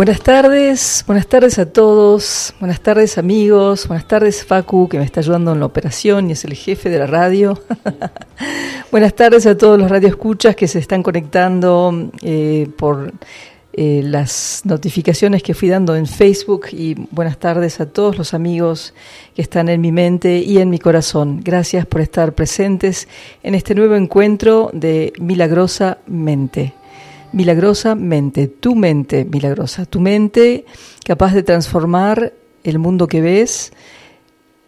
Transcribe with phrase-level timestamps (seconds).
[0.00, 5.20] Buenas tardes, buenas tardes a todos, buenas tardes amigos, buenas tardes Facu que me está
[5.20, 7.60] ayudando en la operación y es el jefe de la radio.
[8.90, 13.12] buenas tardes a todos los radioescuchas que se están conectando eh, por
[13.74, 18.94] eh, las notificaciones que fui dando en Facebook y buenas tardes a todos los amigos
[19.34, 21.42] que están en mi mente y en mi corazón.
[21.44, 23.06] Gracias por estar presentes
[23.42, 26.79] en este nuevo encuentro de Milagrosa Mente
[27.32, 30.64] milagrosamente, tu mente milagrosa, tu mente
[31.04, 32.32] capaz de transformar
[32.64, 33.72] el mundo que ves,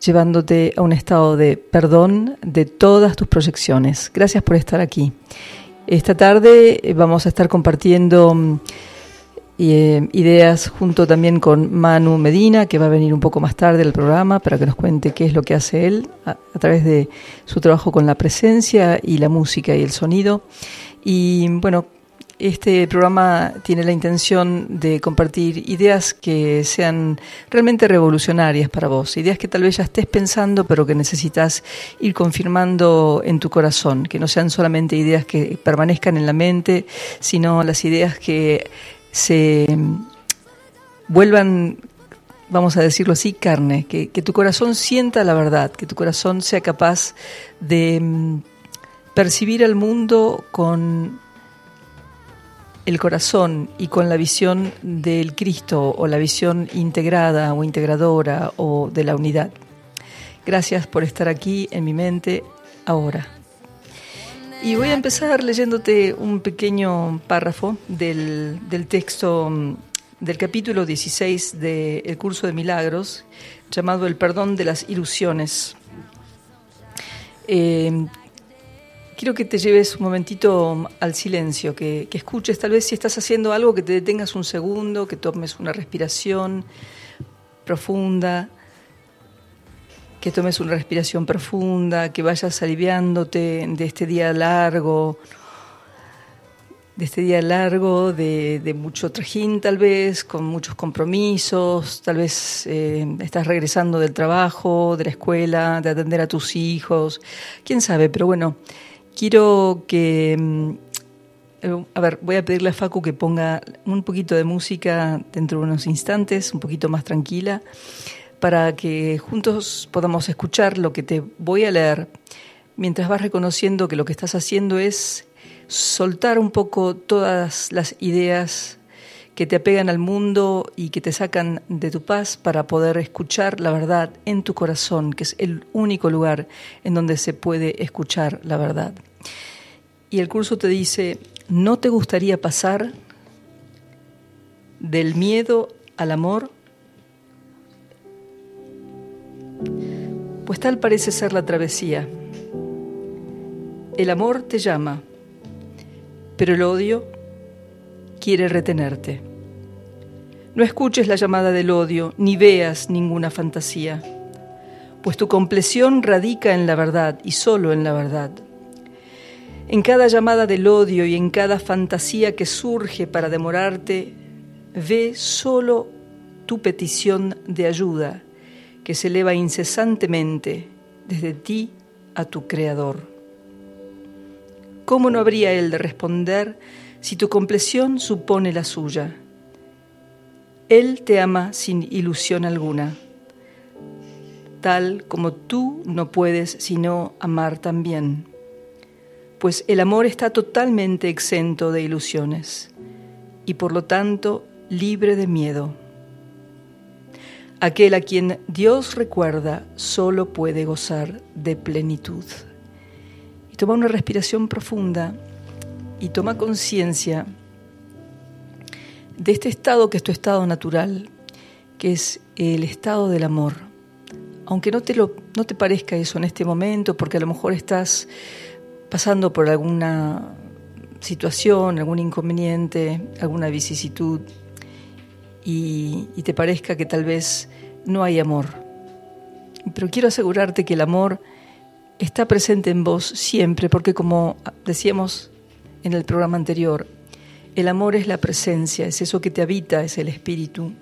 [0.04, 4.10] llevándote a un estado de perdón de todas tus proyecciones.
[4.12, 5.12] Gracias por estar aquí.
[5.86, 8.60] Esta tarde eh, vamos a estar compartiendo mm,
[9.58, 13.82] eh, ideas junto también con Manu Medina, que va a venir un poco más tarde
[13.82, 17.08] al programa para que nos cuente qué es lo que hace él a través de
[17.44, 20.42] su trabajo con la presencia y la música y el sonido.
[21.04, 21.86] Y bueno,
[22.38, 29.38] este programa tiene la intención de compartir ideas que sean realmente revolucionarias para vos, ideas
[29.38, 31.62] que tal vez ya estés pensando, pero que necesitas
[32.00, 36.86] ir confirmando en tu corazón, que no sean solamente ideas que permanezcan en la mente,
[37.20, 38.70] sino las ideas que
[39.10, 39.66] se
[41.08, 41.78] vuelvan
[42.52, 46.60] vamos a decirlo así, carne, que, tu corazón sienta la verdad, que tu corazón sea
[46.60, 47.14] capaz
[47.60, 48.42] de mm,
[49.14, 51.18] percibir al mundo con
[52.84, 58.90] el corazón y con la visión del Cristo o la visión integrada o integradora o
[58.92, 59.50] de la unidad.
[60.44, 62.42] Gracias por estar aquí en mi mente
[62.84, 63.28] ahora.
[64.62, 69.74] Y voy a empezar leyéndote un pequeño párrafo del, texto mm,
[70.20, 73.24] del capítulo 16 del curso de milagros,
[73.70, 75.76] llamado El perdón de las ilusiones.
[77.48, 78.06] Eh,
[79.22, 83.52] quiero que te lleves un momentito al silencio, que, escuches, tal vez si estás haciendo
[83.52, 86.64] algo, que te detengas un segundo, que tomes una respiración
[87.64, 88.48] profunda,
[90.20, 95.20] que tomes una respiración profunda, que vayas aliviándote de este día largo,
[96.96, 103.06] de este día largo, de, mucho trajín tal vez, con muchos compromisos, tal vez eh,
[103.20, 107.20] estás regresando del trabajo, de la escuela, de atender a tus hijos,
[107.64, 108.56] quién sabe, pero bueno,
[109.16, 110.36] Quiero que...
[110.38, 110.70] Mm,
[111.62, 115.58] eh, a ver, voy a pedirle a Facu que ponga un poquito de música dentro
[115.60, 117.62] de unos instantes, un poquito más tranquila,
[118.40, 122.08] para que juntos podamos escuchar lo que te voy a leer,
[122.76, 125.26] mientras vas reconociendo que lo que estás haciendo es
[125.68, 128.78] soltar un poco todas las ideas
[129.42, 133.58] que te apegan al mundo y que te sacan de tu paz para poder escuchar
[133.58, 136.46] la verdad en tu corazón, que es el único lugar
[136.84, 138.94] en donde se puede escuchar la verdad.
[140.10, 142.92] Y el curso te dice, ¿no te gustaría pasar
[144.78, 146.52] del miedo al amor?
[150.46, 152.08] Pues tal parece ser la travesía.
[153.96, 155.02] El amor te llama,
[156.36, 157.04] pero el odio
[158.20, 159.31] quiere retenerte.
[160.54, 164.02] No escuches la llamada del odio, ni veas ninguna fantasía,
[165.02, 168.30] pues tu compleción radica en la verdad y solo en la verdad.
[169.68, 174.12] En cada llamada del odio y en cada fantasía que surge para demorarte,
[174.74, 175.88] ve solo
[176.44, 178.22] tu petición de ayuda
[178.84, 180.68] que se eleva incesantemente
[181.08, 181.70] desde ti
[182.14, 183.08] a tu Creador.
[184.84, 186.58] ¿Cómo no habría Él de responder
[187.00, 189.16] si tu compleción supone la suya.
[190.72, 192.96] Él te ama sin ilusión alguna,
[194.62, 198.24] tal como tú no puedes sino amar también,
[199.38, 202.70] pues el amor está totalmente exento de ilusiones
[203.44, 205.74] y por lo tanto libre de miedo.
[207.60, 212.24] Aquel a quien Dios recuerda solo puede gozar de plenitud.
[213.52, 215.12] Y toma una respiración profunda
[216.00, 217.26] y toma conciencia
[219.16, 221.08] de este estado que es tu estado natural,
[221.78, 223.54] que es el estado del amor.
[224.46, 227.52] Aunque no te, lo, no te parezca eso en este momento, porque a lo mejor
[227.52, 228.08] estás
[228.90, 230.34] pasando por alguna
[231.00, 234.20] situación, algún inconveniente, alguna vicisitud,
[235.44, 237.48] y, y te parezca que tal vez
[237.84, 238.46] no hay amor.
[239.74, 241.20] Pero quiero asegurarte que el amor
[241.98, 245.30] está presente en vos siempre, porque como decíamos
[245.82, 246.86] en el programa anterior,
[247.54, 250.72] el amor es la presencia, es eso que te habita, es el espíritu,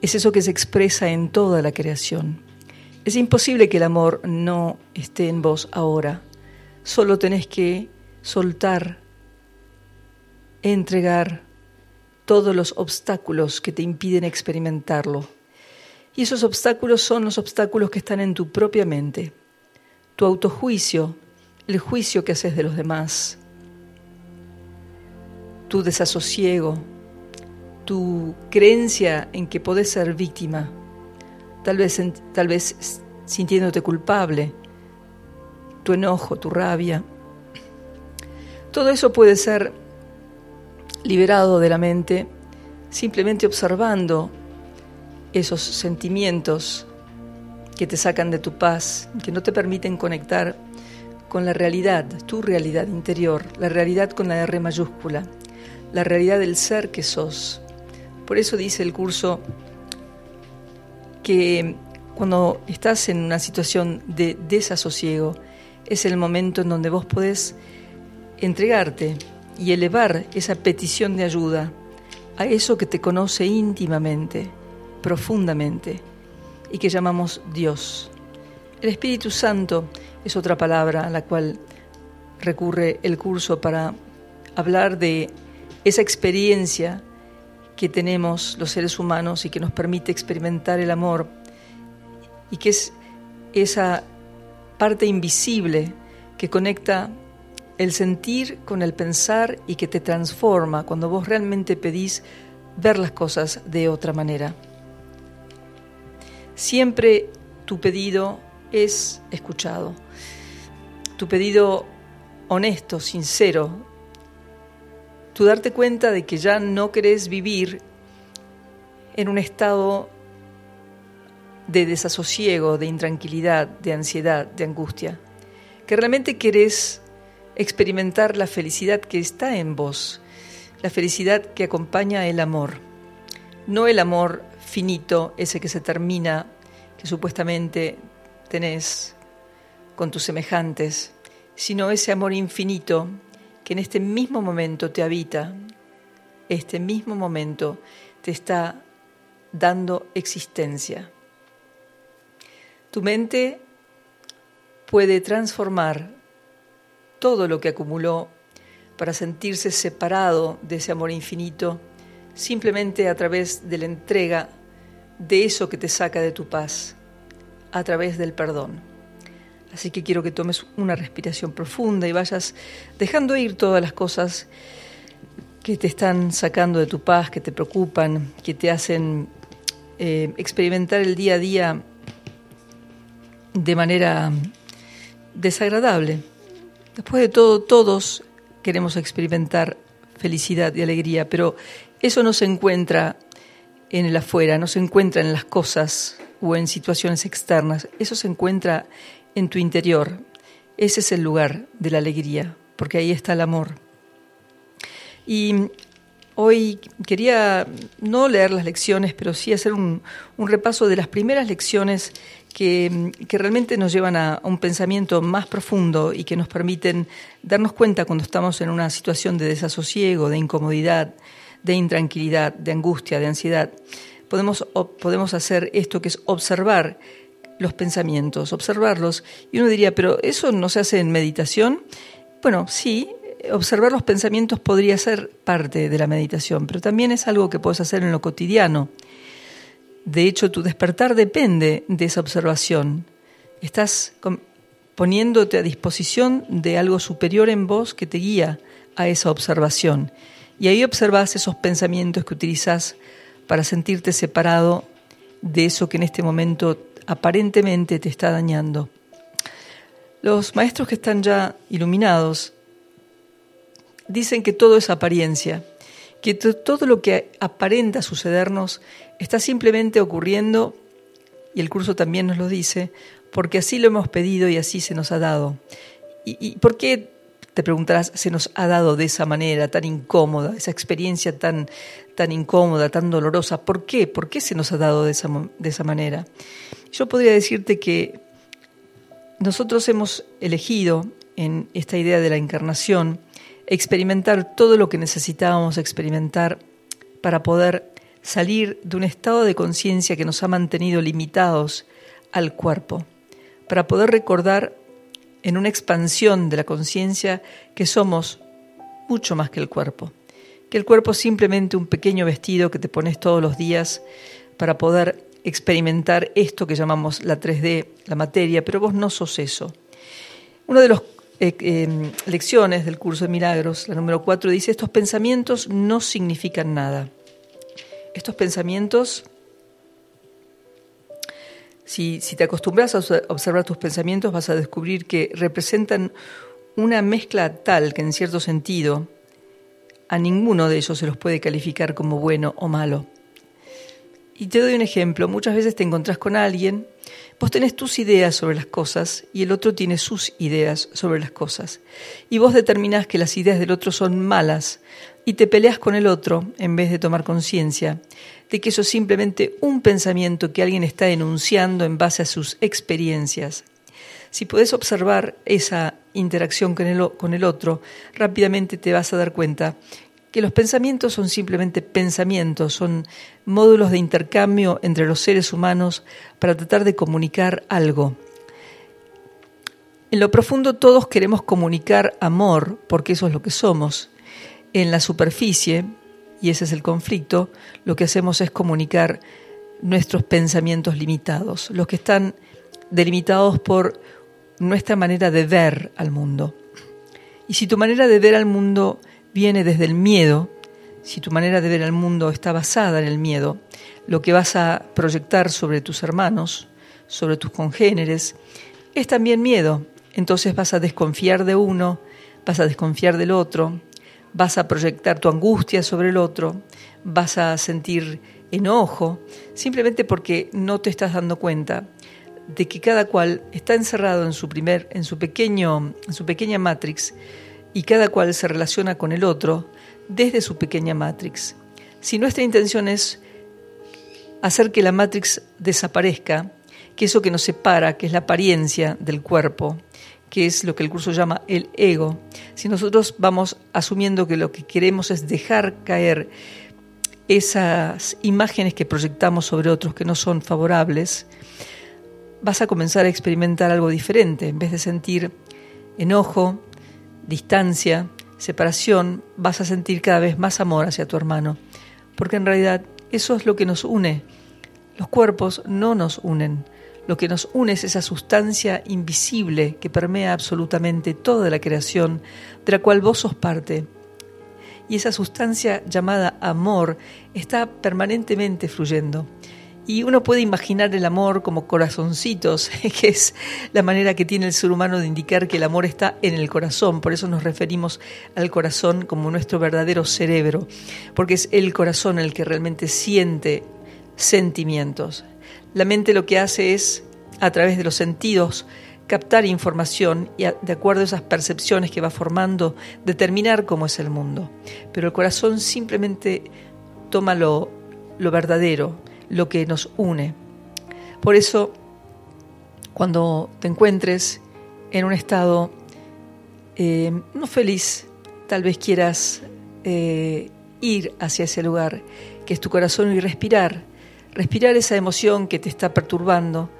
[0.00, 2.40] es eso que se expresa en toda la creación.
[3.04, 6.22] Es imposible que el amor no esté en vos ahora,
[6.84, 7.88] solo tenés que
[8.22, 8.98] soltar,
[10.62, 11.42] entregar
[12.24, 15.28] todos los obstáculos que te impiden experimentarlo.
[16.14, 19.32] Y esos obstáculos son los obstáculos que están en tu propia mente,
[20.14, 21.16] tu autojuicio,
[21.66, 23.38] el juicio que haces de los demás,
[25.72, 26.76] tu desasosiego,
[27.86, 30.68] tu creencia en que podés ser víctima,
[31.64, 31.98] tal vez,
[32.34, 34.52] tal vez sintiéndote culpable,
[35.82, 37.02] tu enojo, tu rabia.
[38.70, 39.72] Todo eso puede ser
[41.04, 42.26] liberado de la mente
[42.90, 44.28] simplemente observando
[45.32, 46.86] esos sentimientos
[47.78, 50.54] que te sacan de tu paz, que no te permiten conectar
[51.30, 55.26] con la realidad, tu realidad interior, la realidad con la R mayúscula,
[55.92, 57.60] la realidad del ser que sos.
[58.26, 59.40] Por eso dice el curso
[61.22, 61.76] que
[62.14, 65.34] cuando estás en una situación de desasosiego,
[65.86, 67.54] es el momento en donde vos podés
[68.38, 69.16] entregarte
[69.58, 71.72] y elevar esa petición de ayuda
[72.36, 74.48] a eso que te conoce íntimamente,
[75.02, 76.00] profundamente,
[76.70, 78.10] y que llamamos Dios.
[78.80, 79.84] El Espíritu Santo
[80.24, 81.58] es otra palabra a la cual
[82.40, 83.94] recurre el curso para
[84.56, 85.30] hablar de
[85.84, 87.02] esa experiencia
[87.76, 91.28] que tenemos los seres humanos y que nos permite experimentar el amor
[92.50, 92.92] y que es
[93.52, 94.04] esa
[94.78, 95.92] parte invisible
[96.38, 97.10] que conecta
[97.78, 102.22] el sentir con el pensar y que te transforma cuando vos realmente pedís
[102.76, 104.54] ver las cosas de otra manera.
[106.54, 107.30] Siempre
[107.64, 108.38] tu pedido
[108.70, 109.94] es escuchado.
[111.16, 111.86] Tu pedido
[112.48, 113.91] honesto, sincero.
[115.34, 117.80] Tu darte cuenta de que ya no querés vivir
[119.16, 120.08] en un estado
[121.66, 125.18] de desasosiego, de intranquilidad, de ansiedad, de angustia.
[125.86, 127.00] Que realmente querés
[127.56, 130.20] experimentar la felicidad que está en vos,
[130.82, 132.74] la felicidad que acompaña el amor.
[133.66, 136.46] No el amor finito, ese que se termina,
[136.98, 137.96] que supuestamente
[138.48, 139.14] tenés
[139.96, 141.12] con tus semejantes,
[141.54, 143.08] sino ese amor infinito
[143.64, 145.54] que en este mismo momento te habita,
[146.48, 147.78] este mismo momento
[148.20, 148.82] te está
[149.52, 151.10] dando existencia.
[152.90, 153.60] Tu mente
[154.86, 156.10] puede transformar
[157.18, 158.28] todo lo que acumuló
[158.96, 161.80] para sentirse separado de ese amor infinito,
[162.34, 164.48] simplemente a través de la entrega
[165.18, 166.94] de eso que te saca de tu paz,
[167.70, 168.91] a través del perdón.
[169.72, 172.54] Así que quiero que tomes una respiración profunda y vayas
[172.98, 174.46] dejando ir todas las cosas
[175.62, 179.28] que te están sacando de tu paz, que te preocupan, que te hacen
[179.98, 181.82] eh, experimentar el día a día
[183.54, 184.32] de manera
[185.34, 186.20] desagradable.
[186.94, 188.24] Después de todo, todos
[188.62, 189.76] queremos experimentar
[190.18, 191.56] felicidad y alegría, pero
[192.00, 193.16] eso no se encuentra
[193.90, 198.26] en el afuera, no se encuentra en las cosas o en situaciones externas, eso se
[198.26, 198.86] encuentra
[199.34, 200.18] en tu interior.
[200.76, 203.74] Ese es el lugar de la alegría, porque ahí está el amor.
[205.26, 205.54] Y
[206.34, 207.66] hoy quería
[208.00, 210.02] no leer las lecciones, pero sí hacer un,
[210.38, 212.12] repaso de las primeras lecciones
[212.52, 217.06] que, realmente nos llevan a, un pensamiento más profundo y que nos permiten
[217.42, 221.14] darnos cuenta cuando estamos en una situación de desasosiego, de incomodidad,
[221.62, 223.70] de intranquilidad, de angustia, de ansiedad.
[224.28, 224.66] Podemos,
[225.00, 226.98] podemos hacer esto que es observar
[227.62, 229.24] los pensamientos, observarlos.
[229.50, 231.82] Y uno diría, pero ¿eso no se hace en meditación?
[232.42, 233.08] Bueno, sí,
[233.50, 237.80] observar los pensamientos podría ser parte de la meditación, pero también es algo que puedes
[237.80, 238.88] hacer en lo cotidiano.
[240.04, 243.04] De hecho, tu despertar depende de esa observación.
[243.60, 244.12] Estás
[244.94, 248.58] poniéndote a disposición de algo superior en vos que te guía
[248.96, 250.12] a esa observación.
[250.58, 252.96] Y ahí observas esos pensamientos que utilizas
[253.46, 254.84] para sentirte separado
[255.40, 256.78] de eso que en este momento
[257.12, 258.88] aparentemente te está dañando.
[260.22, 262.52] Los maestros que están ya iluminados
[264.08, 265.64] dicen que todo es apariencia,
[266.20, 268.80] que todo lo que aparenta sucedernos
[269.22, 270.74] Está simplemente ocurriendo,
[271.54, 272.90] y el curso también nos lo dice,
[273.30, 275.56] porque así lo hemos pedido y así se nos ha dado.
[276.24, 277.08] ¿Y, por qué,
[277.54, 281.70] te preguntarás, se nos ha dado de esa manera tan incómoda, esa experiencia tan,
[282.14, 283.64] tan incómoda, tan dolorosa?
[283.64, 284.06] ¿Por qué?
[284.06, 285.28] ¿Por qué se nos ha dado de esa,
[285.58, 286.26] de esa manera?
[286.92, 288.20] Yo podría decirte que
[289.38, 293.18] nosotros hemos elegido en esta idea de la encarnación
[293.66, 296.58] experimentar todo lo que necesitábamos experimentar
[297.22, 297.90] para poder
[298.22, 301.86] salir de un estado de conciencia que nos ha mantenido limitados
[302.32, 303.04] al cuerpo,
[303.68, 304.74] para poder recordar
[305.42, 307.42] en una expansión de la conciencia
[307.74, 308.40] que somos
[309.08, 310.12] mucho más que el cuerpo,
[310.72, 314.00] que el cuerpo es simplemente un pequeño vestido que te pones todos los días
[314.56, 319.70] para poder experimentar esto que llamamos la 3D, la materia, pero vos no sos eso.
[320.66, 321.02] Una de las
[321.40, 326.72] eh, em, lecciones del curso de milagros, la número 4, dice, estos pensamientos no significan
[326.72, 327.10] nada.
[328.14, 329.24] Estos pensamientos,
[331.84, 336.14] si, si te acostumbras a observar tus pensamientos, vas a descubrir que representan
[336.76, 339.06] una mezcla tal que en cierto sentido
[340.12, 343.06] a ninguno de ellos se los puede calificar como bueno o malo.
[344.36, 346.86] Y te doy un ejemplo, muchas veces te encontrás con alguien,
[347.40, 351.30] vos tenés tus ideas sobre las cosas y el otro tiene sus ideas sobre las
[351.30, 351.80] cosas.
[352.28, 354.80] Y vos determinás que las ideas del otro son malas
[355.24, 357.98] y te peleas con el otro en vez de tomar conciencia
[358.50, 362.58] de que eso es simplemente un pensamiento que alguien está enunciando en base a sus
[362.60, 363.64] experiencias.
[364.32, 367.82] Si puedes observar esa interacción con el, con el otro,
[368.14, 369.76] rápidamente te vas a dar cuenta
[370.30, 373.06] que los pensamientos son simplemente pensamientos, son
[373.44, 376.02] módulos de intercambio entre los seres humanos
[376.38, 378.16] para tratar de comunicar algo.
[380.10, 384.08] En lo profundo todos queremos comunicar amor, porque eso es lo que somos.
[384.72, 385.84] En la superficie,
[386.40, 387.50] y ese es el conflicto,
[387.84, 389.20] lo que hacemos es comunicar
[389.82, 392.34] nuestros pensamientos limitados, los que están
[392.90, 394.00] delimitados por
[394.62, 396.54] nuestra manera de ver al mundo.
[397.48, 399.00] Y si tu manera de ver al mundo
[399.34, 400.50] viene desde el miedo,
[401.02, 403.58] si tu manera de ver al mundo está basada en el miedo,
[404.06, 406.68] lo que vas a proyectar sobre tus hermanos,
[407.06, 408.36] sobre tus congéneres,
[408.94, 409.84] es también miedo.
[410.14, 412.00] Entonces vas a desconfiar de uno,
[412.46, 413.80] vas a desconfiar del otro,
[414.32, 416.62] vas a proyectar tu angustia sobre el otro,
[417.04, 419.18] vas a sentir enojo,
[419.54, 421.88] simplemente porque no te estás dando cuenta
[422.48, 426.58] de que cada cual está encerrado en su primer, en su pequeño, en su pequeña
[426.58, 427.14] matrix,
[427.74, 429.70] y cada cual se relaciona con el otro
[430.08, 431.54] desde su pequeña matrix.
[432.00, 433.20] Si nuestra intención es
[434.42, 436.50] hacer que la matrix desaparezca,
[436.96, 439.78] que eso que nos separa, que es la apariencia del cuerpo,
[440.28, 442.18] que es lo que el curso llama el ego,
[442.54, 446.28] si nosotros vamos asumiendo que lo que queremos es dejar caer
[447.28, 451.26] esas imágenes que proyectamos sobre otros que no son favorables,
[452.42, 454.48] vas a comenzar a experimentar algo diferente.
[454.48, 455.32] En vez de sentir
[455.96, 456.60] enojo,
[457.26, 458.08] distancia,
[458.38, 461.56] separación, vas a sentir cada vez más amor hacia tu hermano,
[462.16, 464.22] porque en realidad eso es lo que nos une.
[464.98, 466.64] Los cuerpos no nos unen,
[467.06, 472.22] lo que nos une es esa sustancia invisible que permea absolutamente toda la creación,
[472.64, 473.86] de la cual vos sos parte.
[474.88, 476.98] Y esa sustancia llamada amor
[477.34, 479.26] está permanentemente fluyendo.
[479.86, 482.70] Y uno puede imaginar el amor como corazoncitos,
[483.00, 483.34] que es
[483.72, 486.48] la manera que tiene el ser humano de indicar que el amor está en el
[486.48, 487.00] corazón.
[487.00, 488.00] Por eso nos referimos
[488.36, 490.68] al corazón como nuestro verdadero cerebro,
[491.14, 493.64] porque es el corazón el que realmente siente
[494.16, 495.24] sentimientos.
[495.74, 497.02] La mente lo que hace es,
[497.40, 498.66] a través de los sentidos,
[499.08, 504.10] captar información y de acuerdo a esas percepciones que va formando, determinar cómo es el
[504.10, 504.50] mundo.
[504.92, 506.44] Pero el corazón simplemente
[507.10, 507.68] toma lo,
[508.18, 508.96] lo verdadero,
[509.28, 510.34] lo que nos une.
[511.20, 511.72] Por eso,
[512.94, 514.40] cuando te encuentres
[514.90, 515.70] en un estado
[516.76, 518.06] eh, no feliz,
[518.48, 519.42] tal vez quieras
[519.84, 520.50] eh,
[520.80, 522.02] ir hacia ese lugar,
[522.44, 523.82] que es tu corazón, y respirar,
[524.32, 526.70] respirar esa emoción que te está perturbando,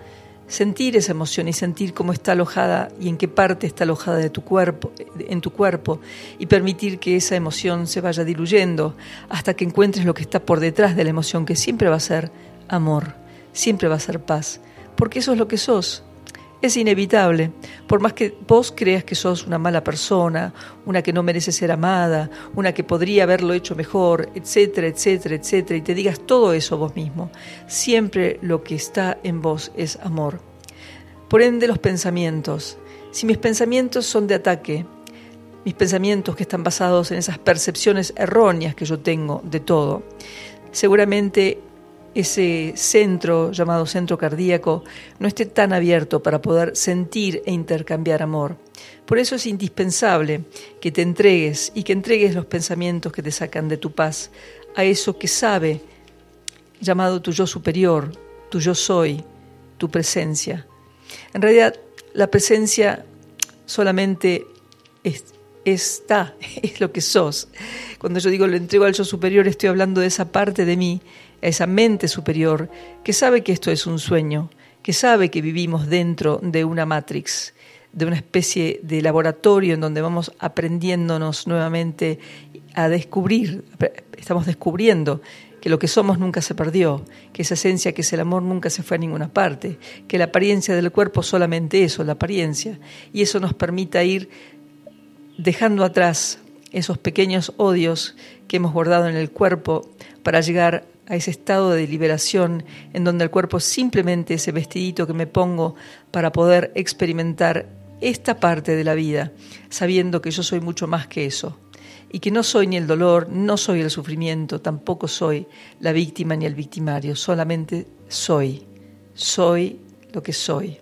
[0.53, 4.29] sentir esa emoción y sentir cómo está alojada y en qué parte está alojada de
[4.29, 5.99] tu cuerpo, en tu cuerpo
[6.39, 8.95] y permitir que esa emoción se vaya diluyendo
[9.31, 12.01] hasta que encuentres lo que está por detrás de la emoción que siempre va a
[12.01, 12.31] ser
[12.69, 13.15] amor,
[13.55, 14.61] siempre va a ser paz,
[14.95, 16.05] porque eso es lo que sos.
[16.63, 17.51] Es inevitable,
[17.89, 20.55] por más que vos creas que sos una mala persona,
[20.87, 25.77] una que no merece ser amada, una que podría haberlo hecho mejor, etcétera, etcétera, etcétera,
[25.77, 27.33] y te digas todo eso vos mismo,
[27.67, 30.41] siempre lo que está en vos es amor.
[31.29, 32.79] Por ende, los pensamientos.
[33.11, 34.87] Si mis pensamientos son de ataque,
[35.65, 40.05] mis pensamientos que están basados en esas percepciones erróneas que yo tengo de todo,
[40.71, 41.61] seguramente
[42.15, 44.85] ese centro llamado centro cardíaco
[45.19, 48.57] no esté tan abierto para poder sentir e intercambiar amor.
[49.07, 50.45] Por eso es indispensable
[50.81, 54.31] que te entregues y que entregues los pensamientos que te sacan de tu paz
[54.75, 55.81] a eso que sabe,
[56.81, 58.13] llamado tu yo superior,
[58.51, 59.23] tu yo soy,
[59.79, 60.67] tu presencia.
[61.35, 61.77] En realidad,
[62.15, 63.05] la presencia
[63.67, 64.47] solamente
[65.65, 67.49] está, es lo que sos.
[67.99, 71.01] Cuando yo digo lo entrego al yo superior, estoy hablando de esa parte de mí
[71.43, 72.71] a esa mente superior
[73.03, 74.51] que sabe que esto es un sueño,
[74.83, 77.55] que sabe que vivimos dentro de una matrix,
[77.93, 82.19] de una especie de laboratorio en donde vamos aprendiéndonos nuevamente
[82.75, 83.65] a descubrir,
[84.17, 85.21] estamos descubriendo
[85.61, 88.69] que lo que somos nunca se perdió, que esa esencia que es el amor nunca
[88.69, 92.81] se fue a ninguna parte, que la apariencia del cuerpo solamente eso, la apariencia,
[93.13, 94.29] y eso nos permita ir
[95.39, 96.41] dejando atrás
[96.73, 98.17] esos pequeños odios
[98.49, 99.89] que hemos guardado en el cuerpo
[100.25, 105.13] para llegar a ese estado de liberación en donde el cuerpo simplemente ese vestidito que
[105.13, 105.75] me pongo
[106.11, 107.67] para poder experimentar
[108.01, 109.33] esta parte de la vida,
[109.69, 111.59] sabiendo que yo soy mucho más que eso
[112.11, 115.47] y que no soy ni el dolor, no soy el sufrimiento, tampoco soy
[115.81, 118.67] la víctima ni el victimario, solamente soy,
[119.15, 119.81] soy
[120.13, 120.82] lo que soy.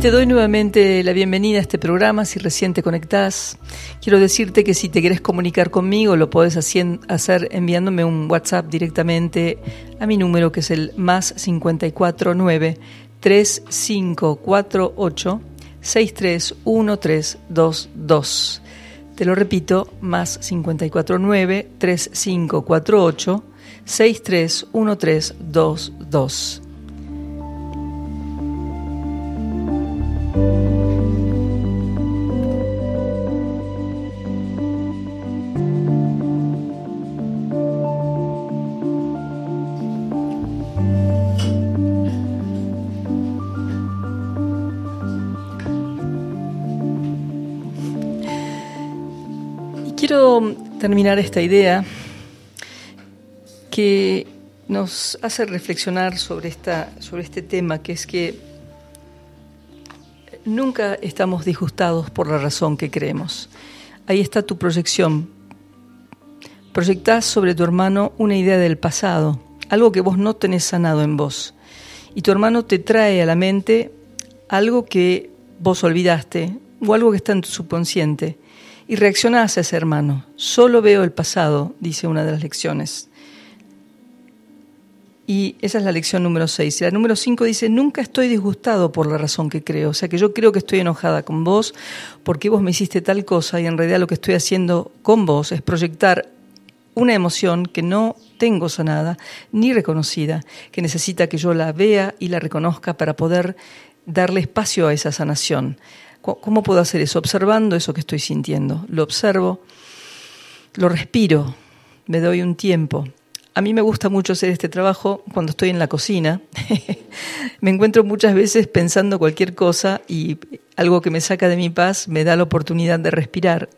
[0.00, 3.58] Te doy nuevamente la bienvenida a este programa, si recién te conectás.
[4.00, 9.58] Quiero decirte que si te quieres comunicar conmigo, lo puedes hacer enviándome un WhatsApp directamente
[9.98, 12.78] a mi número, que es el más 549
[13.20, 15.42] 3548
[15.82, 18.62] 631322.
[19.16, 23.44] Te lo repito, más 549 3548
[23.84, 26.69] 631322.
[50.10, 51.84] Quiero terminar esta idea
[53.70, 54.26] que
[54.66, 58.34] nos hace reflexionar sobre, esta, sobre este tema, que es que
[60.44, 63.48] nunca estamos disgustados por la razón que creemos.
[64.06, 65.28] Ahí está tu proyección.
[66.72, 71.16] Proyectás sobre tu hermano una idea del pasado, algo que vos no tenés sanado en
[71.16, 71.54] vos.
[72.14, 73.92] Y tu hermano te trae a la mente
[74.48, 78.38] algo que vos olvidaste o algo que está en tu subconsciente.
[78.88, 80.24] Y reaccionás a ese hermano.
[80.34, 83.09] Solo veo el pasado, dice una de las lecciones.
[85.30, 86.80] Y esa es la lección número 6.
[86.80, 89.90] Y la número 5 dice, nunca estoy disgustado por la razón que creo.
[89.90, 91.72] O sea que yo creo que estoy enojada con vos
[92.24, 95.52] porque vos me hiciste tal cosa y en realidad lo que estoy haciendo con vos
[95.52, 96.28] es proyectar
[96.94, 99.18] una emoción que no tengo sanada
[99.52, 100.40] ni reconocida,
[100.72, 103.54] que necesita que yo la vea y la reconozca para poder
[104.06, 105.78] darle espacio a esa sanación.
[106.22, 107.20] ¿Cómo puedo hacer eso?
[107.20, 108.84] Observando eso que estoy sintiendo.
[108.88, 109.62] Lo observo,
[110.74, 111.54] lo respiro,
[112.08, 113.04] me doy un tiempo
[113.60, 116.40] a mí me gusta mucho hacer este trabajo cuando estoy en la cocina.
[117.60, 120.38] me encuentro muchas veces pensando cualquier cosa y
[120.76, 123.68] algo que me saca de mi paz me da la oportunidad de respirar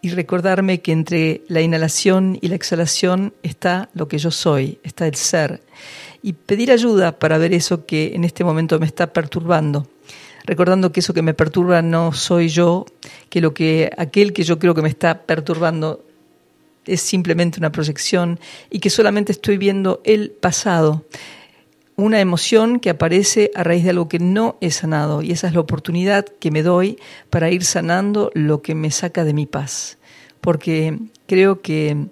[0.00, 5.06] y recordarme que entre la inhalación y la exhalación está lo que yo soy, está
[5.06, 5.60] el ser.
[6.22, 9.86] Y pedir ayuda para ver eso que en este momento me está perturbando
[10.44, 12.86] recordando que eso que me perturba no soy yo,
[13.28, 16.07] que lo que aquel que yo creo que me está perturbando
[16.88, 21.04] es simplemente una proyección y que solamente estoy viendo el pasado,
[21.96, 25.54] una emoción que aparece a raíz de algo que no he sanado y esa es
[25.54, 26.98] la oportunidad que me doy
[27.28, 29.98] para ir sanando lo que me saca de mi paz,
[30.40, 30.96] porque
[31.26, 32.06] creo que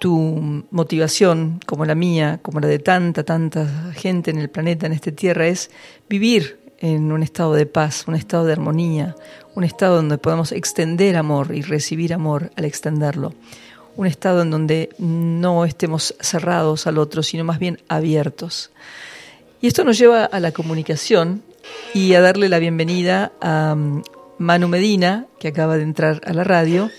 [0.00, 4.92] tu motivación, como la mía, como la de tanta, tanta gente en el planeta, en
[4.92, 5.70] esta tierra, es
[6.08, 9.16] vivir en un estado de paz, un estado de armonía,
[9.54, 13.34] un estado donde podamos extender amor y recibir amor al extenderlo
[13.96, 18.70] un estado en donde no estemos cerrados al otro, sino más bien abiertos.
[19.60, 21.42] Y esto nos lleva a la comunicación
[21.94, 24.02] y a darle la bienvenida a um,
[24.38, 26.90] Manu Medina, que acaba de entrar a la radio,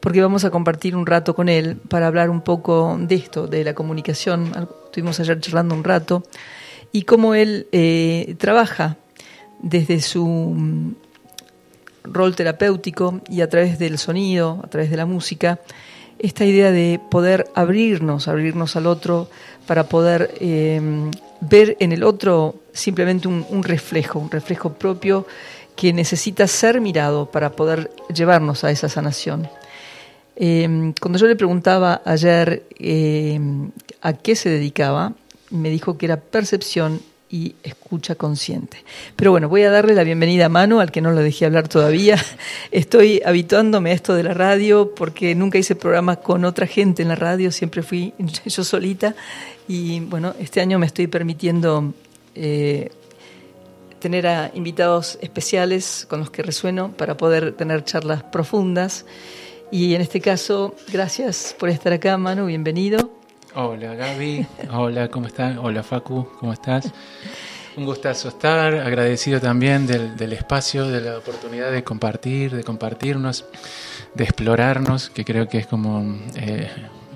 [0.00, 3.62] porque vamos a compartir un rato con él para hablar un poco de esto, de
[3.64, 4.52] la comunicación.
[4.86, 6.24] Estuvimos ayer charlando un rato
[6.92, 8.96] y cómo él eh, trabaja
[9.60, 10.94] desde su um,
[12.04, 15.60] rol terapéutico y a través del sonido, a través de la música,
[16.18, 19.28] esta idea de poder abrirnos, abrirnos al otro,
[19.66, 20.80] para poder eh,
[21.40, 25.26] ver en el otro simplemente un, reflejo, un reflejo propio
[25.76, 29.48] que necesita ser mirado para poder llevarnos a esa sanación.
[30.36, 33.40] Eh, cuando yo le preguntaba ayer eh,
[34.00, 35.12] a qué se dedicaba,
[35.50, 38.84] me dijo que era percepción y escucha consciente.
[39.16, 41.68] Pero bueno, voy a darle la bienvenida a Manu, al que no lo dejé hablar
[41.68, 42.16] todavía.
[42.70, 47.08] Estoy habituándome a esto de la radio porque nunca hice programas con otra gente en
[47.08, 48.14] la radio, siempre fui
[48.46, 49.14] yo solita.
[49.66, 51.92] Y bueno, este año me estoy permitiendo
[52.34, 52.90] eh,
[53.98, 59.04] tener a invitados especiales con los que resueno para poder tener charlas profundas.
[59.70, 63.17] Y en este caso, gracias por estar acá, Manu, bienvenido.
[63.54, 65.56] Hola Gaby, hola, ¿cómo estás?
[65.56, 66.92] Hola Facu, ¿cómo estás?
[67.78, 73.46] Un gustazo estar, agradecido también del, espacio, de la oportunidad de compartir, de compartirnos,
[74.14, 76.70] de explorarnos, que creo que es como eh,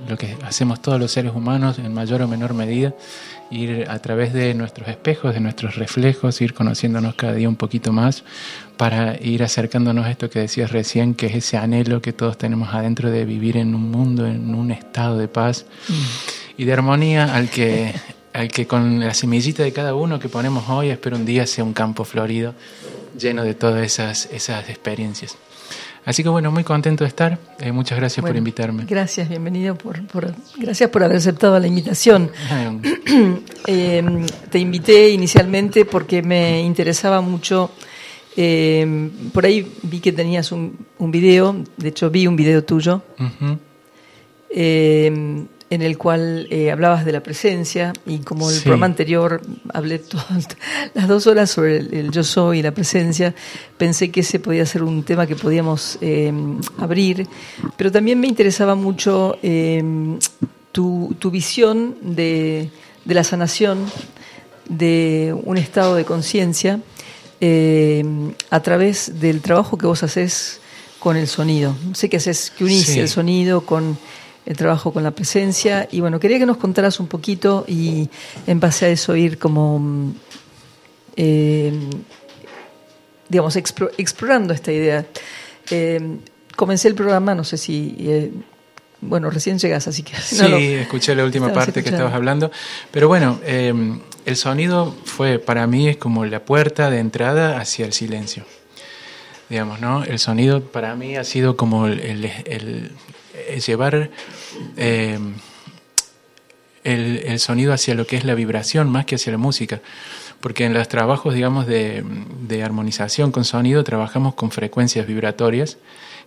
[0.09, 2.95] lo que hacemos todos los seres humanos en mayor o menor medida,
[3.53, 7.93] ir a través de nuestros espejos, de nuestros reflejos, ir conociéndonos cada día un poquito
[7.93, 8.25] más
[8.77, 12.75] para ir acercándonos a esto que decías recién, que es ese anhelo que todos tenemos
[12.75, 15.93] adentro de vivir en un mundo, en un estado de paz mm.
[16.59, 17.95] y de armonía al que,
[18.33, 21.65] al que con la semillita de cada uno que ponemos hoy, espero un día sea
[21.65, 22.55] un campo florido
[23.19, 25.37] lleno de todas esas, esas experiencias.
[26.05, 27.39] Así que bueno, muy contento de estar.
[27.61, 28.85] Eh, muchas gracias por invitarme.
[28.89, 29.77] Gracias, bienvenido.
[29.77, 32.31] Por, por, gracias por haber aceptado la invitación.
[33.67, 37.71] eh, te invité inicialmente porque me interesaba mucho.
[38.37, 43.03] Eh, por ahí vi que tenías un, un, video, de hecho vi un video tuyo
[45.73, 49.41] en el cual eh, hablabas de la presencia y como el programa anterior
[49.73, 50.47] hablé todas
[50.93, 53.35] las dos horas sobre el, yo soy y la presencia,
[53.79, 56.31] pensé que ese podía ser un tema que podíamos eh,
[56.77, 57.27] abrir,
[57.79, 59.83] pero también me interesaba mucho eh,
[60.73, 62.69] tu, tu, visión de,
[63.07, 63.79] de, la sanación
[64.69, 66.81] de un estado de conciencia
[68.51, 70.61] a través del trabajo que vos haces
[70.99, 71.75] con el sonido.
[71.95, 73.99] Sé que haces que unís el sonido con
[74.47, 75.89] el trabajo con la presencia.
[75.91, 78.09] Y bueno, quería que nos contaras un poquito y
[78.47, 80.13] en base a eso ir como,
[81.17, 81.73] eh,
[83.29, 85.07] digamos, explorando esta idea.
[85.71, 86.19] Eh,
[86.57, 87.97] comencé el programa, no sé si...
[87.99, 88.33] Eh,
[89.05, 90.15] bueno, recién llegas, así que...
[90.21, 92.53] Sí, escuché la última parte que estabas hablando.
[92.93, 97.93] Pero bueno, el sonido fue para mí es como la puerta de entrada hacia el
[97.93, 98.45] silencio
[99.53, 100.03] digamos, ¿no?
[100.03, 102.91] El sonido para mí ha sido como el,
[103.65, 104.11] llevar
[104.77, 105.19] eh,
[106.85, 109.81] el, sonido hacia lo que es la vibración más que hacia la música.
[110.41, 112.05] Porque en los trabajos, digamos, de,
[112.65, 115.79] armonización con sonido trabajamos con frecuencias vibratorias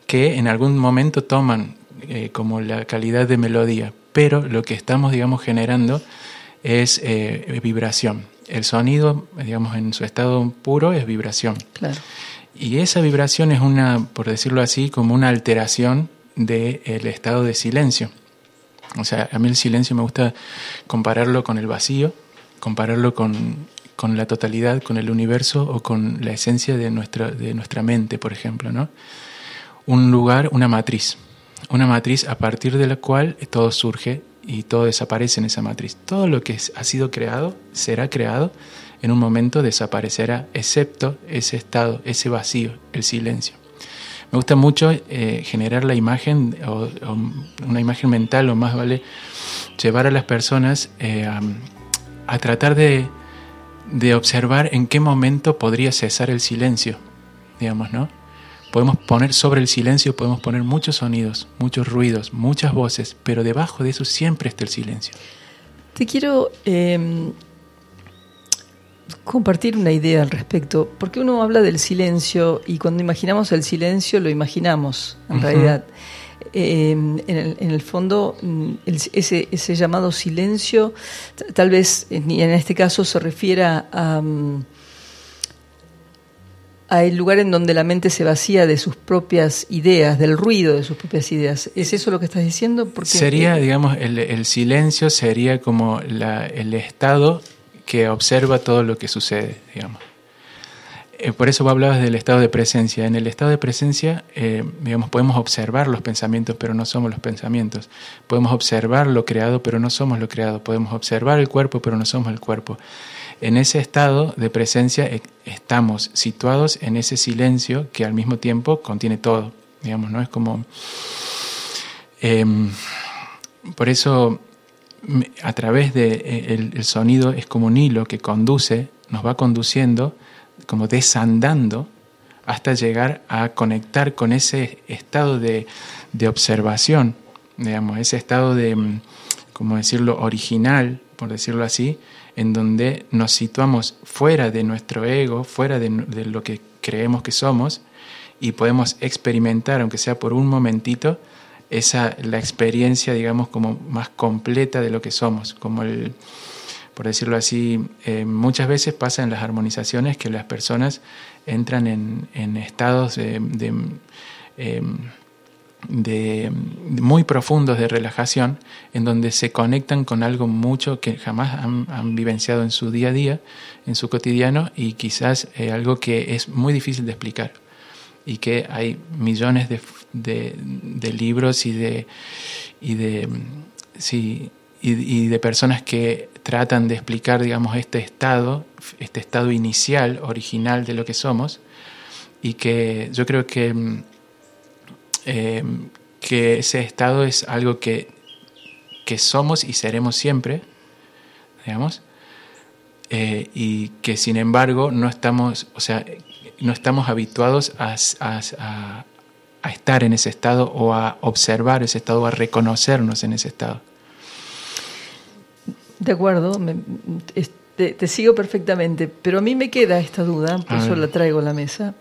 [0.08, 1.75] que en algún momento toman
[2.08, 6.01] eh, como la calidad de melodía, pero lo que estamos, digamos, generando
[6.63, 8.25] es eh, vibración.
[8.47, 11.56] El sonido, digamos, en su estado puro es vibración.
[11.73, 11.99] Claro.
[12.58, 18.10] Y esa vibración es una, por decirlo así, como una alteración del estado de silencio.
[18.98, 20.34] O sea, a mí el silencio me gusta
[20.88, 22.13] compararlo con el vacío,
[22.60, 27.54] compararlo con, con la totalidad, con el universo o con la esencia de nuestra, de
[27.54, 28.71] nuestra mente, por ejemplo.
[28.71, 28.89] ¿no?
[29.86, 31.17] Un lugar, una matriz.
[31.69, 35.98] Una matriz a partir de la cual todo surge y todo desaparece en esa matriz.
[36.06, 38.52] Todo lo que ha sido creado será creado,
[39.02, 43.56] en un momento desaparecerá, excepto ese estado, ese vacío, el silencio.
[44.32, 46.90] Me gusta mucho eh, generar la imagen, o,
[47.68, 49.02] una imagen mental, o más vale
[49.82, 51.30] llevar a las personas eh,
[52.28, 53.08] a, tratar de,
[53.92, 56.98] de, observar en qué momento podría cesar el silencio,
[57.60, 58.10] digamos, ¿no?
[58.72, 63.86] Podemos poner sobre el silencio, podemos poner muchos sonidos, muchos ruidos, muchas voces, pero debajo
[63.86, 65.14] de eso siempre está el silencio.
[65.94, 67.32] Te quiero em,
[69.24, 74.20] compartir una idea al respecto, porque uno habla del silencio y cuando imaginamos el silencio
[74.20, 75.86] lo imaginamos, en realidad.
[76.54, 80.94] Eh, en, el, fondo, mm, ese, ese, llamado silencio,
[81.54, 84.63] tal vez en, este caso se refiera a, mm,
[86.88, 90.76] a, el lugar en donde la mente se vacía de sus propias ideas, del ruido
[90.76, 91.72] de sus propias ideas.
[91.76, 92.88] ¿Es eso lo que estás diciendo?
[92.88, 97.41] Porque, sería, digamos, el, el, silencio sería como la, el estado
[97.86, 100.02] que observa todo lo que sucede, digamos.
[101.17, 103.06] Eh, por eso hablabas del estado de presencia.
[103.06, 107.19] En el estado de presencia, eh, digamos, podemos observar los pensamientos, pero no somos los
[107.19, 107.89] pensamientos.
[108.28, 110.63] Podemos observar lo creado, pero no somos lo creado.
[110.63, 112.78] Podemos observar el cuerpo, pero no somos el cuerpo.
[113.39, 118.82] En ese estado de presencia eh, estamos situados en ese silencio que al mismo tiempo
[118.82, 119.54] contiene todo.
[119.82, 120.21] Digamos, ¿no?
[120.21, 120.65] Es como
[122.28, 122.71] Em,
[123.76, 124.39] por eso,
[125.44, 130.15] a través del de el sonido es como un hilo que conduce, nos va conduciendo,
[130.65, 131.88] como desandando,
[132.46, 135.65] hasta llegar a conectar con ese estado de,
[136.13, 137.15] de observación,
[137.58, 139.02] digamos, ese estado de, mm,
[139.54, 141.98] como decirlo, original, por decirlo así,
[142.36, 147.32] en donde nos situamos fuera de nuestro ego, fuera de, de lo que creemos que
[147.32, 147.82] somos,
[148.39, 151.20] y podemos experimentar, aunque sea por un momentito,
[151.69, 156.13] esa, la experiencia, digamos, como más completa de lo que somos, como el,
[156.93, 161.01] por decirlo así, eh, muchas veces pasa en las armonizaciones que las personas
[161.45, 163.73] entran en, en estados de, de,
[164.58, 165.10] em,
[167.01, 168.58] muy profundos de relajación,
[168.93, 173.10] en donde se conectan con algo mucho que jamás han, han vivenciado en su día
[173.10, 173.39] a día,
[173.86, 177.54] en su cotidiano, y quizás eh, algo que es muy difícil de explicar
[178.25, 179.80] y que hay millones de,
[180.15, 182.08] de, libros y de,
[182.82, 183.30] y de,
[183.97, 184.51] sí,
[184.82, 188.65] y, de personas que tratan de explicar, digamos, este estado,
[188.99, 191.60] este estado inicial, original de lo que somos,
[192.41, 193.73] y que yo creo que,
[195.25, 195.63] eh,
[196.19, 198.10] que ese estado es algo que,
[199.06, 200.62] que somos y seremos siempre,
[201.65, 202.01] digamos,
[203.10, 206.06] eh, y que sin embargo no estamos, o sea,
[206.60, 209.06] no estamos habituados a,
[209.69, 213.82] estar en ese estado o a observar ese estado o a reconocernos en ese estado.
[215.99, 216.75] De acuerdo, me,
[217.75, 221.39] te, te, sigo perfectamente, pero a mí me queda esta duda, por eso la traigo
[221.39, 221.95] a la mesa,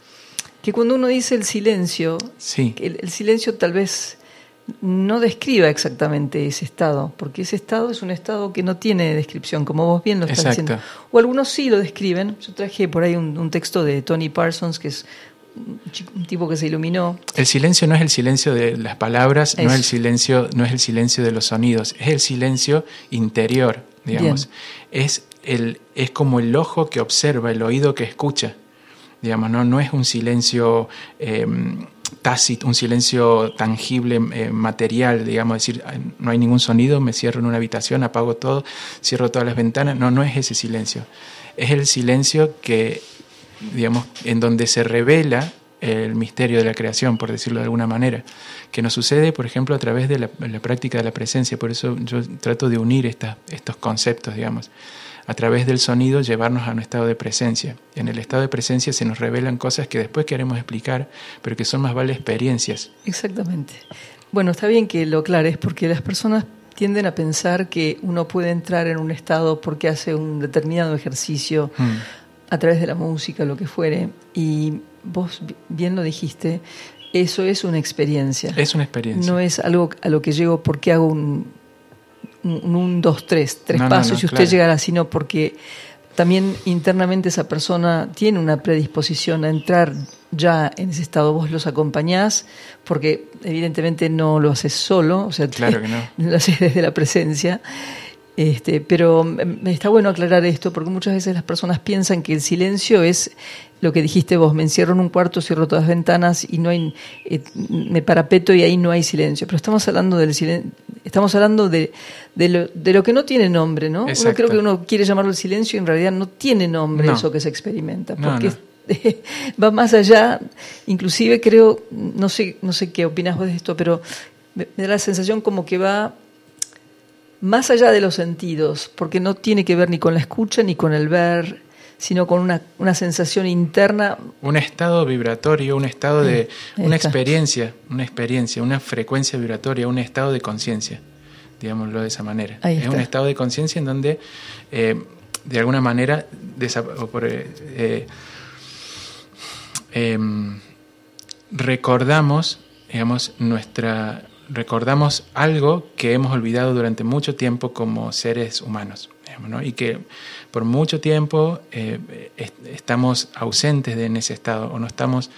[0.63, 2.75] que cuando uno dice el silencio, sí.
[2.79, 4.19] el, el silencio tal vez
[4.81, 9.65] no describa exactamente ese estado, porque ese estado es un estado que no tiene descripción,
[9.65, 10.63] como vos bien lo estás Exacto.
[10.63, 10.85] diciendo.
[11.13, 12.37] O algunos sí lo describen.
[12.41, 15.05] Yo traje por ahí un, un texto de Tony Parsons, que es
[15.57, 17.19] un, tipo que se iluminó.
[17.37, 19.65] El silencio no es el silencio de las palabras, es.
[19.65, 23.85] no es el silencio, no es el silencio de los sonidos, es el silencio interior,
[24.05, 24.49] digamos.
[24.91, 25.05] Bien.
[25.05, 28.57] Es el, es como el ojo que observa, el oído que escucha.
[29.23, 30.89] Digamos, no, no es un silencio
[31.19, 31.47] eh,
[32.21, 35.83] tácito, un silencio tangible, eh, material, digamos, decir,
[36.19, 38.65] no hay ningún sonido, me cierro en una habitación, apago todo,
[39.03, 39.97] cierro todas las ventanas.
[39.97, 41.07] No, no es ese silencio.
[41.57, 43.03] Es el silencio que,
[43.73, 48.25] digamos, en donde se revela el misterio de la creación, por decirlo de alguna manera,
[48.71, 51.59] que nos sucede, por ejemplo, a través de la, la práctica de la presencia.
[51.59, 54.71] Por eso yo trato de unir esta, estos conceptos, digamos
[55.27, 57.77] a través del sonido llevarnos a un estado de presencia.
[57.95, 61.09] En el estado de presencia se nos revelan cosas que después queremos explicar,
[61.43, 62.91] pero que son más vale experiencias.
[63.07, 63.75] Exactamente.
[64.33, 68.51] Bueno, está bien que lo aclares porque las personas tienden a pensar que uno puede
[68.51, 71.93] entrar en un estado porque hace un determinado ejercicio mm.
[72.55, 76.61] A través de la música, lo que fuere, y vos bien lo dijiste,
[77.13, 78.53] eso es una experiencia.
[78.57, 79.33] Es una experiencia.
[79.33, 81.47] No es algo a lo que llego porque hago un
[82.45, 84.51] un, un dos, tres, tres no, pasos no, no, y usted claro.
[84.51, 85.57] llegará, sino porque
[86.15, 89.95] también internamente esa persona tiene una predisposición a entrar
[90.31, 91.33] ya en ese estado.
[91.33, 92.47] Vos los acompañás
[92.85, 95.99] porque evidentemente no lo haces solo, o sea, claro que no.
[96.31, 97.61] lo haces desde la presencia.
[98.37, 102.41] Este, pero me está bueno aclarar esto porque muchas veces las personas piensan que el
[102.41, 103.31] silencio es
[103.81, 106.71] lo que dijiste vos, me encierro en un cuarto, cierro todas las ventanas y no
[106.71, 106.95] hay,
[107.27, 109.47] eh, me parapeto y ahí no hay silencio.
[109.47, 110.73] Pero estamos hablando del silencio,
[111.05, 111.93] estamos hablando de,
[112.35, 114.09] de, lo, de lo que no tiene nombre, ¿no?
[114.09, 114.29] Exacto.
[114.29, 117.15] Uno creo que uno quiere llamarlo el silencio y en realidad no tiene nombre no.
[117.15, 118.55] eso que se experimenta, porque no,
[119.63, 120.41] va más allá,
[120.87, 124.03] inclusive creo, no sé, no sé qué opinas vos de esto, pero
[124.57, 126.15] me, me da la sensación como que va
[127.45, 130.77] más allá de los sentidos, porque no tiene que ver ni con la escucha ni
[130.77, 131.61] con el ver,
[131.99, 134.17] sino con una, una sensación interna.
[134.41, 136.49] Un estado vibratorio, un estado de.
[136.79, 141.03] una experiencia, una experiencia, una frecuencia vibratoria, un estado de conciencia,
[141.61, 142.59] digámoslo de esa manera.
[142.63, 144.19] Es un estado de conciencia en donde,
[144.73, 144.99] eh,
[145.45, 146.25] de alguna manera,
[147.13, 148.07] por, eh,
[149.93, 150.19] eh,
[151.51, 159.63] recordamos, digamos, nuestra recordamos algo que hemos olvidado durante mucho tiempo como seres humanos ¿no?
[159.63, 159.99] y que
[160.51, 161.99] por mucho tiempo eh,
[162.37, 165.31] est estamos ausentes de en ese estado o no estamos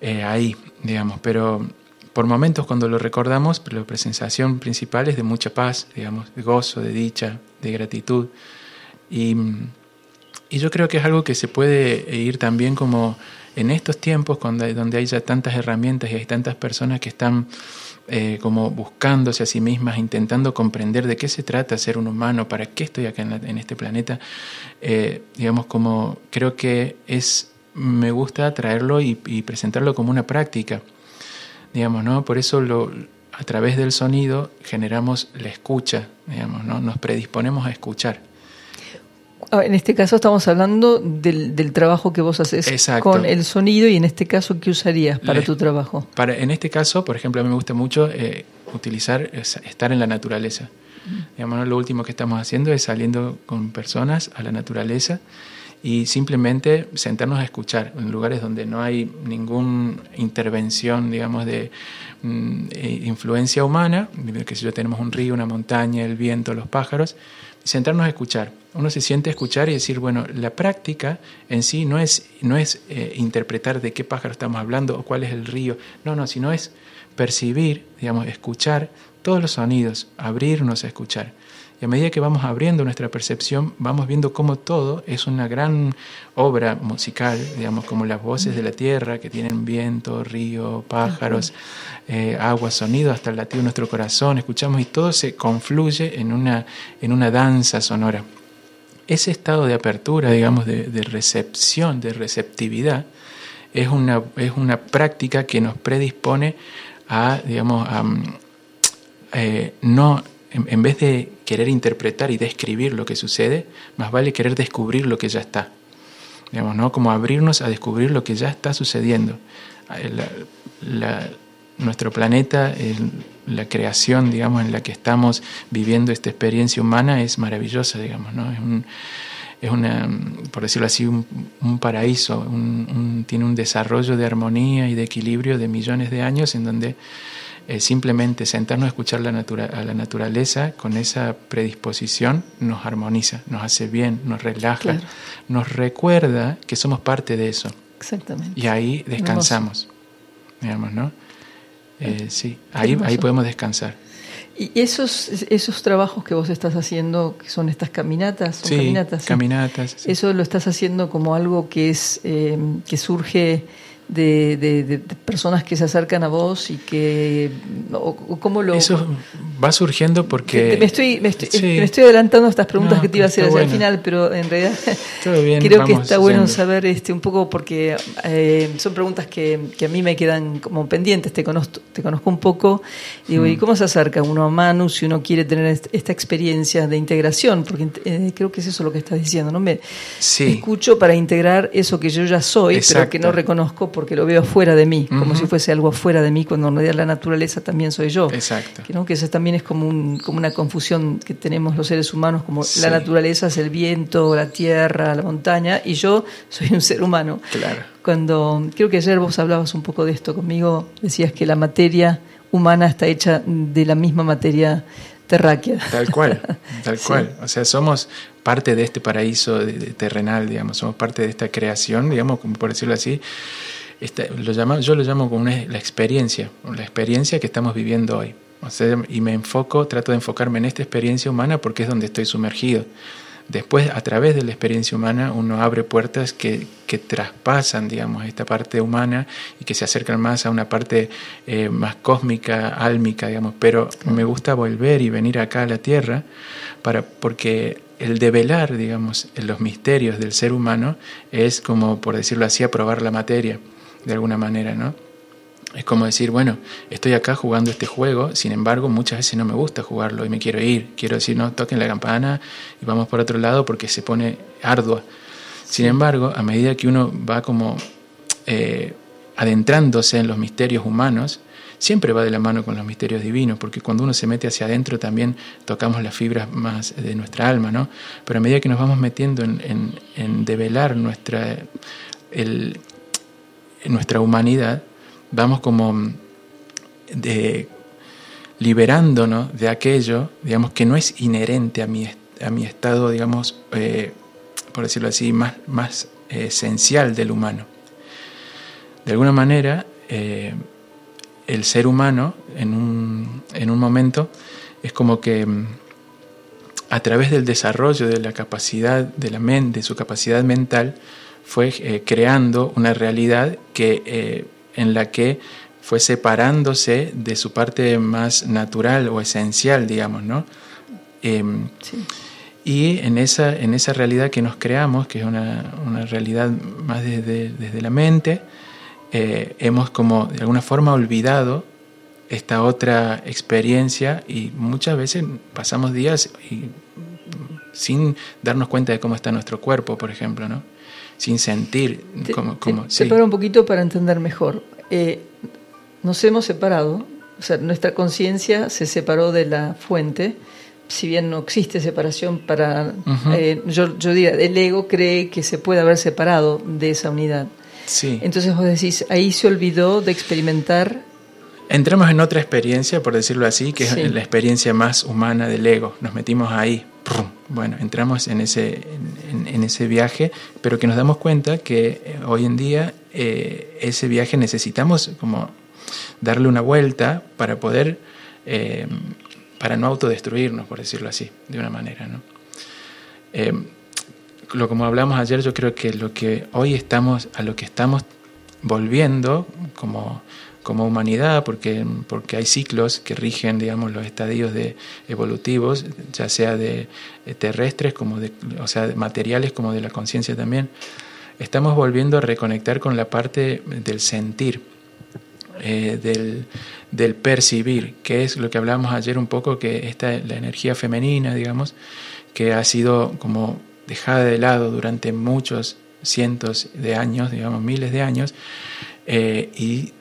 [0.00, 1.66] eh, ahí, digamos, pero
[2.12, 6.80] por momentos cuando lo recordamos, la sensación principal es de mucha paz, digamos, de gozo,
[6.80, 8.26] de dicha, de gratitud
[9.10, 9.36] y,
[10.50, 13.16] yo creo que es algo que se puede ir también como
[13.56, 17.46] en estos tiempos donde hay ya tantas herramientas y hay tantas personas que están
[18.14, 22.46] eh, como buscándose a sí mismas, intentando comprender de qué se trata ser un humano,
[22.46, 24.20] para qué estoy acá en, la, en este planeta,
[24.82, 30.82] eh, digamos como creo que es, me gusta traerlo y, y, presentarlo como una práctica,
[31.72, 32.22] digamos, ¿no?
[32.22, 32.92] Por eso lo,
[33.32, 36.82] a través del sonido generamos la escucha, digamos, ¿no?
[36.82, 38.20] Nos predisponemos a escuchar.
[39.54, 43.86] Ah, en este caso estamos hablando del, del trabajo que vos haces con el sonido
[43.86, 46.06] y en este caso, ¿qué usarías para tu trabajo?
[46.14, 49.98] Para, en este caso, por ejemplo, a mí me gusta mucho eh, utilizar, estar en
[49.98, 50.70] la naturaleza.
[51.36, 55.20] Digamos, lo último que estamos haciendo es saliendo con personas a la naturaleza
[55.82, 61.70] y simplemente sentarnos a escuchar en lugares donde no hay ninguna intervención, digamos, de
[62.22, 64.08] mm, eh, influencia humana,
[64.46, 67.16] que si yo tenemos un río, una montaña, el viento, los pájaros,
[67.64, 68.61] sentarnos a escuchar.
[68.74, 72.56] Uno se siente a escuchar y decir, bueno, la práctica en sí no es, no
[72.56, 76.26] es eh, interpretar de qué pájaro estamos hablando o cuál es el río, no, no,
[76.26, 76.72] sino es
[77.14, 78.88] percibir, digamos, escuchar
[79.20, 81.32] todos los sonidos, abrirnos a escuchar.
[81.82, 85.92] Y a medida que vamos abriendo nuestra percepción, vamos viendo cómo todo es una gran
[86.36, 91.52] obra musical, digamos, como las voces de la tierra que tienen viento, río, pájaros,
[92.06, 96.32] eh, agua, sonido, hasta el latido de nuestro corazón, escuchamos y todo se confluye en
[96.32, 96.64] una,
[97.00, 98.22] en una danza sonora.
[99.12, 103.04] Ese estado de apertura, digamos, de, recepción, de receptividad,
[103.74, 106.56] es una, es una práctica que nos predispone
[107.10, 108.04] a, digamos, a,
[109.34, 113.66] eh, no en, vez de querer interpretar y describir lo que sucede,
[113.98, 115.68] más vale querer descubrir lo que ya está.
[116.50, 116.90] Digamos, ¿no?
[116.90, 119.36] Como abrirnos a descubrir lo que ya está sucediendo.
[121.76, 122.74] nuestro planeta,
[123.46, 128.50] la creación, digamos, en la que estamos viviendo esta experiencia humana es maravillosa, digamos, ¿no?
[128.52, 128.84] Es un,
[129.60, 130.08] es una,
[130.50, 132.44] por decirlo así, un, paraíso,
[133.26, 136.96] tiene un desarrollo de armonía y de equilibrio de millones de años en donde
[137.68, 143.62] eh, simplemente sentarnos a escuchar la a la naturaleza con esa predisposición nos armoniza, nos
[143.62, 144.98] hace bien, nos relaja,
[145.46, 147.70] nos recuerda que somos parte de eso.
[147.98, 148.60] Exactamente.
[148.60, 149.88] Y ahí descansamos,
[150.60, 151.12] digamos, ¿no?
[152.02, 153.94] Eh, sí, ahí, ahí podemos descansar.
[154.58, 158.60] ¿Y esos, esos trabajos que vos estás haciendo, que son estas caminatas?
[158.62, 160.06] sí, caminatas, caminatas.
[160.06, 163.64] ¿Eso lo estás haciendo como algo que, es, eh, que surge
[164.08, 167.50] de, de, personas que se acercan a vos y que...
[168.40, 168.74] ¿Cómo lo...?
[168.74, 169.06] Eso
[169.62, 170.76] va surgiendo porque...
[170.78, 173.70] Me estoy, me estoy, adelantando a estas preguntas que te iba a hacer hacia el
[173.70, 174.72] final, pero en realidad
[175.22, 179.88] creo que está bueno saber este un poco porque eh, son preguntas que, que, a
[179.88, 182.82] mí me quedan como pendientes, te conozco, te conozco un poco.
[183.28, 183.60] Digo, ¿y mm.
[183.60, 187.64] cómo se acerca uno a Manu si uno quiere tener esta experiencia de integración?
[187.64, 189.60] Porque eh, creo que es eso lo que estás diciendo, ¿no?
[189.60, 189.80] Me,
[190.18, 194.42] escucho para integrar eso que yo ya soy, pero que no reconozco porque lo veo
[194.42, 197.60] fuera de mí, como si fuese algo fuera de mí, cuando en realidad la naturaleza
[197.60, 198.28] también soy yo.
[198.32, 198.82] Exacto.
[198.82, 199.04] Que, ¿no?
[199.04, 202.62] que eso también es como, un, como una confusión que tenemos los seres humanos, como
[202.80, 207.40] la naturaleza es el viento, la tierra, la montaña, y yo soy un ser humano.
[207.52, 207.82] Claro.
[208.02, 212.20] Cuando, creo que ayer vos hablabas un poco de esto conmigo, decías que la materia
[212.50, 214.84] humana está hecha de la misma materia
[215.26, 215.78] terráquea.
[215.90, 216.40] Tal cual,
[216.84, 217.34] tal cual.
[217.42, 218.08] O sea, somos
[218.42, 219.60] parte de este paraíso
[219.96, 223.20] terrenal, digamos, somos parte de esta creación, digamos, como por decirlo así,
[224.36, 228.34] lo llama, yo lo llamo como la experiencia, la experiencia que estamos viviendo hoy.
[228.62, 232.06] O sea, y me enfoco, trato de enfocarme en esta experiencia humana porque es donde
[232.06, 232.84] estoy sumergido.
[233.48, 238.44] Después, a través de la experiencia humana, uno abre puertas que, que traspasan, digamos, esta
[238.46, 239.26] parte humana
[239.60, 241.10] y que se acercan más a una parte
[241.46, 243.54] eh, más cósmica, álmica, digamos.
[243.58, 246.22] Pero me gusta volver y venir acá a la Tierra
[246.82, 250.96] para, porque el develar, digamos, los misterios del ser humano
[251.32, 253.58] es como, por decirlo así, aprobar la materia
[254.04, 254.94] de alguna manera, ¿no?
[255.74, 256.58] Es como decir, bueno,
[256.90, 260.38] estoy acá jugando este juego, sin embargo, muchas veces no me gusta jugarlo y me
[260.38, 260.90] quiero ir.
[260.96, 262.40] Quiero decir, no, toquen la campana
[262.80, 265.02] y vamos por otro lado porque se pone ardua.
[265.64, 267.78] Sin embargo, a medida que uno va como
[268.46, 268.92] eh,
[269.36, 271.40] adentrándose en los misterios humanos,
[271.78, 274.66] siempre va de la mano con los misterios divinos, porque cuando uno se mete hacia
[274.66, 277.88] adentro también tocamos las fibras más de nuestra alma, ¿no?
[278.26, 281.58] Pero a medida que nos vamos metiendo en, en, en develar nuestra,
[282.30, 282.78] el,
[283.86, 284.82] nuestra humanidad,
[285.30, 286.12] vamos como
[287.12, 287.68] de,
[288.58, 292.08] liberándonos de aquello, digamos, que no es inherente a mi,
[292.40, 294.12] a mi estado, digamos, eh,
[294.72, 297.66] por decirlo así, más, más esencial del humano.
[299.04, 300.54] De alguna manera, eh,
[301.46, 304.30] el ser humano en un, en un momento
[304.82, 305.66] es como que mm,
[306.90, 310.94] a través del desarrollo de la capacidad de la mente, de su capacidad mental,
[311.44, 315.40] fue eh, creando una realidad que, eh, en la que
[315.80, 320.44] fue separándose de su parte más natural o esencial, digamos, ¿no?
[321.22, 321.68] Em,
[322.64, 327.02] y en esa, en esa realidad que nos creamos, que es una, una realidad más
[327.02, 328.42] desde, desde la mente,
[329.10, 331.64] eh, hemos como de alguna forma olvidado
[332.28, 336.30] esta otra experiencia y muchas veces pasamos días
[337.72, 340.62] sin darnos cuenta de cómo está nuestro cuerpo, por ejemplo, ¿no?
[341.22, 342.04] Sin sentir
[342.34, 342.58] cómo...
[342.58, 342.84] cómo
[343.24, 344.64] un poquito para entender mejor.
[344.90, 345.20] Eh,
[346.02, 347.06] nos hemos separado,
[347.38, 350.34] o sea, nuestra conciencia se separó de la fuente,
[350.88, 352.92] si bien no existe separación para...
[353.34, 357.46] Eh, yo, yo diría, el ego cree que se puede haber separado de esa unidad.
[357.86, 358.18] Sí.
[358.20, 361.04] Entonces vos decís, ahí se olvidó de experimentar
[361.68, 365.94] Entramos en otra experiencia, por decirlo así, que es la experiencia más humana del ego.
[366.00, 366.84] Nos metimos ahí.
[367.54, 368.80] Bueno, entramos en ese,
[369.30, 370.32] en, ese viaje,
[370.62, 375.50] pero que nos damos cuenta que eh, hoy en día eh, ese viaje necesitamos como
[376.22, 377.98] darle una vuelta para poder,
[378.46, 378.86] eh,
[379.58, 382.08] para no autodestruirnos, por decirlo así, de una manera.
[382.08, 382.22] ¿no?
[384.54, 388.02] lo como hablamos ayer, yo creo que lo que hoy estamos, a lo que estamos
[388.62, 390.22] volviendo como
[390.62, 394.76] como humanidad, porque, porque hay ciclos que rigen, digamos, los estadios de
[395.08, 396.88] evolutivos, ya sea de
[397.26, 400.68] eh, terrestres como de, o sea, de materiales como de la conciencia también.
[401.38, 404.62] Estamos volviendo a reconectar con la parte del sentir,
[405.60, 406.46] eh, del,
[406.90, 411.34] del, percibir, que es lo que hablamos ayer un poco, que esta la energía femenina,
[411.34, 411.74] digamos,
[412.34, 418.02] que ha sido como dejada de lado durante muchos cientos de años, digamos miles de
[418.02, 418.34] años,
[419.06, 419.92] eh, y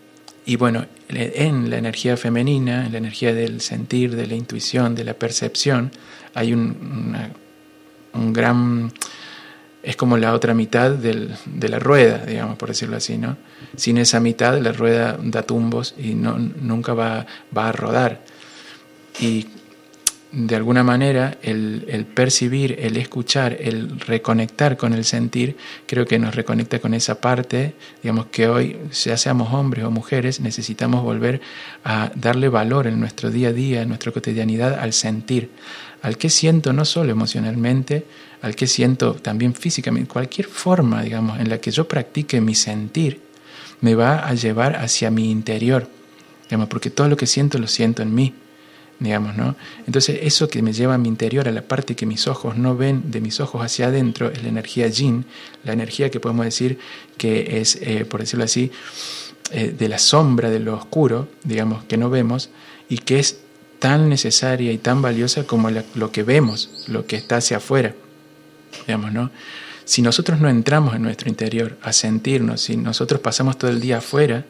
[0.52, 5.06] y bueno, en la energía femenina, en la energía del sentir, de la intuición, de
[5.06, 5.94] la percepción,
[6.34, 7.16] hay un,
[8.14, 8.92] un gran...
[9.82, 13.38] Es como la otra mitad del, de la rueda, digamos, por decirlo así, ¿no?
[13.78, 17.26] Sin esa mitad, la rueda da tumbos y no, nunca va,
[17.58, 18.20] va a rodar.
[19.22, 19.48] Y
[20.32, 26.36] de alguna manera el, percibir, el escuchar, el reconectar con el sentir, creo que nos
[26.36, 31.42] reconecta con esa parte, digamos que hoy, ya seamos hombres o mujeres, necesitamos volver
[31.84, 35.50] a darle valor en nuestro día a día, en nuestra cotidianidad, al sentir,
[36.02, 38.06] al que siento no solo emocionalmente,
[38.42, 43.20] al que siento también físicamente, cualquier forma, digamos, en la que yo practique mi sentir,
[43.82, 45.90] me va a llevar hacia mi interior,
[46.50, 48.34] digamos, porque todo lo que siento lo siento en mí
[49.02, 49.56] digamos, ¿no?
[49.88, 52.78] Entonces eso que me lleva a mi interior, a la parte que mis ojos no
[52.78, 55.26] ven, de mis ojos hacia adentro, es la energía yin,
[55.64, 56.78] la energía que podemos decir
[57.18, 58.72] que es, eh, por decirlo así,
[59.52, 62.52] eh, de la sombra, de lo oscuro, digamos, que no vemos,
[62.90, 63.40] y que es
[63.80, 67.96] tan necesaria y tan valiosa como lo que vemos, lo que está hacia afuera,
[68.86, 69.32] digamos, ¿no?
[69.84, 73.98] Si nosotros no entramos en nuestro interior a sentirnos, si nosotros pasamos todo el día
[73.98, 74.46] afuera,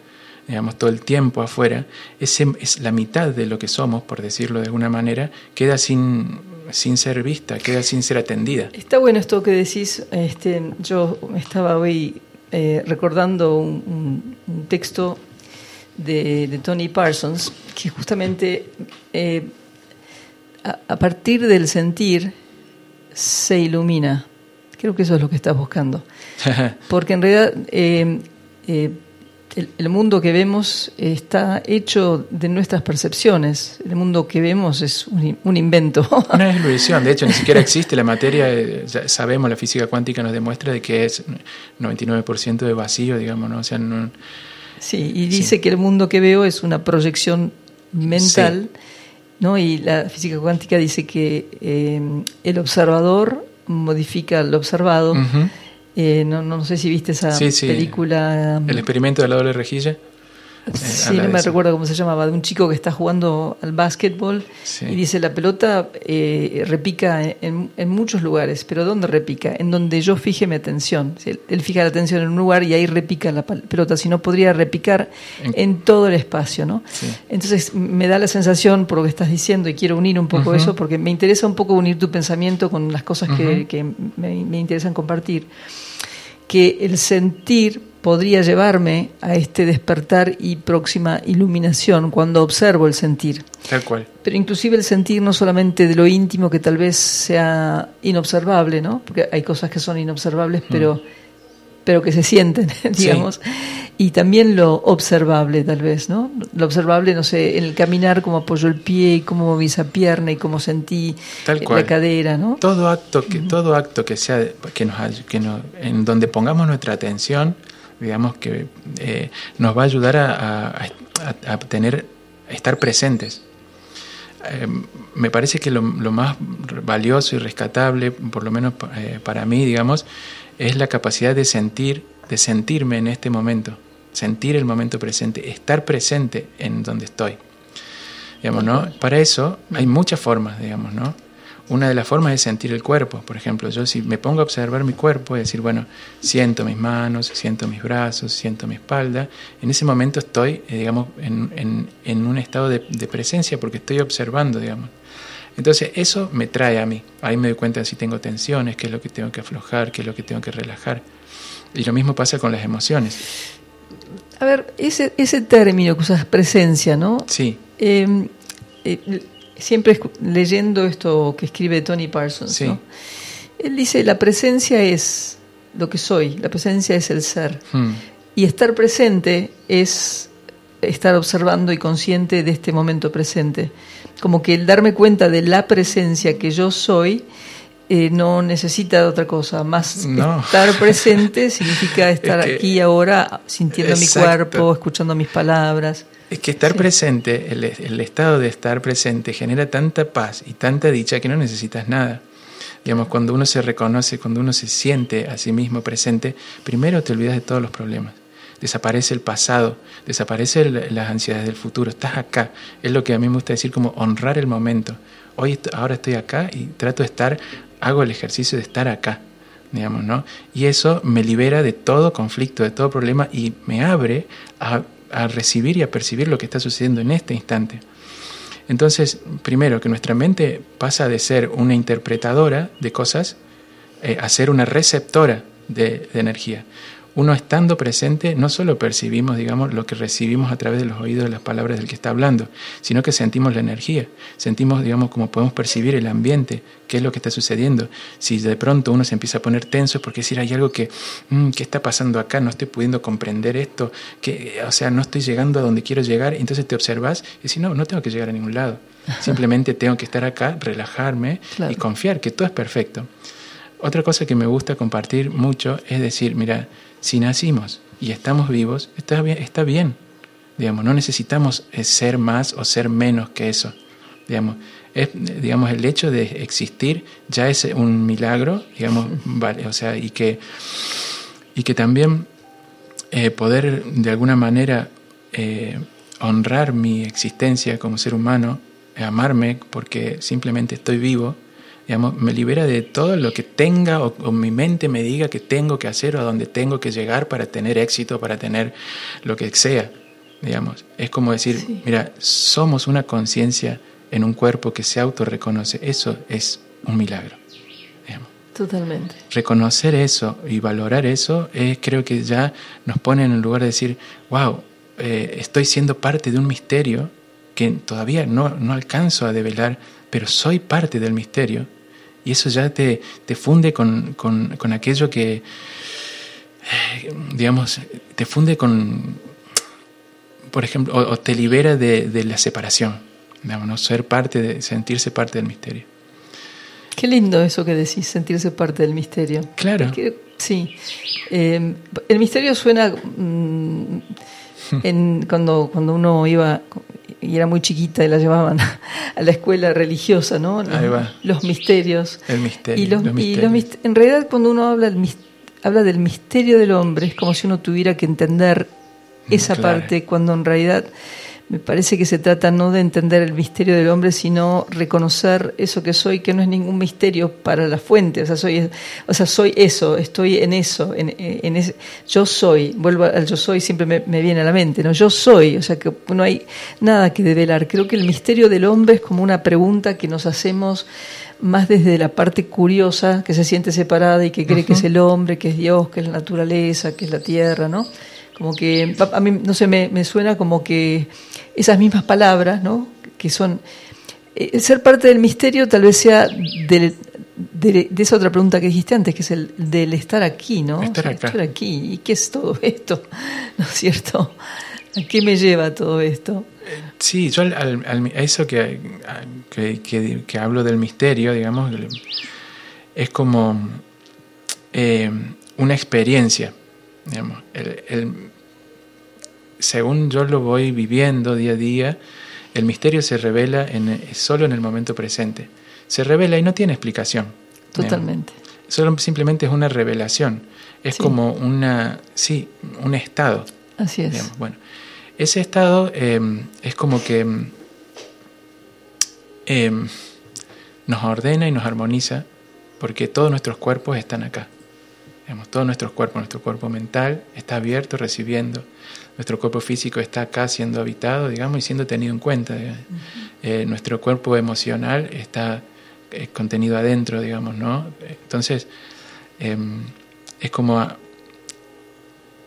[0.51, 1.85] digamos, todo el tiempo afuera,
[2.19, 6.41] ese es la mitad de lo que somos, por decirlo de alguna manera, queda sin,
[6.71, 8.69] sin ser vista, queda sin ser atendida.
[8.73, 10.05] Está bueno esto que decís.
[10.11, 12.21] Este, yo estaba hoy
[12.51, 14.35] eh, recordando un,
[14.67, 15.17] texto
[15.95, 18.71] de, Tony Parsons que justamente
[19.13, 19.47] eh,
[20.63, 22.33] a, partir del sentir
[23.13, 24.25] se ilumina.
[24.77, 26.03] Creo que eso es lo que estás buscando.
[26.89, 28.19] Porque en realidad eh,
[29.55, 33.79] el, mundo que vemos está hecho de nuestras percepciones.
[33.85, 36.07] El mundo que vemos es un, invento.
[36.33, 38.49] Una ilusión, de hecho, ni siquiera existe la materia.
[38.49, 41.23] Eh, ya sabemos, la física cuántica nos demuestra de que es
[41.79, 43.57] 99% de vacío, digamos, ¿no?
[43.59, 43.79] O sea,
[44.79, 47.51] sí, y dice que el mundo que veo es una proyección
[47.91, 48.69] mental,
[49.39, 49.57] ¿no?
[49.57, 52.01] Y la física cuántica dice que eh,
[52.43, 55.13] el observador modifica al observado.
[55.95, 58.61] Eh, no, no, sé si viste esa película.
[58.65, 59.97] El experimento de la doble rejilla.
[60.73, 64.43] Sí, no me recuerdo cómo se llamaba, de un chico que está jugando al básquetbol
[64.81, 69.53] y dice la pelota eh, repica en, en, muchos lugares, pero ¿dónde repica?
[69.57, 71.15] En donde yo fije mi atención.
[71.25, 74.53] Él fija la atención en un lugar y ahí repica la pelota, si no podría
[74.53, 75.09] repicar
[75.41, 76.65] en, todo el espacio.
[76.67, 76.83] ¿no?
[77.27, 80.53] Entonces me da la sensación, por lo que estás diciendo, y quiero unir un poco
[80.53, 84.45] eso, porque me interesa un poco unir tu pensamiento con las cosas que, que me,
[84.45, 85.47] me interesan compartir,
[86.47, 93.43] que el sentir podría llevarme a este despertar y próxima iluminación cuando observo el sentir.
[93.69, 94.07] Tal cual.
[94.23, 99.01] Pero inclusive el sentir no solamente de lo íntimo que tal vez sea inobservable, ¿no?
[99.05, 101.01] Porque hay cosas que son inobservables, pero, mm.
[101.83, 103.39] pero que se sienten, digamos.
[103.99, 106.31] Y también lo observable, tal vez, ¿no?
[106.55, 109.83] Lo observable, no sé, en el caminar, cómo apoyo el pie, y cómo moví esa
[109.83, 112.57] pierna y cómo sentí la cadera, ¿no?
[112.59, 114.43] Todo acto que, todo acto que sea,
[114.73, 114.95] que nos,
[115.29, 117.55] que nos, en donde pongamos nuestra atención,
[118.01, 118.65] digamos que
[118.97, 119.29] eh,
[119.59, 120.89] nos va a ayudar a,
[121.69, 122.05] tener,
[122.49, 123.43] estar presentes.
[124.49, 124.67] Eh,
[125.13, 126.35] me parece que lo, más
[126.83, 130.05] valioso y rescatable, por lo menos eh, para mí, digamos,
[130.57, 133.77] es la capacidad de sentir, de sentirme en este momento,
[134.11, 137.37] sentir el momento presente, estar presente en donde estoy.
[138.41, 138.91] Digamos, ¿no?
[138.99, 141.13] Para eso hay muchas formas, digamos, ¿no?
[141.71, 143.21] Una de las formas es sentir el cuerpo.
[143.21, 145.85] Por ejemplo, yo si me pongo a observar mi cuerpo y decir, bueno,
[146.19, 149.29] siento mis manos, siento mis brazos, siento mi espalda,
[149.61, 154.01] en ese momento estoy, eh, digamos, en, en, un estado de, de, presencia porque estoy
[154.01, 154.89] observando, digamos.
[155.55, 157.03] Entonces eso me trae a mí.
[157.21, 159.93] Ahí me doy cuenta de si tengo tensiones, qué es lo que tengo que aflojar,
[159.93, 161.01] qué es lo que tengo que relajar.
[161.73, 163.17] Y lo mismo pasa con las emociones.
[164.41, 167.25] A ver, ese, ese término que usas, presencia, ¿no?
[167.29, 167.57] Sí.
[167.79, 168.27] Eh,
[168.83, 169.23] eh,
[169.61, 175.37] siempre leyendo esto que escribe Tony Parsons, él dice, la presencia es
[175.77, 177.59] lo que soy, la presencia es el ser.
[177.71, 177.93] Hmm.
[178.35, 180.29] Y estar presente es
[180.81, 183.71] estar observando y consciente de este momento presente.
[184.19, 187.25] Como que el darme cuenta de la presencia que yo soy
[187.89, 189.63] eh, no necesita de otra cosa.
[189.63, 196.05] Más estar presente significa estar aquí ahora sintiendo mi cuerpo, escuchando mis palabras.
[196.31, 201.19] Es que estar presente, el, estado de estar presente genera tanta paz y tanta dicha
[201.19, 202.21] que no necesitas nada.
[202.85, 207.11] Digamos, cuando uno se reconoce, cuando uno se siente a sí mismo presente, primero te
[207.11, 208.13] olvidas de todos los problemas.
[208.61, 209.75] Desaparece el pasado,
[210.07, 211.89] desaparecen las ansiedades del futuro.
[211.89, 212.51] Estás acá.
[212.81, 214.95] Es lo que a mí me gusta decir como honrar el momento.
[215.35, 217.41] Hoy, ahora estoy acá y trato de estar,
[217.81, 219.19] hago el ejercicio de estar acá
[219.73, 220.25] digamos, ¿no?
[220.53, 224.27] Y eso me libera de todo conflicto, de todo problema y me abre
[224.59, 224.81] a
[225.11, 227.79] a recibir y a percibir lo que está sucediendo en este instante.
[228.67, 233.35] Entonces, primero, que nuestra mente pasa de ser una interpretadora de cosas
[234.01, 236.65] eh, a ser una receptora de energía
[237.15, 241.25] uno estando presente, no solo percibimos, digamos, lo que recibimos a través de los oídos
[241.25, 242.47] de las palabras del que está hablando,
[242.81, 244.07] sino que sentimos la energía,
[244.37, 247.89] sentimos, digamos, cómo podemos percibir el ambiente, qué es lo que está sucediendo.
[248.17, 250.89] Si de pronto uno se empieza a poner tenso es porque decir, hay algo que,
[251.29, 252.39] mm, ¿qué está pasando acá?
[252.39, 253.91] No estoy pudiendo comprender esto,
[254.21, 257.57] que, o sea, no estoy llegando a donde quiero llegar, entonces te observas y dices,
[257.57, 258.79] no, no tengo que llegar a ningún lado,
[259.19, 263.05] simplemente tengo que estar acá, relajarme y confiar que todo es perfecto.
[263.81, 266.67] Otra cosa que me gusta compartir mucho es decir, mira,
[266.99, 269.95] si nacimos y estamos vivos, está bien, está bien.
[270.57, 273.73] Digamos, no necesitamos eh, ser más o ser menos que eso.
[274.27, 274.57] Digamos,
[274.93, 280.11] es, digamos, el hecho de existir ya es un milagro, digamos, vale, o sea, y
[280.11, 280.39] que,
[281.55, 282.27] y que también
[283.09, 284.89] eh, poder de alguna manera
[285.33, 285.79] eh,
[286.19, 288.59] honrar mi existencia como ser humano,
[288.95, 291.35] amarme porque simplemente estoy vivo,
[291.87, 295.87] me libera de todo lo que tenga o, mi mente me diga que tengo que
[295.87, 298.73] hacer o a dónde tengo que llegar para tener éxito, para tener
[299.23, 299.91] lo que sea.
[300.41, 300.85] Digamos.
[300.97, 303.79] Es como decir, mira, somos una conciencia
[304.09, 305.79] en un cuerpo que se autorreconoce.
[305.83, 307.41] Eso es un milagro.
[308.53, 309.15] Totalmente.
[309.31, 312.53] Reconocer eso y valorar eso es, creo que ya
[312.85, 313.97] nos pone en el lugar de decir,
[314.29, 314.61] wow,
[314.97, 317.09] eh, estoy siendo parte de un misterio
[317.55, 319.79] que todavía no, no alcanzo a develar,
[320.11, 321.65] pero soy parte del misterio
[322.23, 325.41] y eso ya te, te funde con, con, con, aquello que, eh,
[327.33, 327.79] digamos,
[328.13, 329.15] te funde con,
[330.51, 332.99] por ejemplo, o, te libera de, de, la separación,
[333.41, 333.77] digamos, ¿no?
[333.77, 335.85] ser parte, de, sentirse parte del misterio.
[336.95, 339.41] Qué lindo eso que decís, sentirse parte del misterio.
[339.55, 339.91] Claro.
[340.37, 340.75] sí.
[341.31, 341.73] Eh,
[342.07, 344.01] el misterio suena mm,
[344.83, 346.61] en, cuando, cuando uno iba
[347.21, 348.59] y era muy chiquita y la llevaban
[349.15, 350.63] a la escuela religiosa, ¿no?
[351.23, 352.19] Los, misterios.
[352.27, 352.83] El misterio.
[352.83, 353.03] Y, los,
[353.83, 354.91] en realidad cuando uno habla,
[355.63, 358.67] habla del misterio del hombre es como si uno tuviera que entender
[359.29, 360.85] esa parte cuando en realidad
[361.49, 365.83] me parece que se trata no de entender el misterio del hombre, sino reconocer eso
[365.83, 368.21] que soy, que no es ningún misterio para la fuente.
[368.21, 368.69] O sea, soy,
[369.05, 371.75] o sea, soy eso, estoy en eso, en, en ese,
[372.07, 372.73] yo soy.
[372.77, 374.93] Vuelvo al yo soy, siempre me, me, viene a la mente, ¿no?
[374.93, 376.45] Yo soy, o sea, que no hay
[376.79, 377.67] nada que develar.
[377.67, 380.85] Creo que el misterio del hombre es como una pregunta que nos hacemos
[381.41, 384.97] más desde la parte curiosa, que se siente separada y que cree que es el
[384.97, 387.85] hombre, que es Dios, que es la naturaleza, que es la tierra, ¿no?
[388.37, 391.07] Como que a mí, no sé, me, me suena como que
[391.55, 392.87] esas mismas palabras, ¿no?
[393.17, 393.59] Que son.
[394.35, 396.95] El eh, ser parte del misterio tal vez sea de,
[397.97, 400.81] esa otra pregunta que dijiste antes, que es el del estar aquí, ¿no?
[400.81, 401.93] Estar, aquí.
[401.93, 403.03] ¿Y qué es todo esto?
[403.57, 404.35] ¿No es cierto?
[404.95, 406.45] ¿A qué me lleva todo esto?
[406.99, 408.79] Sí, yo al, a eso que,
[409.49, 411.71] que, que, hablo del misterio, digamos,
[412.95, 413.69] es como
[414.71, 415.11] eh,
[415.57, 416.53] una experiencia.
[417.05, 418.30] Digamos, el,
[419.61, 421.97] según yo lo voy viviendo día a día,
[422.53, 425.49] el misterio se revela en, solo en el momento presente.
[425.87, 427.27] Se revela y no tiene explicación.
[427.71, 428.33] Totalmente.
[428.67, 430.43] Solo simplemente es una revelación.
[430.83, 432.49] Es como una, sí,
[432.83, 433.45] un estado.
[433.77, 434.37] Así es.
[434.37, 434.55] Bueno,
[435.17, 437.49] ese estado em, es como que em,
[439.45, 439.87] em,
[440.87, 442.25] nos ordena y nos armoniza
[442.79, 444.47] porque todos nuestros cuerpos están acá.
[445.25, 448.63] Digamos, todos nuestros cuerpos, nuestro cuerpo mental está abierto, recibiendo.
[449.21, 452.57] Nuestro cuerpo físico está acá siendo habitado, digamos, y siendo tenido en cuenta.
[453.43, 455.61] Eh, nuestro cuerpo emocional está
[456.09, 457.85] eh, contenido adentro, digamos, ¿no?
[458.01, 458.65] Entonces,
[459.37, 459.83] em,
[460.39, 460.87] es como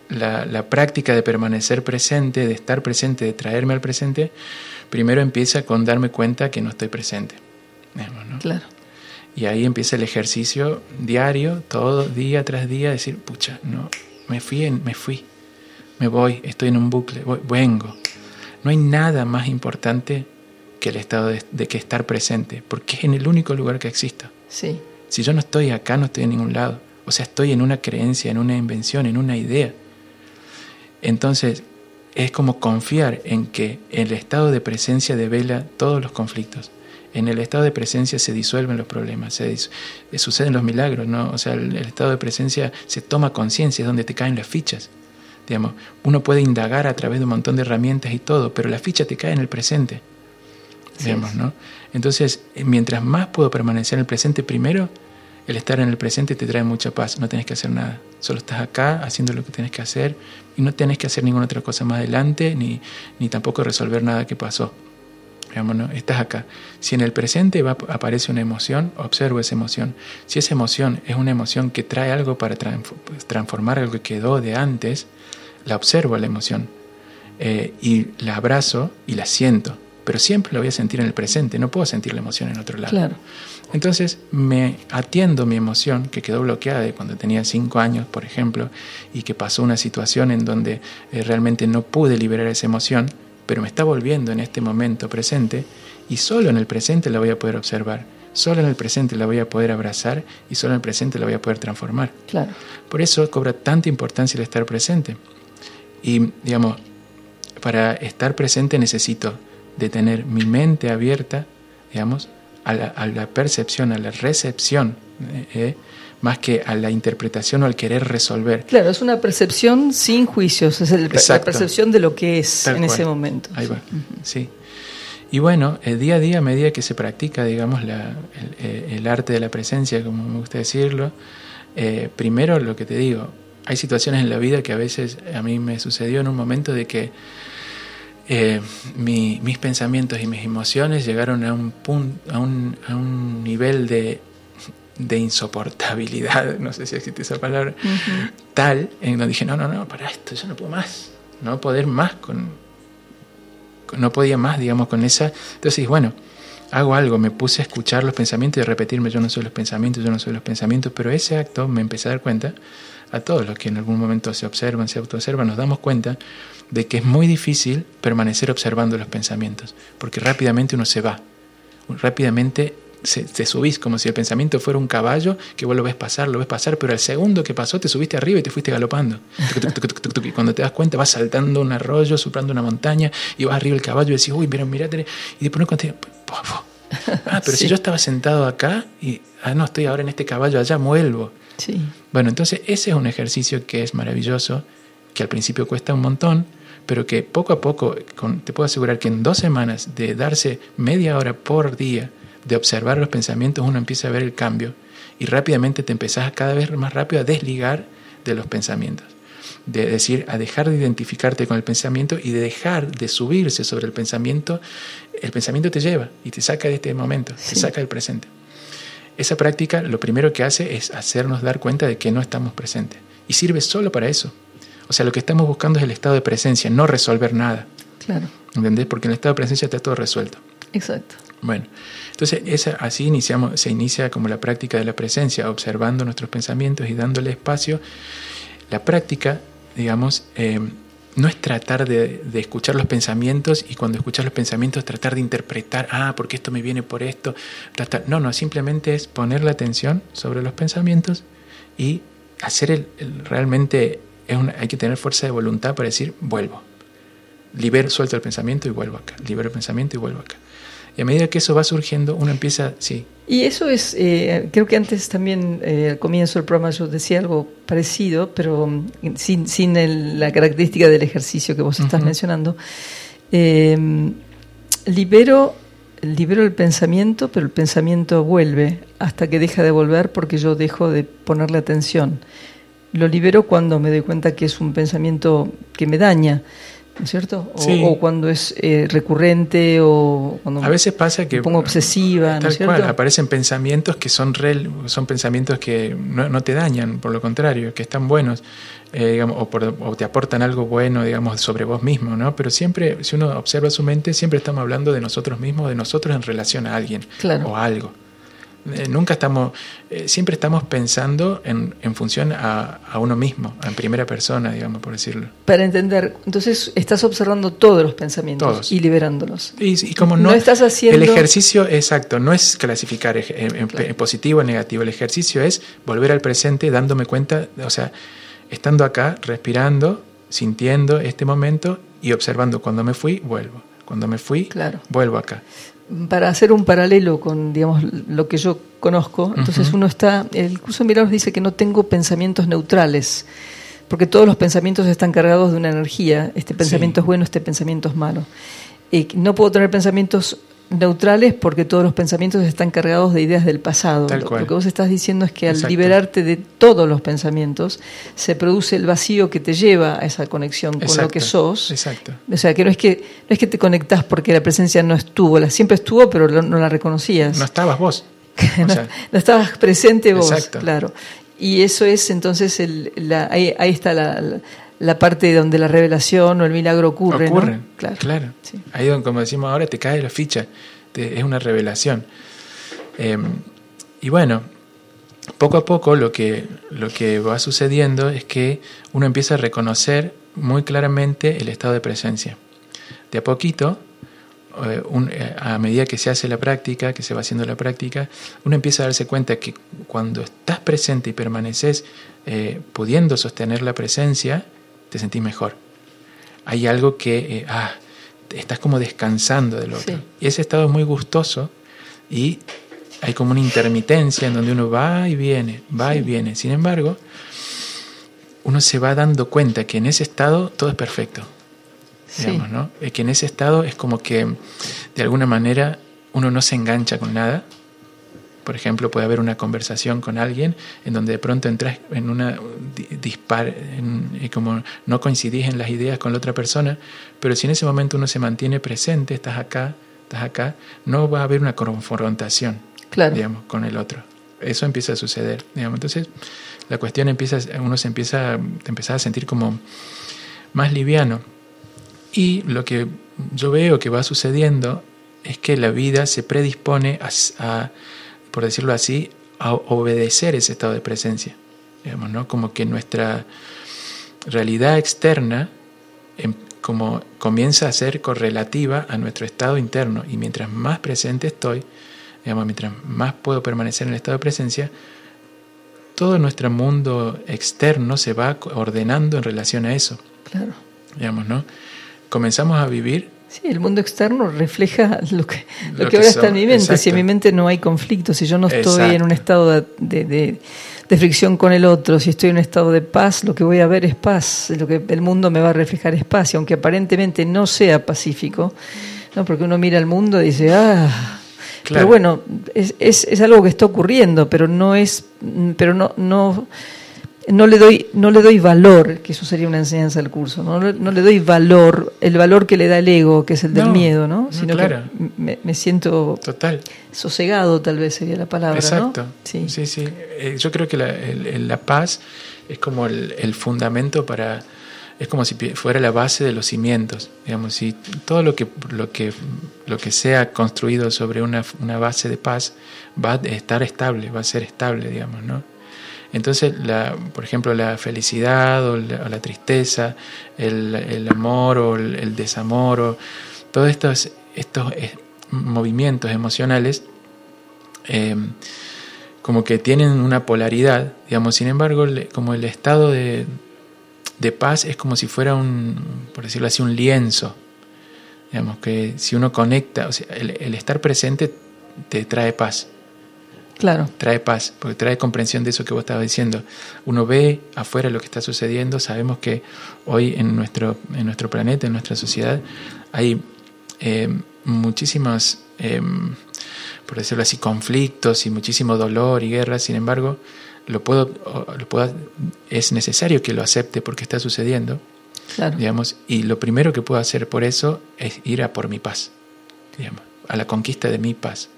[0.09, 4.33] la, la, práctica de permanecer presente, de estar presente, de traerme al presente,
[4.91, 7.37] primero empieza con darme cuenta que no estoy presente.
[7.95, 8.41] ¿no?
[8.41, 8.66] Claro.
[9.37, 13.91] Y ahí empieza el ejercicio diario, todo día tras día, decir, pucha, no,
[14.27, 15.25] me fui, me fui,
[15.99, 17.95] me voy, estoy en un bucle, vengo.
[18.63, 20.27] No hay nada más importante
[20.81, 24.31] que el estado de, que estar presente, porque es en el único lugar que exista.
[24.49, 24.81] Sí.
[25.09, 26.81] Si yo no estoy acá, no estoy en ningún lado.
[27.07, 29.73] O sea, estoy en una creencia, en una invención, en una idea.
[31.03, 31.63] Entonces,
[32.15, 36.71] es como confiar en que el estado de presencia devela todos los conflictos
[37.15, 41.31] en el estado de presencia se disuelven los problemas, se eh, suceden los milagros, ¿no?
[41.31, 44.91] O sea, el, estado de presencia se toma conciencia, es donde te caen las fichas.
[45.47, 45.73] Digamos,
[46.03, 49.05] uno puede indagar a través de un montón de herramientas y todo, pero la ficha
[49.05, 50.01] te cae en el presente.
[51.03, 51.53] Digamos, ¿no?
[51.93, 54.89] Entonces, eh, mientras más puedo permanecer en el presente, primero,
[55.47, 58.39] el estar en el presente te trae mucha paz, no tienes que hacer nada, solo
[58.39, 60.17] estás acá haciendo lo que tienes que hacer
[60.57, 62.81] y no tienes que hacer ninguna otra cosa más adelante, ni,
[63.19, 64.73] ni tampoco resolver nada que pasó
[65.95, 66.47] estás acá.
[66.81, 69.95] Si en el presente va, aparece una emoción, observo esa emoción.
[70.27, 74.55] Si esa emoción es una emoción que trae algo para transformar algo que quedó de
[74.55, 75.07] antes,
[75.65, 76.69] la observo la emoción
[77.39, 79.77] eh, y la abrazo y la siento.
[80.05, 82.59] Pero siempre la voy a sentir en el presente, no puedo sentir la emoción en
[82.59, 82.91] otro lado.
[82.91, 83.17] Claro.
[83.73, 88.69] Entonces me atiendo mi emoción que quedó bloqueada de cuando tenía cinco años, por ejemplo,
[89.15, 93.09] y que pasó una situación en donde eh, realmente no pude liberar esa emoción
[93.47, 95.65] pero me está volviendo en este momento presente
[96.09, 99.27] y solo en el presente la voy a poder observar, solo en el presente la
[99.27, 102.12] voy a poder abrazar y solo en el presente la voy a poder transformar.
[102.29, 102.53] Claro.
[102.89, 105.17] Por eso cobra tanta importancia el estar presente.
[106.05, 106.77] Y, digamos,
[107.61, 109.35] para estar presente necesito
[109.77, 111.47] de tener mi mente abierta,
[111.93, 112.29] digamos,
[112.65, 114.97] a la, percepción, a la recepción.
[115.33, 115.47] ¿eh?
[115.55, 115.77] ¿eh?
[116.25, 118.65] más que a la interpretación o al querer resolver.
[118.65, 123.05] Claro, es una percepción sin juicios, es la percepción de lo que es en ese
[123.05, 123.51] momento.
[123.55, 123.83] Ahí va,
[124.23, 124.49] sí.
[125.31, 129.35] Y bueno, el día a día, a medida que se practica, digamos, eh, el, arte
[129.35, 131.13] de la presencia, como me gusta decirlo,
[131.77, 133.29] eh, primero lo que te digo,
[133.67, 136.73] hay situaciones en la vida que a veces a mí me sucedió en un momento
[136.73, 137.12] de que
[138.29, 138.61] eh,
[138.97, 144.21] mis pensamientos y mis emociones llegaron a un, punto, a un, a un nivel de
[144.99, 147.75] de insoportabilidad, no sé si existe esa palabra,
[148.53, 151.11] tal, en donde dije, no, no, no, para esto, yo no puedo más,
[151.43, 152.49] no poder más con,
[153.97, 156.12] no podía más, digamos, con esa, entonces, bueno,
[156.71, 160.03] hago algo, me puse a escuchar los pensamientos y repetirme, yo no soy los pensamientos,
[160.05, 162.55] yo no soy los pensamientos, pero ese acto me empecé a dar cuenta,
[163.15, 166.19] a todos los que en algún momento se observan, se autoobservan, nos damos cuenta
[166.71, 171.21] de que es muy difícil permanecer observando los pensamientos, porque rápidamente uno se va,
[172.01, 176.27] rápidamente te subís como si el pensamiento fuera un caballo que vos lo ves pasar,
[176.27, 179.21] lo ves pasar, pero al segundo que pasó te subiste arriba y te fuiste galopando.
[180.25, 183.77] Y cuando te das cuenta vas saltando un arroyo, soplando una montaña y vas arriba
[183.77, 185.07] el caballo y decís, uy, mira, mirate.
[185.39, 185.95] Y después cuando te
[187.27, 190.59] ah, pero si yo estaba sentado acá y, ah, no, estoy ahora en este caballo
[190.59, 191.31] allá, vuelvo.
[191.59, 191.81] Sí.
[192.15, 194.62] Bueno, entonces ese es un ejercicio que es maravilloso,
[195.15, 196.47] que al principio cuesta un montón,
[196.87, 197.97] pero que poco a poco,
[198.45, 202.12] te puedo asegurar que en dos semanas de darse media hora por día,
[202.45, 204.75] de observar los pensamientos, uno empieza a ver el cambio
[205.19, 207.85] y rápidamente te empezás cada vez más rápido a desligar
[208.25, 209.09] de los pensamientos.
[209.67, 213.87] De decir, a dejar de identificarte con el pensamiento y de dejar de subirse sobre
[213.87, 214.61] el pensamiento.
[215.21, 218.29] El pensamiento te lleva y te saca de este momento, te saca del presente.
[219.17, 222.99] Esa práctica lo primero que hace es hacernos dar cuenta de que no estamos presentes.
[223.29, 224.33] Y sirve solo para eso.
[224.89, 227.67] O sea, lo que estamos buscando es el estado de presencia, no resolver nada.
[228.05, 228.29] Claro.
[228.55, 228.87] ¿Entendés?
[228.87, 230.39] Porque en el estado de presencia está todo resuelto.
[230.73, 231.15] Exacto.
[231.41, 231.67] Bueno,
[232.11, 236.89] entonces esa, así iniciamos, se inicia como la práctica de la presencia, observando nuestros pensamientos
[236.89, 237.81] y dándole espacio.
[238.71, 239.41] La práctica,
[239.77, 240.59] digamos, eh,
[241.17, 245.89] no es tratar de, escuchar los pensamientos y cuando escuchas los pensamientos tratar de interpretar,
[245.91, 247.35] ah, porque esto me viene por esto.
[248.07, 251.25] No, no, simplemente es poner la atención sobre los pensamientos
[251.79, 252.03] y
[252.43, 252.89] hacer el,
[253.25, 256.62] realmente, es hay que tener fuerza de voluntad para decir, vuelvo.
[257.57, 259.15] Libero, suelto el pensamiento y vuelvo acá.
[259.27, 260.37] Libero el pensamiento y vuelvo acá.
[260.97, 263.07] Y a medida que eso va surgiendo, uno empieza, sí.
[263.27, 267.19] Y eso es, eh, creo que antes también eh, al comienzo del programa yo decía
[267.19, 272.57] algo parecido, pero mm, sin, sin la característica del ejercicio que vos estás mencionando.
[273.33, 273.77] Eh,
[274.87, 275.55] libero
[276.05, 280.91] libero el pensamiento, pero el pensamiento vuelve hasta que deja de volver porque yo dejo
[280.91, 282.21] de ponerle atención.
[282.93, 286.43] Lo libero cuando me doy cuenta que es un pensamiento que me daña.
[286.99, 287.53] ¿No es cierto?
[287.55, 292.49] O, cuando es eh, recurrente o cuando a veces pasa que me pongo obsesiva, ¿no
[292.49, 292.85] es cierto?
[292.85, 294.33] aparecen pensamientos que son
[294.87, 298.45] son pensamientos que no, te dañan, por lo contrario, que están buenos,
[298.93, 299.49] eh, digamos,
[299.81, 302.37] o, te aportan algo bueno, digamos, sobre vos mismo, ¿no?
[302.37, 306.15] Pero siempre, si uno observa su mente, siempre estamos hablando de nosotros mismos, de nosotros
[306.15, 307.05] en relación a alguien
[307.45, 307.93] o a algo.
[308.73, 309.53] Eh, nunca estamos,
[309.91, 314.81] eh, siempre estamos pensando en, en función a, a, uno mismo, en primera persona, digamos,
[314.81, 315.29] por decirlo.
[315.45, 319.53] Para entender, entonces estás observando todos los pensamientos y liberándolos.
[319.59, 320.97] Y, como no, estás haciendo...
[320.97, 326.23] El ejercicio, exacto, no es clasificar en, positivo o negativo, el ejercicio es volver al
[326.23, 327.93] presente dándome cuenta, o sea,
[328.51, 333.62] estando acá, respirando, sintiendo este momento y observando cuando me fui, vuelvo.
[333.85, 334.81] Cuando me fui, claro.
[334.89, 335.43] vuelvo acá
[336.09, 340.85] para hacer un paralelo con digamos lo que yo conozco, entonces uno está, el curso
[340.85, 343.26] de Milagros dice que no tengo pensamientos neutrales,
[343.89, 347.89] porque todos los pensamientos están cargados de una energía, este pensamiento es bueno, este pensamiento
[347.89, 348.24] es malo.
[348.91, 350.39] Y no puedo tener pensamientos
[350.79, 354.07] neutrales porque todos los pensamientos están cargados de ideas del pasado.
[354.09, 357.81] Lo, que vos estás diciendo es que al liberarte de todos los pensamientos
[358.14, 361.70] se produce el vacío que te lleva a esa conexión con lo que sos.
[361.70, 362.12] Exacto.
[362.31, 364.95] O sea, que no es que no es que te conectás porque la presencia no
[364.95, 367.39] estuvo, la siempre estuvo, pero no la reconocías.
[367.39, 368.05] No estabas vos.
[369.12, 370.93] no, estabas presente vos, claro.
[371.39, 374.41] Y eso es entonces el, la, ahí, está la la
[374.99, 377.28] parte donde la revelación o el milagro ocurre.
[377.28, 377.97] Ocurre, claro.
[377.97, 378.26] claro.
[378.72, 380.47] Ahí donde, como decimos ahora, te cae la ficha,
[380.95, 382.05] es una revelación.
[382.99, 383.24] Em,
[384.01, 384.43] y bueno,
[385.39, 388.61] poco a poco lo que, lo que va sucediendo es que
[388.93, 392.37] uno empieza a reconocer muy claramente el estado de presencia.
[393.11, 393.78] De a poquito,
[394.66, 398.09] eh, eh, a medida que se hace la práctica, que se va haciendo la práctica,
[398.45, 399.55] uno empieza a darse cuenta que
[399.87, 401.85] cuando estás presente y permaneces
[402.26, 404.47] eh, pudiendo sostener la presencia,
[404.95, 405.57] te sentís mejor.
[406.45, 407.73] Hay algo que, eh, ah,
[408.31, 410.01] estás como descansando del otro.
[410.21, 411.51] Y ese estado es muy gustoso
[412.09, 412.39] y
[413.01, 416.37] hay como una intermitencia en donde uno va y viene, va y viene.
[416.37, 416.97] Sin embargo,
[418.45, 421.27] uno se va dando cuenta que en ese estado todo es perfecto.
[422.17, 422.71] Digamos, ¿no?
[422.93, 424.29] Que en ese estado es como que
[424.95, 425.81] de alguna manera
[426.13, 427.43] uno no se engancha con nada,
[428.45, 432.39] por ejemplo, puede haber una conversación con alguien en donde de pronto entras en una
[433.01, 433.55] dispar,
[434.21, 436.79] y como no coincidís en las ideas con la otra persona,
[437.21, 441.21] pero si en ese momento uno se mantiene presente, estás acá, estás acá, no va
[441.21, 442.61] a haber una confrontación,
[443.13, 444.03] digamos, con el otro.
[444.41, 445.79] Eso empieza a suceder, digamos.
[445.79, 446.09] Entonces,
[446.69, 448.39] la cuestión empieza, uno se empieza,
[448.89, 449.59] a sentir como
[450.53, 451.21] más liviano.
[452.13, 452.87] Y lo que
[453.35, 454.83] yo veo que va sucediendo
[455.25, 457.71] es que la vida se predispone a
[458.35, 461.37] por decirlo así, a obedecer ese estado de presencia.
[461.85, 462.26] Digamos, ¿no?
[462.26, 463.24] Como que nuestra
[464.26, 465.51] realidad externa
[466.18, 471.62] em, como comienza a ser correlativa a nuestro estado interno y mientras más presente estoy,
[472.24, 474.68] digamos, mientras más puedo permanecer en el estado de presencia,
[475.95, 479.97] todo nuestro mundo externo se va ordenando en relación a eso.
[480.28, 480.55] Claro.
[480.97, 481.45] Digamos, ¿no?
[482.09, 485.45] Comenzamos a vivir Sí, el mundo externo refleja lo que,
[485.76, 486.76] lo, que, ahora está en mi mente.
[486.76, 490.39] Si en mi mente no hay conflicto, si yo no estoy en un estado de,
[490.89, 493.59] de, fricción con el otro, si estoy en un estado de paz, lo que voy
[493.59, 496.37] a ver es paz, lo que el mundo me va a reflejar es paz, y
[496.37, 498.55] aunque aparentemente no sea pacífico,
[499.16, 499.24] ¿no?
[499.24, 501.18] porque uno mira al mundo y dice, ah,
[501.68, 502.20] pero bueno,
[502.55, 505.07] es, es, es algo que está ocurriendo, pero no es,
[505.57, 506.47] pero no, no
[507.29, 510.61] no le doy no le doy valor, que eso sería una enseñanza del curso, no,
[510.61, 513.68] no le doy valor, el valor que le da el ego, que es el del
[513.68, 514.29] miedo, ¿no?
[514.31, 514.79] Sino que
[515.16, 516.61] me, siento Total.
[516.93, 519.07] sosegado, tal vez sería la palabra, Exacto.
[519.25, 519.66] Sí, sí.
[519.66, 519.89] sí.
[520.18, 520.95] Eh, yo creo que la,
[521.39, 522.01] la paz
[522.49, 524.43] es como el, fundamento para
[524.99, 527.72] es como si fuera la base de los cimientos, digamos, si
[528.05, 529.12] todo lo que lo que
[529.66, 532.55] lo que sea construido sobre una, una base de paz
[533.03, 535.54] va a estar estable, va a ser estable, digamos, ¿no?
[536.15, 539.97] Entonces, la, por ejemplo, la felicidad o la, tristeza,
[540.39, 542.99] el, amor o el, desamor, o
[543.51, 544.95] todos estos, estos eh,
[545.33, 546.85] movimientos emocionales,
[547.89, 548.31] em,
[549.23, 553.27] como que tienen una polaridad, digamos, sin embargo, como el estado de,
[554.39, 557.35] paz es como si fuera un, por decirlo así, un lienzo,
[558.31, 561.35] digamos, que si uno conecta, o sea, el estar presente
[561.89, 562.69] te trae paz.
[563.59, 563.89] Claro.
[563.99, 566.43] Trae paz, porque trae comprensión de eso que vos estabas diciendo.
[566.87, 569.43] Uno ve afuera lo que está sucediendo, sabemos que
[569.87, 572.41] hoy en nuestro, en nuestro planeta, en nuestra sociedad,
[572.93, 573.23] hay
[573.81, 574.09] eh,
[574.45, 576.15] muchísimas em,
[576.87, 580.19] por decirlo así, conflictos y muchísimo dolor y guerra, sin embargo,
[580.67, 581.11] lo puedo,
[581.59, 581.95] lo puedo,
[582.51, 584.81] es necesario que lo acepte porque está sucediendo,
[585.57, 589.11] digamos, y lo primero que puedo hacer por eso es ir a por mi paz,
[589.79, 591.49] digamos, a la conquista de mi paz.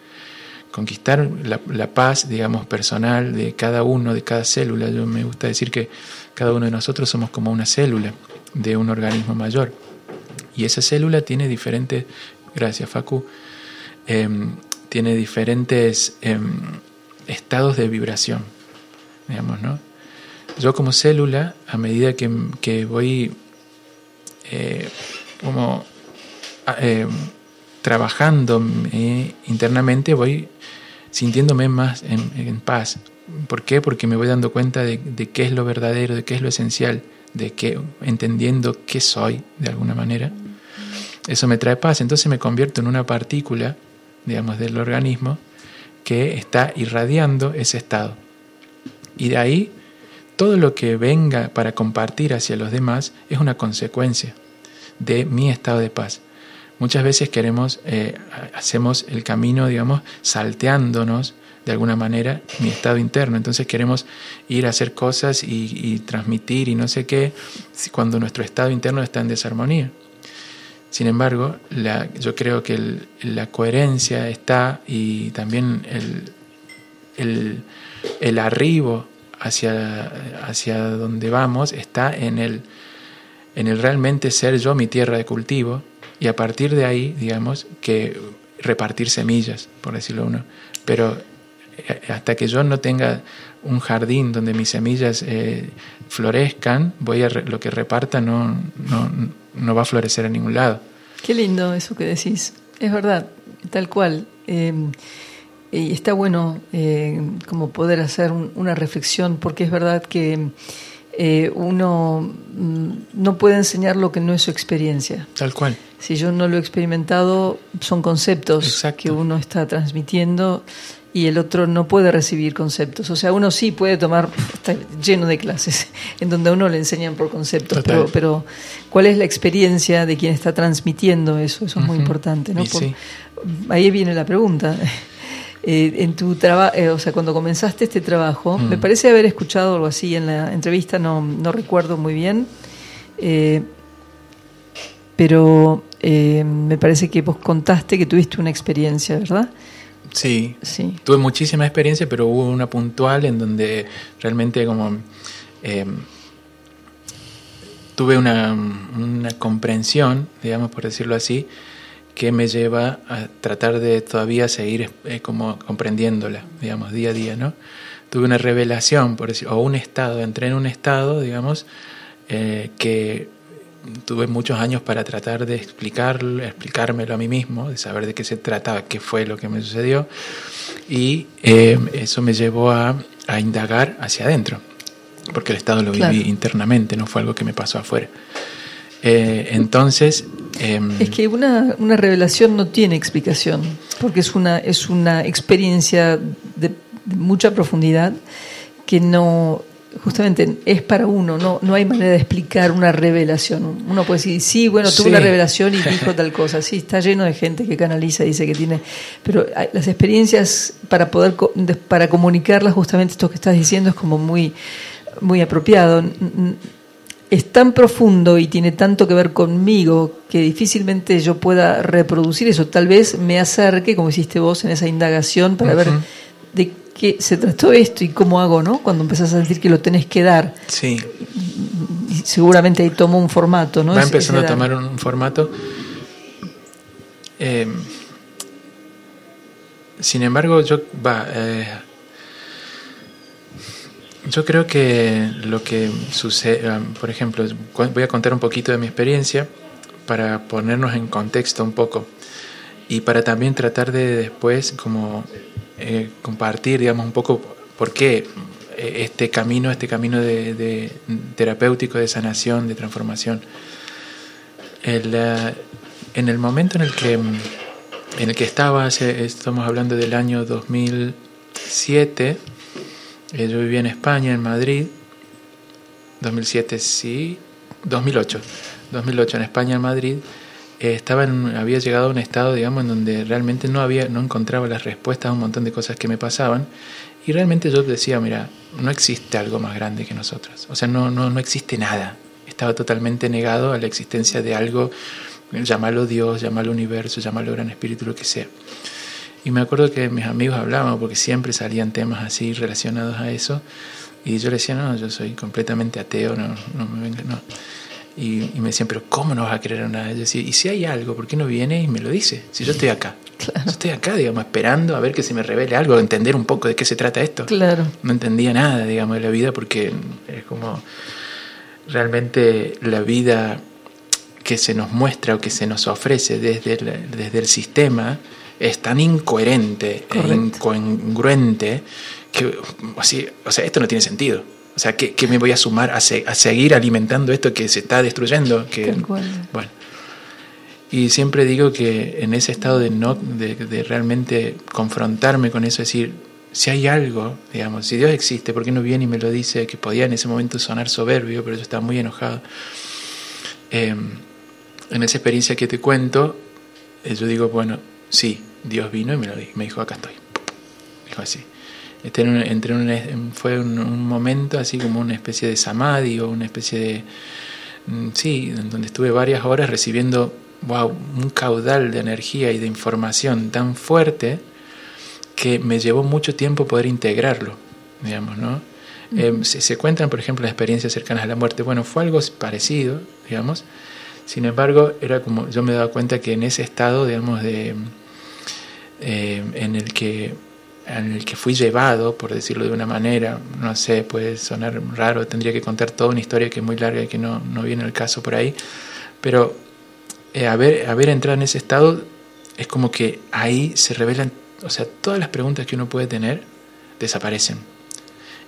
[0.76, 4.90] Conquistar la, paz, digamos, personal de cada uno, de cada célula.
[4.90, 5.88] Yo me gusta decir que
[6.34, 8.12] cada uno de nosotros somos como una célula
[8.52, 9.72] de un organismo mayor.
[10.54, 12.04] Y esa célula tiene diferentes,
[12.54, 13.24] gracias Facu,
[14.06, 14.56] em,
[14.90, 16.60] tiene diferentes em,
[17.26, 18.44] estados de vibración,
[19.28, 19.78] digamos, ¿no?
[20.58, 23.32] Yo como célula, a medida que, voy
[24.50, 24.90] eh,
[25.40, 25.86] como
[26.76, 27.08] em,
[27.86, 28.60] trabajando
[28.90, 30.48] eh, internamente, voy
[31.12, 32.98] sintiéndome más en, paz.
[33.46, 33.80] ¿Por qué?
[33.80, 36.48] Porque me voy dando cuenta de, de, qué es lo verdadero, de qué es lo
[36.48, 40.32] esencial, de qué, entendiendo qué soy de alguna manera.
[41.28, 42.00] Eso me trae paz.
[42.00, 43.76] Entonces me convierto en una partícula
[44.24, 45.38] digamos, del organismo
[46.02, 48.16] que está irradiando ese estado.
[49.16, 49.70] Y de ahí,
[50.34, 54.34] todo lo que venga para compartir hacia los demás es una consecuencia
[54.98, 56.20] de mi estado de paz.
[56.78, 58.16] Muchas veces queremos, eh,
[58.54, 63.36] hacemos el camino, digamos, salteándonos de alguna manera mi estado interno.
[63.36, 64.06] Entonces queremos
[64.48, 67.32] ir a hacer cosas y, transmitir y no sé qué,
[67.90, 69.90] cuando nuestro estado interno está en desarmonía.
[70.90, 71.56] Sin embargo,
[72.20, 75.84] yo creo que la coherencia está y también
[77.16, 77.62] el,
[78.20, 79.06] el, arribo
[79.40, 80.12] hacia,
[80.46, 82.62] hacia donde vamos está en el,
[83.56, 85.82] en el realmente ser yo mi tierra de cultivo
[86.20, 88.18] y a partir de ahí, digamos, que
[88.60, 90.44] repartir semillas, por decirlo uno.
[90.84, 91.16] Pero
[91.76, 93.22] eh, hasta que yo no tenga
[93.62, 95.70] un jardín donde mis semillas eh,
[96.08, 99.10] florezcan, voy a lo que reparta no, no,
[99.54, 100.80] no va a florecer en ningún lado.
[101.22, 102.54] Qué lindo eso que decís.
[102.78, 103.28] Es verdad,
[103.70, 104.26] tal cual.
[104.46, 104.72] Eh,
[105.72, 110.50] y está bueno eh, como poder hacer una reflexión, porque es verdad que
[111.18, 115.26] eh, uno mm, no puede enseñar lo que no es su experiencia.
[115.36, 115.76] Tal cual.
[115.98, 120.62] Si yo no lo he experimentado, son conceptos que uno está transmitiendo
[121.16, 123.08] y el otro no puede recibir conceptos.
[123.08, 125.88] O sea, uno sí puede tomar, está lleno de clases
[126.20, 128.44] en donde a uno le enseñan por conceptos, pero,
[128.90, 131.64] ¿cuál es la experiencia de quien está transmitiendo eso?
[131.64, 132.52] Eso es muy importante.
[132.52, 132.62] ¿no?
[133.70, 134.76] Ahí viene la pregunta.
[135.68, 138.80] Eh, en tu trabajo, eh, o sea, cuando comenzaste este trabajo, me mm.
[138.80, 142.46] parece haber escuchado algo así en la entrevista, no, no recuerdo muy bien,
[143.18, 143.62] eh,
[145.16, 149.50] pero me parece que vos contaste que tuviste una experiencia, ¿verdad?
[150.12, 150.94] Sí, sí.
[151.02, 153.86] Tuve muchísima experiencia, pero hubo una puntual en donde
[154.20, 154.98] realmente como
[157.96, 161.48] tuve una, una, comprensión, digamos por decirlo así,
[162.16, 167.36] que me lleva a tratar de todavía seguir eh, como comprendiéndola, digamos, día a día,
[167.36, 167.52] ¿no?
[168.08, 171.66] Tuve una revelación, por decir, o un estado, entré en un estado, digamos,
[172.30, 173.28] eh, que
[174.06, 178.24] tuve muchos años para tratar de explicarlo, explicármelo a mí mismo, de saber de qué
[178.24, 180.08] se trataba, qué fue lo que me sucedió,
[180.88, 182.96] y eh, eso me llevó a,
[183.38, 184.60] indagar hacia adentro,
[185.34, 188.08] porque el estado lo viví internamente, no fue algo que me pasó afuera.
[189.02, 190.24] Eh, entonces...
[190.60, 193.62] Em, es que una, una, revelación no tiene explicación,
[194.00, 196.18] porque es una, es una experiencia
[196.56, 198.12] de mucha profundidad
[198.86, 199.62] que no
[200.02, 203.84] justamente es para uno, no, no hay manera de explicar una revelación.
[203.88, 206.62] Uno puede decir, sí, bueno, tuve una revelación y dijo tal cosa.
[206.62, 208.80] Sí, está lleno de gente que canaliza y dice que tiene.
[209.22, 211.34] Pero las experiencias para poder
[211.88, 214.52] para comunicarlas, justamente esto que estás diciendo, es como muy,
[215.20, 216.04] muy apropiado.
[217.28, 222.68] Es tan profundo y tiene tanto que ver conmigo que difícilmente yo pueda reproducir eso.
[222.68, 225.88] Tal vez me acerque, como hiciste vos, en esa indagación para ver
[226.52, 228.78] de que se trató esto y cómo hago, ¿no?
[228.78, 230.54] Cuando empezás a decir que lo tenés que dar.
[230.66, 230.98] Sí.
[232.24, 233.94] seguramente ahí tomó un formato, ¿no?
[233.94, 235.50] Va empezando a tomar un, formato.
[237.38, 237.66] Eh,
[240.00, 241.68] sin embargo, yo va, eh,
[244.30, 248.78] yo creo que lo que sucede, ah, por ejemplo, voy a contar un poquito de
[248.78, 249.48] mi experiencia
[250.06, 252.06] para ponernos en contexto un poco
[252.88, 255.24] y para también tratar de después como
[255.78, 257.40] eh, compartir, digamos, un poco
[257.76, 258.26] por qué
[258.76, 260.90] eh, este camino, este camino de,
[261.34, 263.42] terapéutico, de sanación, de transformación.
[264.82, 265.54] Eh,
[266.14, 267.40] en el momento en el que, en
[268.18, 272.38] el que estaba, estamos hablando del año 2007,
[273.32, 274.86] yo vivía en España, en Madrid,
[276.20, 277.38] 2007 sí,
[277.84, 278.40] 2008,
[278.92, 280.16] 2008 en España, en Madrid,
[280.78, 284.20] eh, estaba en, había llegado a un estado, digamos, en donde realmente no había, no
[284.20, 286.66] encontraba las respuestas a un montón de cosas que me pasaban.
[287.26, 288.48] Y realmente yo decía, mira,
[288.80, 290.66] no existe algo más grande que nosotros.
[290.70, 292.16] O sea, no, no, no existe nada.
[292.46, 294.90] Estaba totalmente negado a la existencia de algo,
[295.50, 298.46] llamarlo Dios, llamarlo universo, llamarlo gran espíritu, lo que sea.
[299.46, 303.62] Y me acuerdo que mis amigos hablaban, porque siempre salían temas así relacionados a eso.
[304.24, 307.40] Y yo le decía, no, yo soy completamente ateo, no, no me venga, no.
[308.16, 310.10] Y, me decían, pero ¿cómo no vas a creer en nada?
[310.10, 312.42] Yo decía, y si hay algo, ¿por qué no viene y me lo dice?
[312.50, 313.14] Si yo estoy acá.
[313.66, 316.66] Yo estoy acá, digamos, esperando a ver que se me revele algo, entender un poco
[316.66, 317.46] de qué se trata esto.
[317.46, 317.86] Claro.
[318.02, 319.92] No entendía nada, digamos, de la vida porque
[320.26, 320.82] es como
[321.86, 323.60] realmente la vida
[324.42, 328.18] que se nos muestra o que se nos ofrece desde el, desde el sistema
[328.58, 331.82] es tan incoherente e incongruente
[332.32, 332.58] que
[332.96, 334.42] así, o sea, esto no tiene sentido.
[334.76, 338.66] O sea, ¿qué, me voy a sumar a, seguir alimentando esto que se está destruyendo?
[338.68, 339.70] Que, bueno.
[340.90, 346.12] Y siempre digo que en ese estado de, no, de, realmente confrontarme con eso, decir,
[346.52, 349.66] si hay algo, digamos, si Dios existe, ¿por qué no viene y me lo dice?
[349.66, 352.42] Que podía en ese momento sonar soberbio, pero yo estaba muy enojado.
[353.70, 354.10] Em,
[354.90, 356.36] en esa experiencia que te cuento,
[357.02, 357.78] eh, yo digo, bueno,
[358.10, 360.12] sí, Dios vino y me lo dijo, me dijo, acá estoy.
[361.08, 361.44] Dijo así.
[362.02, 366.78] Este, entre un, fue un, momento así como una especie de samadhi o una especie
[366.78, 367.04] de...
[367.86, 373.50] Mm, sí, donde estuve varias horas recibiendo wow, un caudal de energía y de información
[373.50, 374.40] tan fuerte
[375.34, 377.54] que me llevó mucho tiempo poder integrarlo,
[378.02, 378.60] digamos, ¿no?
[379.16, 381.62] Eh, se, cuentan, por ejemplo, las experiencias cercanas a la muerte.
[381.62, 383.64] Bueno, fue algo parecido, digamos.
[384.24, 387.74] Sin embargo, era como yo me daba cuenta que en ese estado, digamos, de
[389.00, 390.34] eh, en el que
[390.86, 395.26] en el que fui llevado, por decirlo de una manera, no sé, puede sonar raro,
[395.26, 397.84] tendría que contar toda una historia que es muy larga y que no, no viene
[397.84, 398.54] el caso por ahí,
[399.20, 399.56] pero
[400.32, 402.02] eh, haber, haber entrado en ese estado
[402.56, 404.30] es como que ahí se revelan,
[404.62, 406.44] o sea, todas las preguntas que uno puede tener
[407.00, 407.58] desaparecen.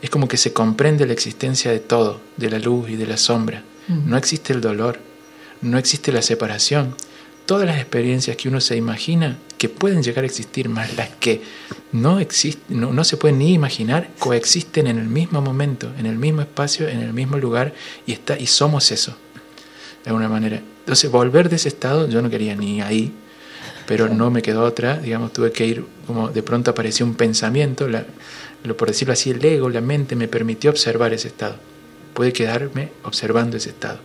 [0.00, 3.16] Es como que se comprende la existencia de todo, de la luz y de la
[3.16, 3.64] sombra.
[3.88, 5.00] No existe el dolor,
[5.62, 6.94] no existe la separación,
[7.48, 11.40] todas las experiencias que uno se imagina que pueden llegar a existir, más las que
[11.92, 16.42] no, existen, no, se pueden ni imaginar, coexisten en el mismo momento, en el mismo
[16.42, 17.72] espacio, en el mismo lugar,
[18.06, 19.16] y, está, y somos eso,
[20.04, 20.60] de alguna manera.
[20.80, 23.14] Entonces, volver de ese estado, yo no quería ni ahí,
[23.86, 27.88] pero no me quedó otra, digamos, tuve que ir, como de pronto apareció un pensamiento,
[27.88, 31.56] lo, por decirlo así, el ego, la mente me permitió observar ese estado.
[32.12, 34.00] Pude quedarme observando ese estado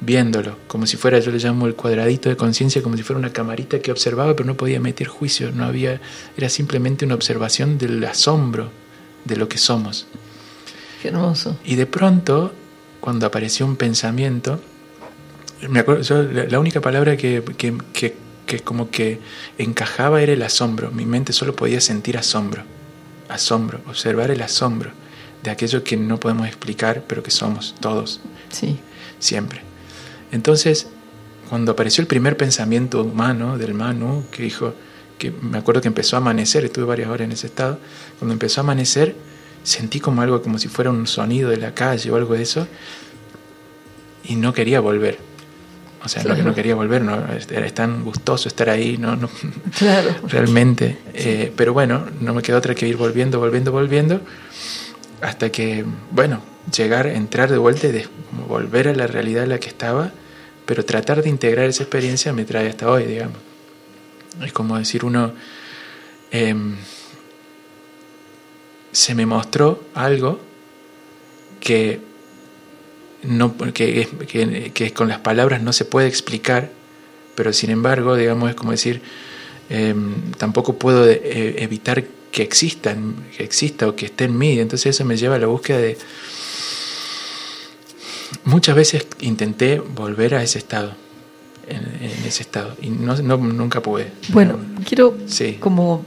[0.00, 3.32] viéndolo, como si fuera, yo le llamo el cuadradito de conciencia, como si fuera una
[3.32, 6.00] camarita que observaba, pero no podía meter juicio, no había,
[6.36, 8.70] era simplemente una observación del asombro
[9.24, 10.06] de lo que somos.
[11.00, 11.58] Qué hermoso.
[11.64, 12.52] Y de pronto,
[13.00, 14.60] cuando apareció un pensamiento,
[15.68, 18.16] me acuerdo, yo, la, única palabra que, que, que,
[18.46, 19.20] que como que
[19.58, 22.62] encajaba era el asombro, mi mente solo podía sentir asombro,
[23.28, 24.90] asombro, observar el asombro
[25.42, 28.20] de aquello que no podemos explicar, pero que somos todos.
[28.50, 28.78] Sí.
[29.18, 29.65] Siempre.
[30.36, 30.86] Entonces,
[31.48, 34.74] cuando apareció el primer pensamiento humano del Manu, que dijo,
[35.18, 37.78] que me acuerdo que empezó a amanecer, estuve varias horas en ese estado,
[38.18, 39.16] cuando empezó a amanecer,
[39.62, 42.68] sentí como algo, como si fuera un sonido de la calle o algo de eso,
[44.24, 45.18] y no quería volver.
[46.04, 47.16] O sea, no, no quería volver, no,
[47.50, 49.30] era tan gustoso estar ahí, no, no
[49.78, 50.10] claro.
[50.28, 50.98] realmente.
[51.14, 54.20] Eh, pero bueno, no me quedó otra que ir volviendo, volviendo, volviendo,
[55.22, 56.42] hasta que, bueno,
[56.76, 58.04] llegar, entrar de vuelta y
[58.46, 60.12] volver a la realidad en la que estaba,
[60.66, 63.38] pero tratar de integrar esa experiencia me trae hasta hoy, digamos.
[64.44, 65.32] Es como decir uno,
[66.30, 66.76] em,
[68.92, 70.40] se me mostró algo
[71.60, 72.00] que,
[73.22, 74.08] no, que,
[74.74, 76.70] que, con las palabras no se puede explicar,
[77.34, 79.00] pero sin embargo, digamos, es como decir,
[79.70, 82.96] em, tampoco puedo eh, evitar que exista,
[83.36, 84.58] que exista o que esté en mí.
[84.58, 85.96] Entonces eso me lleva a la búsqueda de,
[88.44, 90.92] muchas veces intenté volver a ese estado,
[91.68, 91.84] en,
[92.26, 94.12] ese estado, y no, nunca pude.
[94.28, 95.16] Bueno, quiero
[95.60, 96.04] como,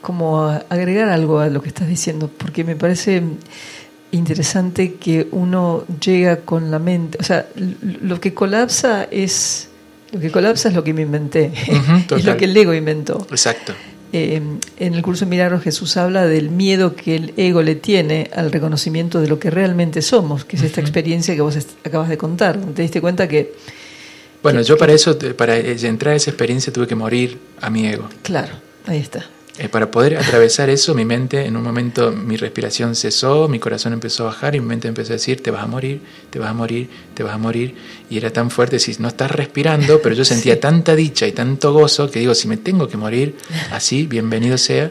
[0.00, 3.22] como agregar algo a lo que estás diciendo, porque me parece
[4.10, 9.68] interesante que uno llega con la mente, o sea, lo que colapsa es
[10.12, 11.52] lo que colapsa es lo que me inventé,
[12.16, 13.26] es lo que el ego inventó.
[13.30, 13.74] Exacto.
[14.16, 14.40] Eh,
[14.78, 18.52] en el curso de Milagros Jesús habla del miedo que el ego le tiene al
[18.52, 22.56] reconocimiento de lo que realmente somos, que es esta experiencia que vos acabas de contar.
[22.76, 23.54] ¿Te diste cuenta que...
[24.40, 28.08] Bueno, yo para eso, para entrar a esa experiencia tuve que morir a mi ego.
[28.22, 28.52] Claro,
[28.86, 29.26] ahí está.
[29.56, 33.92] Eh, para poder atravesar eso, mi mente, en un momento, mi respiración cesó, mi corazón
[33.92, 36.00] empezó a bajar y mi mente empezó a decir, te vas a morir,
[36.30, 37.76] te vas a morir, te vas a morir.
[38.10, 41.72] Y era tan fuerte, si no estás respirando, pero yo sentía tanta dicha y tanto
[41.72, 43.36] gozo que digo, si me tengo que morir,
[43.70, 44.90] así, bienvenido sea.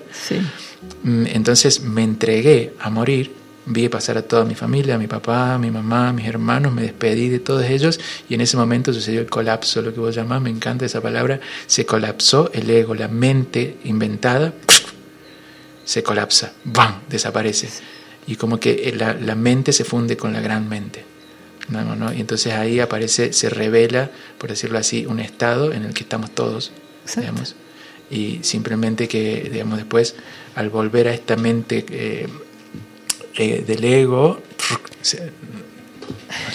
[1.03, 5.55] Mm, entonces me entregué a morir vi pasar a toda mi familia, a mi papá,
[5.55, 7.99] a mi mamá, a mis hermanos, me despedí de todos ellos
[8.29, 11.39] y en ese momento sucedió el colapso, lo que vos llamás, me encanta esa palabra,
[11.65, 14.53] se colapsó el ego, la mente inventada,
[15.85, 17.69] se colapsa, ¡bam!, desaparece.
[18.25, 21.05] Y como que la, la mente se funde con la gran mente.
[21.69, 25.93] No, no, Y entonces ahí aparece, se revela, por decirlo así, un estado en el
[25.93, 26.71] que estamos todos,
[27.15, 27.55] digamos,
[28.09, 30.15] y simplemente que, digamos, después,
[30.55, 32.27] al volver a esta mente eh,
[33.37, 34.39] eh, del ego.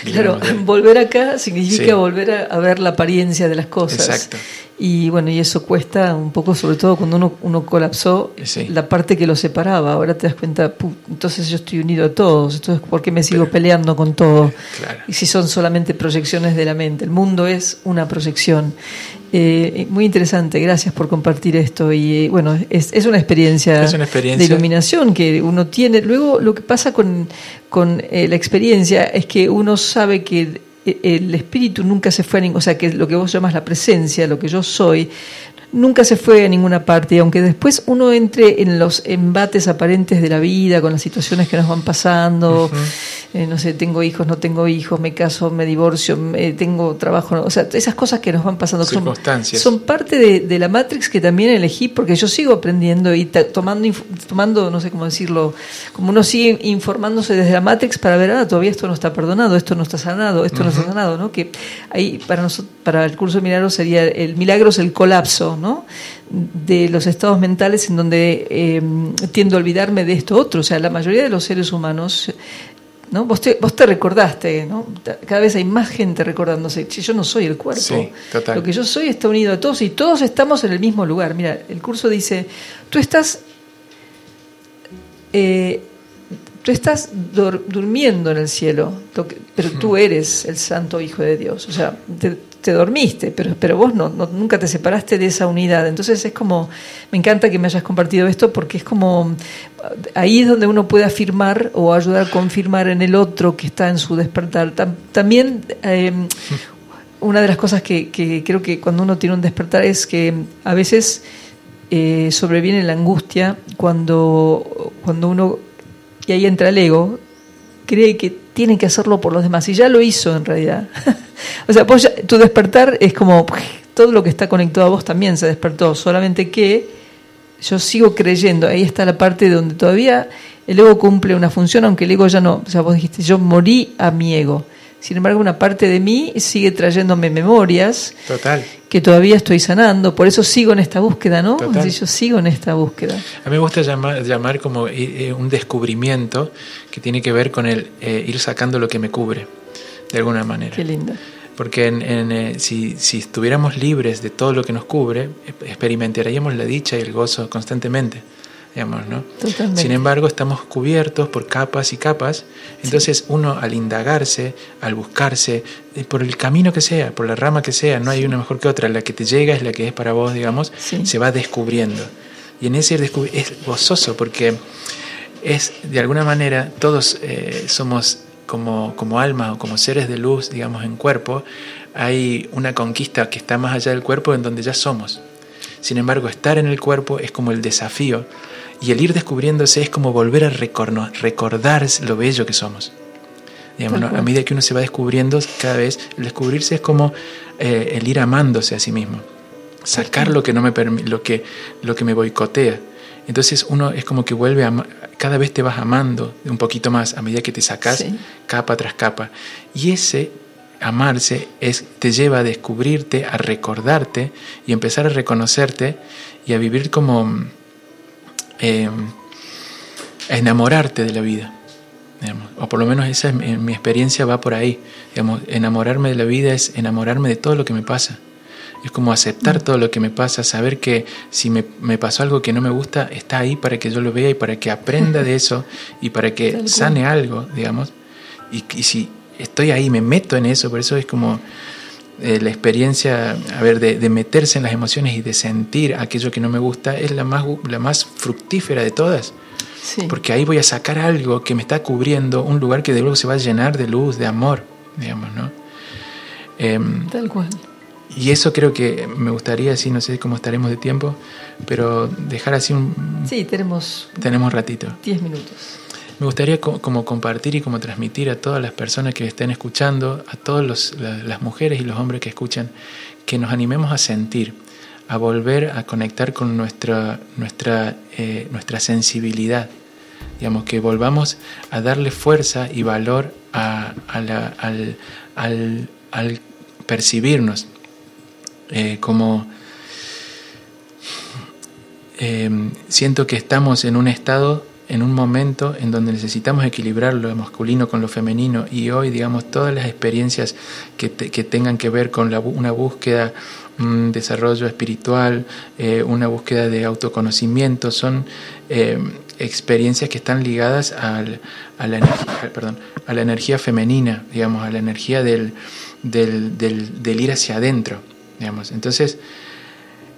[0.05, 4.09] Claro, volver acá significa volver a, ver la apariencia de las cosas.
[4.09, 4.37] Exacto.
[4.81, 8.33] Y bueno, y eso cuesta un poco, sobre todo cuando uno, uno colapsó
[8.69, 9.93] la parte que lo separaba.
[9.93, 10.73] Ahora te das cuenta,
[11.09, 14.53] entonces yo estoy unido a todos, entonces ¿por qué me sigo peleando con todo?
[15.09, 18.73] Y si son solamente proyecciones de la mente, el mundo es una proyección.
[19.33, 21.93] Eh, muy interesante, gracias por compartir esto.
[21.93, 26.01] Y eh, bueno, es, es, una experiencia de iluminación que uno tiene.
[26.01, 27.29] Luego, lo que pasa con,
[27.69, 30.61] con eh, la experiencia es que uno sabe que
[31.03, 33.63] el espíritu nunca se fue a ningún, o sea, que lo que vos llamas la
[33.63, 35.11] presencia, lo que yo soy,
[35.73, 40.23] nunca se fue a ninguna parte, y aunque después uno entre en los embates aparentes
[40.23, 42.71] de la vida, con las situaciones que nos van pasando,
[43.35, 46.19] eh, no sé, tengo hijos, no tengo hijos, me caso, me divorcio,
[46.57, 50.69] tengo trabajo, o sea, esas cosas que nos van pasando son, son, parte de, la
[50.69, 53.91] Matrix que también elegí, porque yo sigo aprendiendo y tomando,
[54.27, 55.53] tomando, no sé cómo decirlo,
[55.93, 59.57] como uno sigue informándose desde la Matrix para ver, ah, todavía esto no está perdonado,
[59.57, 61.31] esto no está sanado, esto no está sanado, ¿no?
[61.31, 61.53] Que
[61.91, 65.58] ahí para nosotros, para el curso de milagros sería, el milagro es el colapso,
[66.31, 68.83] de los estados mentales en donde eh,
[69.33, 70.61] tiendo a olvidarme de esto otro.
[70.61, 72.33] O sea, la mayoría de los seres humanos,
[73.11, 73.25] ¿no?
[73.25, 74.87] Vos te, vos te recordaste, ¿no?
[75.27, 78.11] Cada vez hay más gente recordándose, yo no soy el cuerpo.
[78.55, 81.35] Lo que yo soy está unido a todos y todos estamos en el mismo lugar.
[81.35, 82.47] Mira, el curso dice,
[82.91, 83.41] tú estás...
[85.33, 85.83] Eh,
[86.63, 88.93] tú estás durmiendo en el cielo,
[89.57, 91.67] pero tú eres el santo Hijo de Dios.
[91.67, 92.37] O sea, te
[92.67, 95.87] dormiste, pero, pero vos no, nunca te separaste de esa unidad.
[95.87, 96.69] Entonces es como,
[97.11, 99.35] me encanta que me hayas compartido esto porque es como,
[100.15, 103.89] ahí es donde uno puede afirmar o ayudar a confirmar en el otro que está
[103.89, 104.73] en su despertar.
[105.13, 106.29] también em,
[107.21, 108.11] una de las cosas que,
[108.45, 110.35] creo que cuando uno tiene un despertar es que
[110.65, 111.23] a veces
[111.91, 115.59] eh, sobreviene la angustia cuando, cuando uno,
[116.27, 117.19] y ahí entra el ego,
[117.87, 120.89] cree que tiene que hacerlo por los demás y ya lo hizo en realidad.
[121.69, 121.87] O sea,
[122.27, 123.47] tu despertar es como
[123.95, 126.89] todo lo que está conectado a vos también se despertó, solamente que
[127.63, 130.29] yo sigo creyendo, ahí está la parte donde todavía
[130.67, 133.39] el ego cumple una función, aunque el ego ya no, o sea, vos dijiste, yo
[133.39, 134.65] morí a mi ego.
[135.01, 138.65] Sin embargo, una parte de mí sigue trayéndome memorias Total.
[138.89, 140.15] que todavía estoy sanando.
[140.15, 141.57] Por eso sigo en esta búsqueda, ¿no?
[141.73, 143.15] yo sigo en esta búsqueda.
[143.15, 146.51] A mí me gusta llamar, llamar como eh, un descubrimiento
[146.91, 149.47] que tiene que ver con el eh, ir sacando lo que me cubre,
[150.11, 150.75] de alguna manera.
[150.75, 151.13] Qué lindo.
[151.57, 155.31] Porque eh, si, estuviéramos libres de todo lo que nos cubre,
[155.65, 158.23] experimentaríamos la dicha y el gozo constantemente.
[158.79, 159.25] Digamos, ¿no?
[159.75, 162.45] Sin embargo, estamos cubiertos por capas y capas.
[162.85, 165.65] Entonces, uno al indagarse, al buscarse,
[165.97, 168.61] eh, por el camino que sea, por la rama que sea, no hay una mejor
[168.61, 168.89] que otra.
[168.89, 172.05] La que te llega es la que es para vos, digamos, se va descubriendo.
[172.61, 174.55] Y en ese es gozoso porque
[175.43, 180.51] es, de alguna manera, todos eh, somos como, como almas o como seres de luz,
[180.51, 181.43] digamos, en cuerpo,
[181.95, 185.21] hay una conquista que está más allá del cuerpo en donde ya somos.
[185.81, 188.25] Sin embargo, estar en el cuerpo es como el desafío
[188.81, 192.93] y el ir descubriéndose es como volver a recordar lo bello que somos.
[193.77, 197.13] Digamos, A medida que uno se va descubriendo cada vez, el descubrirse es como
[197.59, 199.21] eh, el ir amándose a sí mismo,
[199.85, 200.73] sacar lo que, no me,
[201.05, 201.45] lo que,
[201.83, 202.81] lo que me boicotea.
[203.29, 204.73] Entonces uno es como que vuelve a,
[205.17, 208.05] cada vez te vas amando un poquito más a medida que te sacas
[208.47, 209.31] capa tras capa.
[209.75, 210.33] Y ese
[210.81, 214.33] amarse es, te lleva a descubrirte, a recordarte
[214.67, 215.97] y empezar a reconocerte
[216.47, 217.47] y a vivir como
[218.59, 219.09] em,
[220.31, 221.55] a enamorarte de la vida.
[222.59, 224.81] O por lo menos esa es mi, experiencia va por ahí.
[225.11, 228.19] Digamos, enamorarme de la vida es enamorarme de todo lo que me pasa.
[228.85, 231.63] Es como aceptar todo lo que me pasa, saber que si me,
[231.99, 234.57] pasó algo que no me gusta, está ahí para que yo lo vea y para
[234.57, 235.65] que aprenda de eso
[236.01, 237.93] y para que sane algo, digamos.
[238.51, 239.09] Y, si
[239.39, 241.41] estoy ahí, me meto en eso, por eso es como
[242.21, 246.41] eh, la experiencia, a ver, de, meterse en las emociones y de sentir aquello que
[246.41, 249.33] no me gusta es la más, la más fructífera de todas.
[250.09, 253.17] Porque ahí voy a sacar algo que me está cubriendo, un lugar que de luego
[253.17, 254.65] se va a llenar de luz, de amor,
[254.97, 255.51] digamos, ¿no?
[256.59, 257.49] Em, Tal cual.
[258.17, 261.15] Y eso creo que me gustaría, así no sé cómo estaremos de tiempo,
[261.67, 262.95] pero dejar así un...
[263.29, 264.09] Sí, tenemos...
[264.21, 264.89] Tenemos ratito.
[265.05, 265.78] Diez minutos.
[266.19, 270.37] Me gustaría como compartir y como transmitir a todas las personas que estén escuchando, a
[270.37, 272.71] todas las mujeres y los hombres que escuchan,
[273.25, 274.55] que nos animemos a sentir,
[275.07, 279.71] a volver a conectar con nuestra, nuestra, eh, nuestra sensibilidad.
[280.41, 281.39] Digamos, que volvamos
[281.71, 284.97] a darle fuerza y valor a, al,
[285.37, 286.41] al,
[286.87, 287.67] percibirnos
[288.71, 289.47] eh, como
[292.19, 292.51] eh,
[292.89, 297.89] siento que estamos en un estado en un momento en donde necesitamos equilibrar lo masculino
[297.89, 300.55] con lo femenino y hoy, digamos, todas las experiencias
[300.97, 303.35] que, que tengan que ver con la, una búsqueda,
[303.79, 305.45] un desarrollo espiritual,
[305.79, 308.25] eh, una búsqueda de autoconocimiento, son
[308.69, 308.99] eh,
[309.39, 311.41] experiencias que están ligadas al,
[311.79, 315.53] a, la energía, perdón, a la energía femenina, digamos, a la energía del,
[316.03, 318.01] del, del, ir hacia adentro,
[318.39, 318.73] digamos.
[318.73, 319.19] Entonces,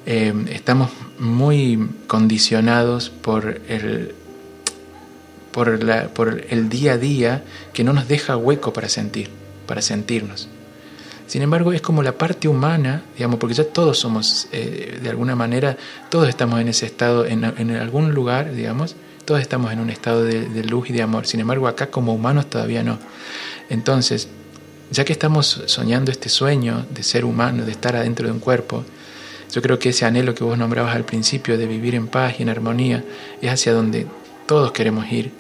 [0.07, 4.15] eh, estamos muy condicionados por el,
[5.53, 9.29] por, el día a día que no nos deja hueco para sentir,
[9.67, 10.49] para sentirnos.
[11.27, 15.37] Sin embargo, es como la parte humana, digamos, porque ya todos somos, eh, de alguna
[15.37, 15.77] manera,
[16.09, 20.25] todos estamos en ese estado, en, en, algún lugar, digamos, todos estamos en un estado
[20.25, 21.27] de, de, luz y de amor.
[21.27, 22.99] Sin embargo, acá como humanos todavía no.
[23.69, 24.29] Entonces,
[24.91, 28.85] ya que estamos soñando este sueño de ser humano, de estar adentro de un cuerpo,
[29.53, 32.43] yo creo que ese anhelo que vos nombrabas al principio de vivir en paz y
[32.43, 33.05] en armonía
[33.41, 34.07] es hacia donde
[34.47, 35.31] todos queremos ir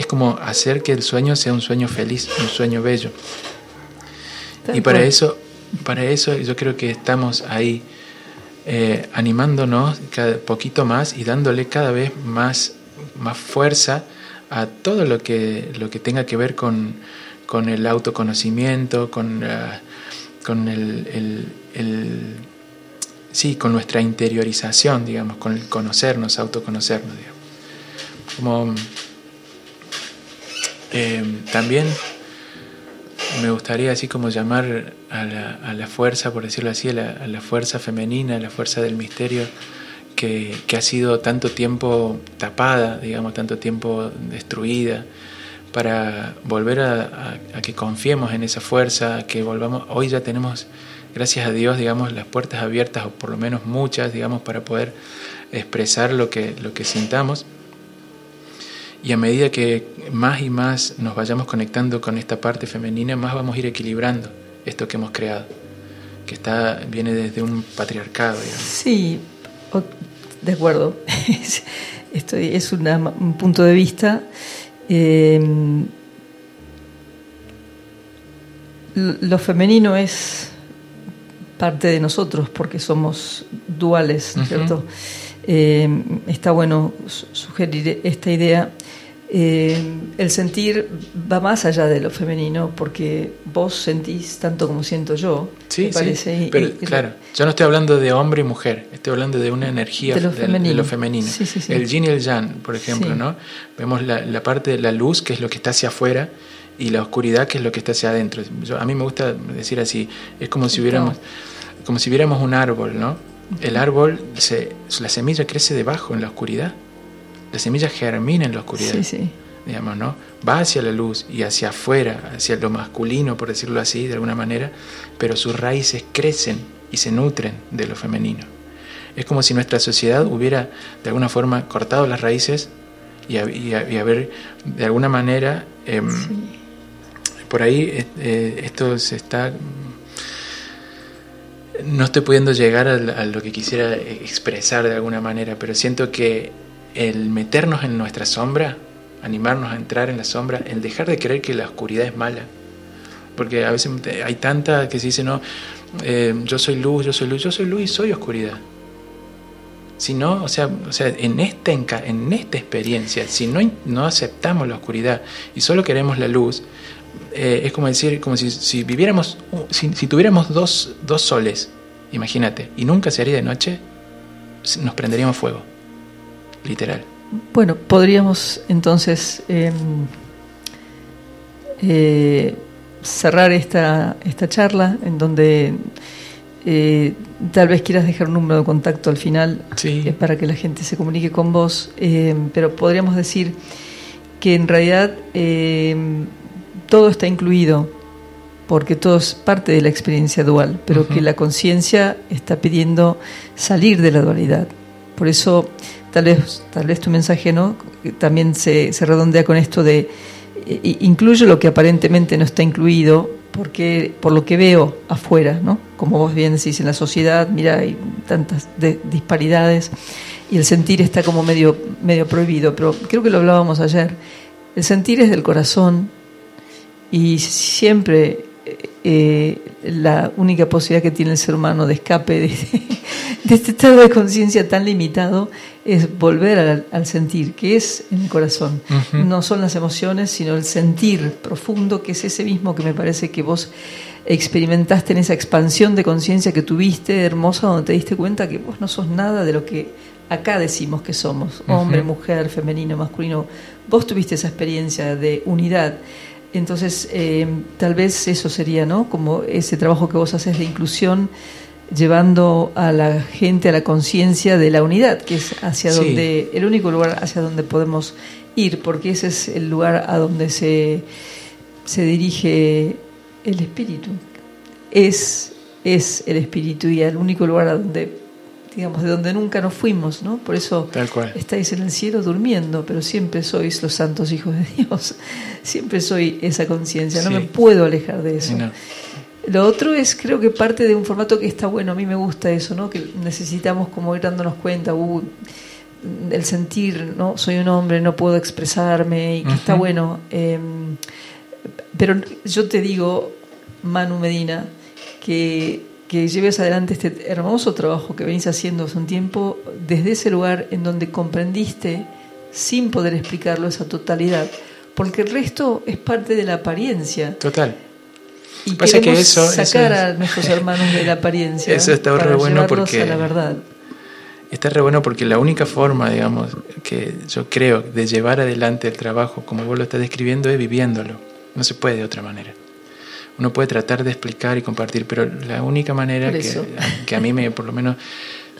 [0.00, 3.10] es como hacer que el sueño sea un sueño feliz, un sueño bello.
[4.72, 5.36] y para eso,
[5.84, 7.82] para eso yo creo que estamos ahí
[8.64, 12.72] eh, animándonos cada poquito más y dándole cada vez más,
[13.18, 14.04] más fuerza
[14.48, 16.94] a todo lo que, lo que tenga que ver con,
[17.44, 19.44] con el autoconocimiento, con,
[20.46, 22.36] con el, el,
[23.32, 27.40] sí, con nuestra interiorización, digamos, con el conocernos, autoconocernos, digamos.
[28.38, 28.74] Como
[30.92, 31.22] eh,
[31.52, 31.86] también
[33.42, 38.36] me gustaría así como llamar a la, fuerza, por decirlo así, a la, fuerza femenina,
[38.36, 39.44] a la fuerza del misterio
[40.16, 45.04] que, ha sido tanto tiempo tapada, digamos, tanto tiempo destruida,
[45.72, 50.66] para volver a, que confiemos en esa fuerza, que volvamos, hoy ya tenemos,
[51.14, 54.92] gracias a Dios, digamos, las puertas abiertas, o por lo menos muchas, digamos, para poder
[55.52, 57.46] expresar lo que, lo que sintamos
[59.02, 63.34] y a medida que más y más nos vayamos conectando con esta parte femenina, más
[63.34, 64.30] vamos a ir equilibrando
[64.64, 65.46] esto que hemos creado,
[66.26, 68.38] que está viene desde un patriarcado.
[68.58, 69.20] Sí,
[70.42, 70.96] de acuerdo.
[72.12, 74.22] Esto es un punto de vista.
[74.88, 75.86] Em,
[78.94, 80.48] lo femenino es
[81.56, 84.84] parte de nosotros porque somos duales, ¿cierto?
[85.46, 86.92] Em, está bueno
[87.32, 88.72] sugerir esta idea
[89.32, 89.78] eh,
[90.18, 90.88] el sentir
[91.30, 95.50] va más allá de lo femenino porque vos sentís tanto como siento yo.
[95.68, 96.48] Sí, sí.
[96.50, 100.16] pero claro, yo no estoy hablando de hombre y mujer, estoy hablando de una energía
[100.16, 100.32] de lo
[100.84, 101.30] femenino.
[101.68, 103.36] el yin y el yang, por ejemplo, ¿no?
[103.78, 106.30] Vemos la, parte de la luz, que es lo que está hacia afuera,
[106.76, 108.42] y la oscuridad, que es lo que está hacia adentro.
[108.78, 110.08] a mí me gusta decir así,
[110.40, 111.16] es como si hubiéramos,
[111.86, 113.16] como si viéramos un árbol, ¿no?
[113.60, 116.74] El árbol, se, la semilla crece debajo, en la oscuridad
[117.52, 118.94] la semilla germina en la oscuridad.
[119.66, 120.16] Digamos, ¿no?
[120.48, 124.34] Va hacia la luz y hacia afuera, hacia lo masculino, por decirlo así, de alguna
[124.34, 124.72] manera,
[125.18, 126.58] pero sus raíces crecen
[126.90, 128.46] y se nutren de lo femenino.
[129.16, 130.70] Es como si nuestra sociedad hubiera
[131.02, 132.70] de alguna forma cortado las raíces
[133.28, 134.30] y, haber
[134.64, 136.08] de alguna manera em,
[137.48, 139.52] por ahí eh, eh, esto se está
[141.84, 146.52] no estoy pudiendo llegar a, lo que quisiera expresar de alguna manera, pero siento que
[146.94, 148.76] el meternos en nuestra sombra,
[149.22, 152.42] animarnos a entrar en la sombra, el dejar de creer que la oscuridad es mala.
[153.36, 153.92] Porque a veces
[154.24, 155.40] hay tanta que se dice, no,
[156.02, 158.58] eh, yo soy luz, yo soy luz, yo soy luz y soy oscuridad.
[159.98, 164.66] Si no, o sea, o sea en, esta, en esta experiencia, si no, no aceptamos
[164.66, 165.20] la oscuridad
[165.54, 166.62] y solo queremos la luz,
[167.32, 169.36] eh, es como decir, como si, si viviéramos,
[169.68, 171.70] si, tuviéramos dos, dos soles,
[172.12, 173.78] imagínate, y nunca se haría de noche,
[174.82, 175.62] nos prenderíamos fuego
[176.64, 177.02] literal.
[177.52, 179.72] Bueno, podríamos entonces em,
[181.82, 182.56] eh,
[183.02, 185.74] cerrar esta, esta charla en donde
[186.66, 187.14] eh,
[187.52, 190.14] tal vez quieras dejar un número de contacto al final sí.
[190.18, 191.92] para que la gente se comunique con vos,
[192.52, 193.54] pero podríamos decir
[194.40, 195.14] que en realidad
[196.88, 197.88] todo está incluido
[198.70, 203.18] porque todo es parte de la experiencia dual, pero que la conciencia está pidiendo
[203.56, 204.68] salir de la dualidad.
[205.16, 205.68] Por eso,
[206.12, 207.76] tal vez, tal vez tu mensaje no
[208.18, 210.08] también se, se redondea con esto de
[210.82, 215.78] incluyo lo que aparentemente no está incluido, porque por lo que veo afuera, ¿no?
[215.96, 217.96] Como vos bien decís en la sociedad, mira, hay
[218.26, 218.68] tantas
[219.10, 219.90] disparidades
[220.50, 224.14] y el sentir está como medio medio prohibido, pero creo que lo hablábamos ayer.
[224.76, 226.10] El sentir es del corazón
[227.10, 228.44] y siempre
[229.02, 232.46] eh, la única posibilidad que tiene el ser humano de escape de,
[233.54, 235.50] este estado de conciencia tan limitado
[235.84, 238.82] es volver al, sentir, que es en el corazón.
[239.12, 243.30] No son las emociones, sino el sentir profundo, que es ese mismo que me parece
[243.30, 243.72] que vos
[244.26, 248.80] experimentaste en esa expansión de conciencia que tuviste, hermosa, donde te diste cuenta que vos
[248.80, 249.88] no sos nada de lo que
[250.28, 253.46] acá decimos que somos, hombre, mujer, femenino, masculino.
[253.88, 255.94] Vos tuviste esa experiencia de unidad
[256.52, 257.46] entonces, eh,
[257.78, 259.08] tal vez eso sería, ¿no?
[259.08, 261.30] Como ese trabajo que vos haces de inclusión,
[261.94, 266.64] llevando a la gente a la conciencia de la unidad, que es hacia donde, el
[266.64, 268.14] único lugar hacia donde podemos
[268.56, 271.04] ir, porque ese es el lugar a donde se,
[271.84, 272.96] se dirige
[273.44, 274.10] el espíritu.
[274.90, 275.52] Es,
[275.84, 278.18] es el espíritu y el único lugar a donde
[278.74, 280.38] digamos, de donde nunca nos fuimos, ¿no?
[280.38, 280.88] Por eso
[281.34, 285.14] estáis en el cielo durmiendo, pero siempre sois los santos hijos de Dios.
[285.62, 288.54] Siempre soy esa conciencia, no me puedo alejar de eso.
[289.46, 292.14] Lo otro es, creo que parte de un formato que está bueno, a mí me
[292.14, 292.88] gusta eso, ¿no?
[292.88, 295.22] Que necesitamos como ir dándonos cuenta, uh,
[296.30, 297.36] el sentir, ¿no?
[297.36, 300.20] Soy un hombre, no puedo expresarme, y que está bueno.
[300.30, 300.96] Em,
[301.96, 303.32] pero yo te digo,
[303.82, 304.66] Manu Medina,
[305.20, 310.28] que que lleves adelante este hermoso trabajo que venís haciendo hace un tiempo desde ese
[310.28, 312.04] lugar en donde comprendiste,
[312.50, 314.50] sin poder explicarlo, esa totalidad,
[314.96, 317.38] porque el resto es parte de la apariencia.
[317.38, 317.76] Total.
[318.64, 321.72] Y Pasa que eso, sacar a nuestros hermanos de la apariencia.
[321.76, 323.02] Eso está re bueno porque.
[323.02, 323.56] A la verdad.
[324.50, 328.96] Está re bueno porque la única forma, digamos, que yo creo de llevar adelante el
[328.96, 331.14] trabajo, como vos lo estás describiendo, es viviéndolo.
[331.54, 332.52] No se puede de otra manera
[333.40, 336.30] uno puede tratar de explicar y compartir, pero la única manera
[337.06, 337.96] que, a mí me, por lo menos,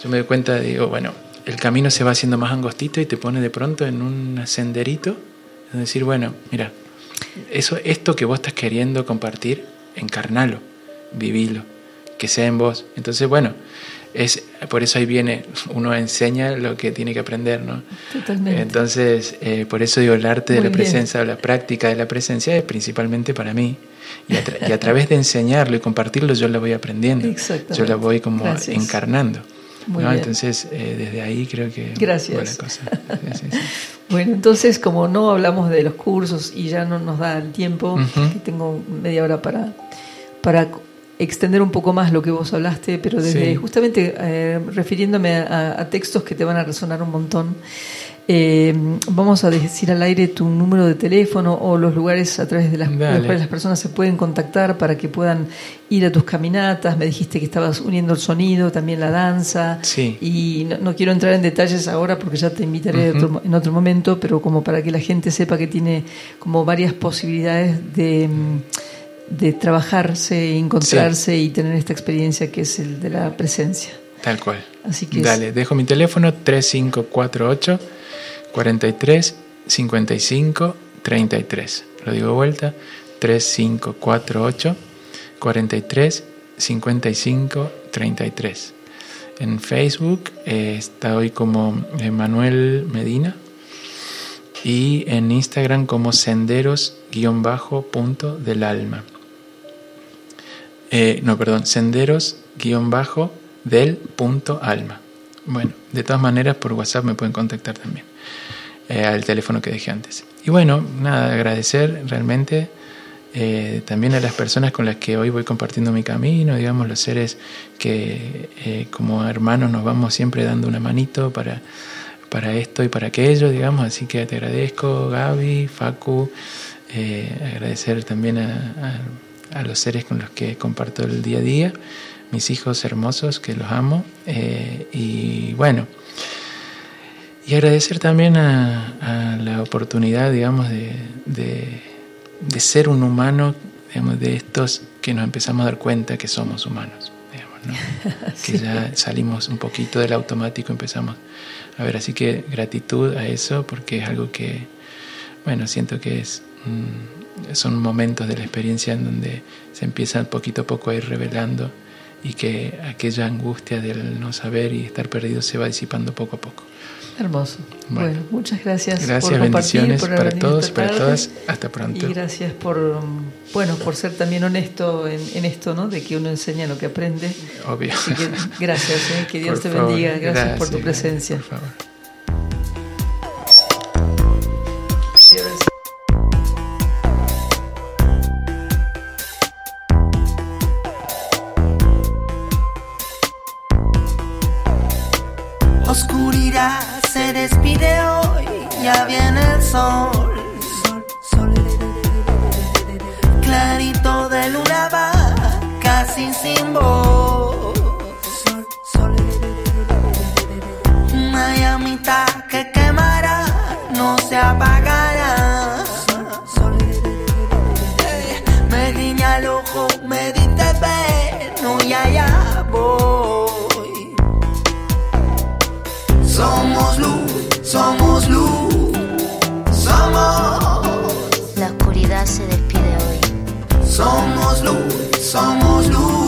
[0.02, 1.12] yo me doy cuenta, digo, bueno,
[1.44, 5.16] el camino se va haciendo más angostito y te pone de pronto en un senderito,
[5.72, 6.72] es decir, bueno, mira,
[7.50, 9.66] eso, esto que vos estás queriendo compartir,
[9.96, 10.60] encarnalo,
[11.12, 11.62] vivilo,
[12.18, 12.86] que sea en vos.
[12.96, 13.52] Entonces, bueno,
[14.14, 17.82] es por eso ahí viene, uno enseña lo que tiene que aprender, ¿no?
[18.12, 18.60] Totalmente.
[18.60, 22.06] Entonces, eh, por eso digo, el arte de la presencia, o la práctica de la
[22.06, 23.76] presencia es principalmente para mí.
[24.28, 27.28] Y a, través de enseñarlo y compartirlo yo lo voy aprendiendo.
[27.72, 29.40] Yo lo voy como encarnando.
[29.98, 31.94] Entonces, eh, desde ahí creo que...
[31.98, 32.58] Gracias.
[34.10, 37.98] bueno, entonces, como no hablamos de los cursos y ya no nos da el tiempo,
[38.32, 39.72] que tengo media hora para,
[40.42, 40.68] para
[41.20, 46.22] extender un poco más lo que vos hablaste, pero desde justamente eh, refiriéndome a, textos
[46.22, 47.56] que te van a resonar un montón.
[48.32, 48.72] Eh,
[49.10, 52.78] vamos a decir al aire tu número de teléfono o los lugares a través de
[52.78, 55.48] las, los cuales las personas se pueden contactar para que puedan
[55.90, 56.96] ir a tus caminatas.
[56.96, 59.80] Me dijiste que estabas uniendo el sonido, también la danza.
[60.20, 64.40] Y no, quiero entrar en detalles ahora porque ya te invitaré en otro momento, pero
[64.40, 66.04] como para que la gente sepa que tiene
[66.38, 68.28] como varias posibilidades de,
[69.30, 73.92] de trabajarse, encontrarse y tener esta experiencia que es el de la presencia.
[74.20, 74.64] Tal cual.
[74.84, 77.78] Así que Dale, dejo mi teléfono 3548
[78.52, 79.34] 43
[79.66, 81.84] 55 33.
[82.04, 82.74] Lo digo de vuelta,
[83.20, 84.76] 3548
[85.38, 86.24] 43
[86.56, 88.74] 55 33.
[89.38, 93.36] En Facebook eh, está hoy como Manuel Medina
[94.62, 99.02] y en Instagram como senderos-punto del alma.
[100.90, 105.00] Eh, no, perdón, senderos-del punto alma.
[105.46, 108.04] Bueno, de todas maneras por WhatsApp me pueden contactar también.
[108.90, 110.24] Eh, al teléfono que dejé antes.
[110.44, 112.68] Y bueno, nada, agradecer realmente
[113.32, 116.98] eh, también a las personas con las que hoy voy compartiendo mi camino, digamos, los
[116.98, 117.38] seres
[117.78, 121.62] que eh, como hermanos nos vamos siempre dando una manito para,
[122.30, 126.28] para esto y para aquello, digamos, así que te agradezco, Gaby, Facu,
[127.54, 129.02] agradecer también a,
[129.64, 131.72] los seres con los que comparto el día a día,
[132.30, 134.04] mis hijos hermosos, que los amo,
[134.92, 135.86] y bueno,
[137.46, 140.92] y agradecer también a, la oportunidad, digamos, de,
[141.26, 143.54] de, ser un humano
[143.88, 148.34] digamos, de estos que nos empezamos a dar cuenta que somos humanos, digamos, ¿no?
[148.44, 151.16] que ya salimos un poquito del automático, empezamos
[151.80, 154.66] a ver, así que gratitud a eso porque es algo que,
[155.44, 156.42] bueno, siento que es...
[157.52, 159.42] son momentos de la experiencia en donde
[159.72, 161.70] se empieza poquito a poco a ir revelando
[162.22, 166.40] y que aquella angustia del no saber y estar perdido se va disipando poco a
[166.40, 166.64] poco.
[167.18, 167.58] Hermoso.
[167.90, 169.06] Bueno, muchas gracias.
[169.06, 171.28] Gracias, por bendiciones para todos y para todas.
[171.46, 172.06] Hasta pronto.
[172.06, 173.02] Y gracias por,
[173.52, 175.88] bueno, por ser también honesto en, esto, ¿no?
[175.88, 177.30] De que uno enseña lo que aprende.
[177.66, 177.92] Obvio.
[178.58, 179.26] gracias, ¿eh?
[179.30, 180.16] que Dios te bendiga.
[180.16, 181.36] Gracias, por tu presencia.
[181.36, 181.90] Por favor.
[197.12, 198.44] se despide hoy,
[198.82, 200.60] ya viene el sol.
[200.82, 201.54] sol, sol,
[203.42, 205.10] Clarito de luna va,
[205.82, 207.78] casi sin voz.
[211.12, 213.44] Una llamita que quemará,
[213.96, 214.89] no se apaga.
[227.70, 228.98] Somos luz,
[229.70, 230.84] somos.
[231.54, 233.86] La oscuridad se despide hoy.
[233.88, 236.19] Somos luz, somos luz.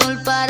[0.00, 0.47] sol para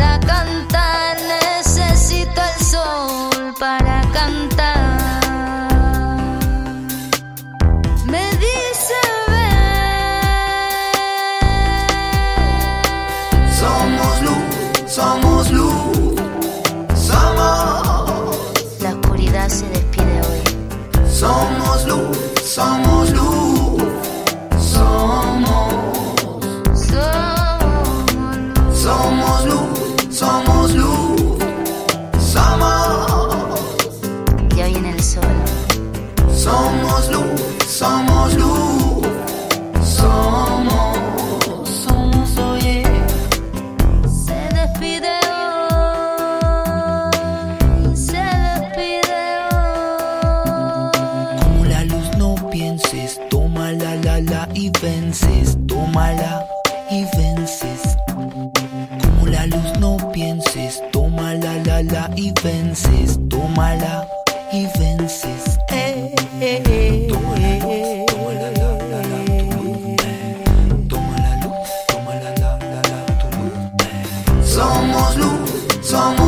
[61.78, 64.08] tómala y vences, tómala
[64.52, 65.58] y vences.
[65.70, 67.06] Eh.
[67.08, 69.78] Toma la luz, toma la la la la tu luz.
[70.88, 73.54] Toma la luz, toma la la la la tu luz.
[74.44, 75.50] Somos luz,
[75.82, 76.27] somos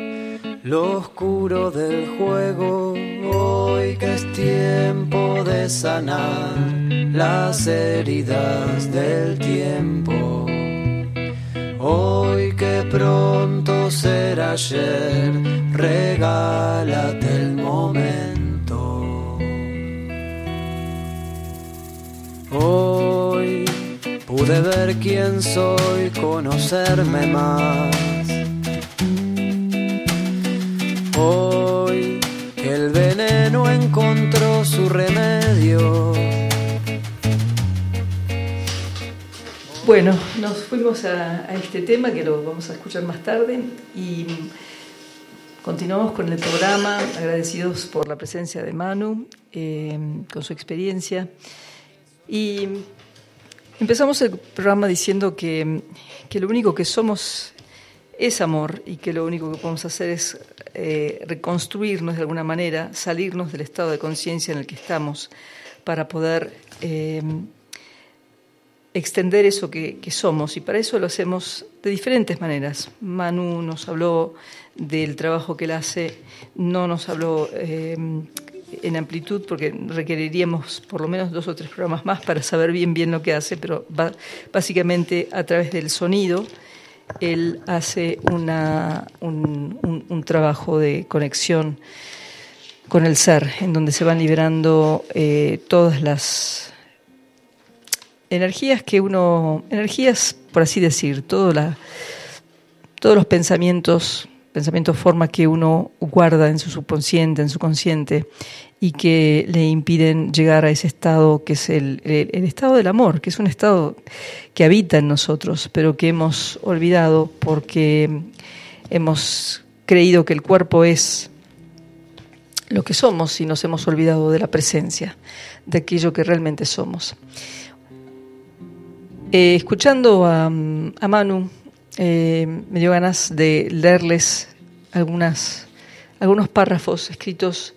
[0.63, 2.93] lo oscuro del juego.
[2.93, 6.57] Hoy que es tiempo de sanar
[7.13, 10.45] las heridas del tiempo.
[11.79, 15.33] Hoy que pronto será ayer,
[15.73, 19.37] regálate el momento.
[22.51, 23.65] Hoy
[24.27, 28.20] pude ver quién soy, conocerme más
[31.23, 32.19] Hoy
[32.57, 36.13] el veneno encontró su remedio.
[39.85, 43.61] Bueno, nos fuimos a, este tema que lo vamos a escuchar más tarde
[43.95, 44.25] y
[45.61, 49.99] continuamos con el programa, agradecidos por la presencia de Manu, eh,
[50.33, 51.29] con su experiencia.
[52.27, 52.67] Y
[53.79, 55.83] empezamos el programa diciendo que,
[56.27, 57.53] que, lo único que somos
[58.21, 60.39] es amor y que lo único que podemos hacer es
[60.73, 65.29] eh, reconstruirnos de alguna manera, salirnos del estado de conciencia en el que estamos
[65.83, 66.53] para poder...
[66.81, 67.21] Eh,
[68.93, 72.91] extender eso que, somos y para eso lo hacemos de diferentes maneras.
[72.99, 74.33] Manu nos habló
[74.75, 76.17] del trabajo que él hace,
[76.55, 77.95] no nos habló eh,
[78.81, 82.93] en amplitud porque requeriríamos por lo menos dos o tres programas más para saber bien
[82.93, 83.85] bien lo que hace, pero
[84.51, 86.45] básicamente a través del sonido
[87.19, 91.79] él hace una, un, trabajo de conexión
[92.87, 96.73] con el ser, en donde se van liberando eh, todas las
[98.29, 101.53] energías que uno, energías por así decir, todo
[102.99, 108.27] todos los pensamientos, pensamientos forma que uno guarda en su subconsciente, en su consciente,
[108.83, 113.21] y que le impiden llegar a ese estado que es el, el, estado del amor,
[113.21, 113.95] que es un estado
[114.55, 118.09] que habita en nosotros, pero que hemos olvidado porque
[118.89, 121.29] hemos creído que el cuerpo es
[122.69, 125.15] lo que somos y nos hemos olvidado de la presencia,
[125.67, 127.15] de aquello que realmente somos.
[129.31, 131.51] Eh, escuchando a, Manu,
[131.97, 134.47] eh, me dio ganas de leerles
[134.91, 135.67] algunas,
[136.19, 137.75] algunos párrafos escritos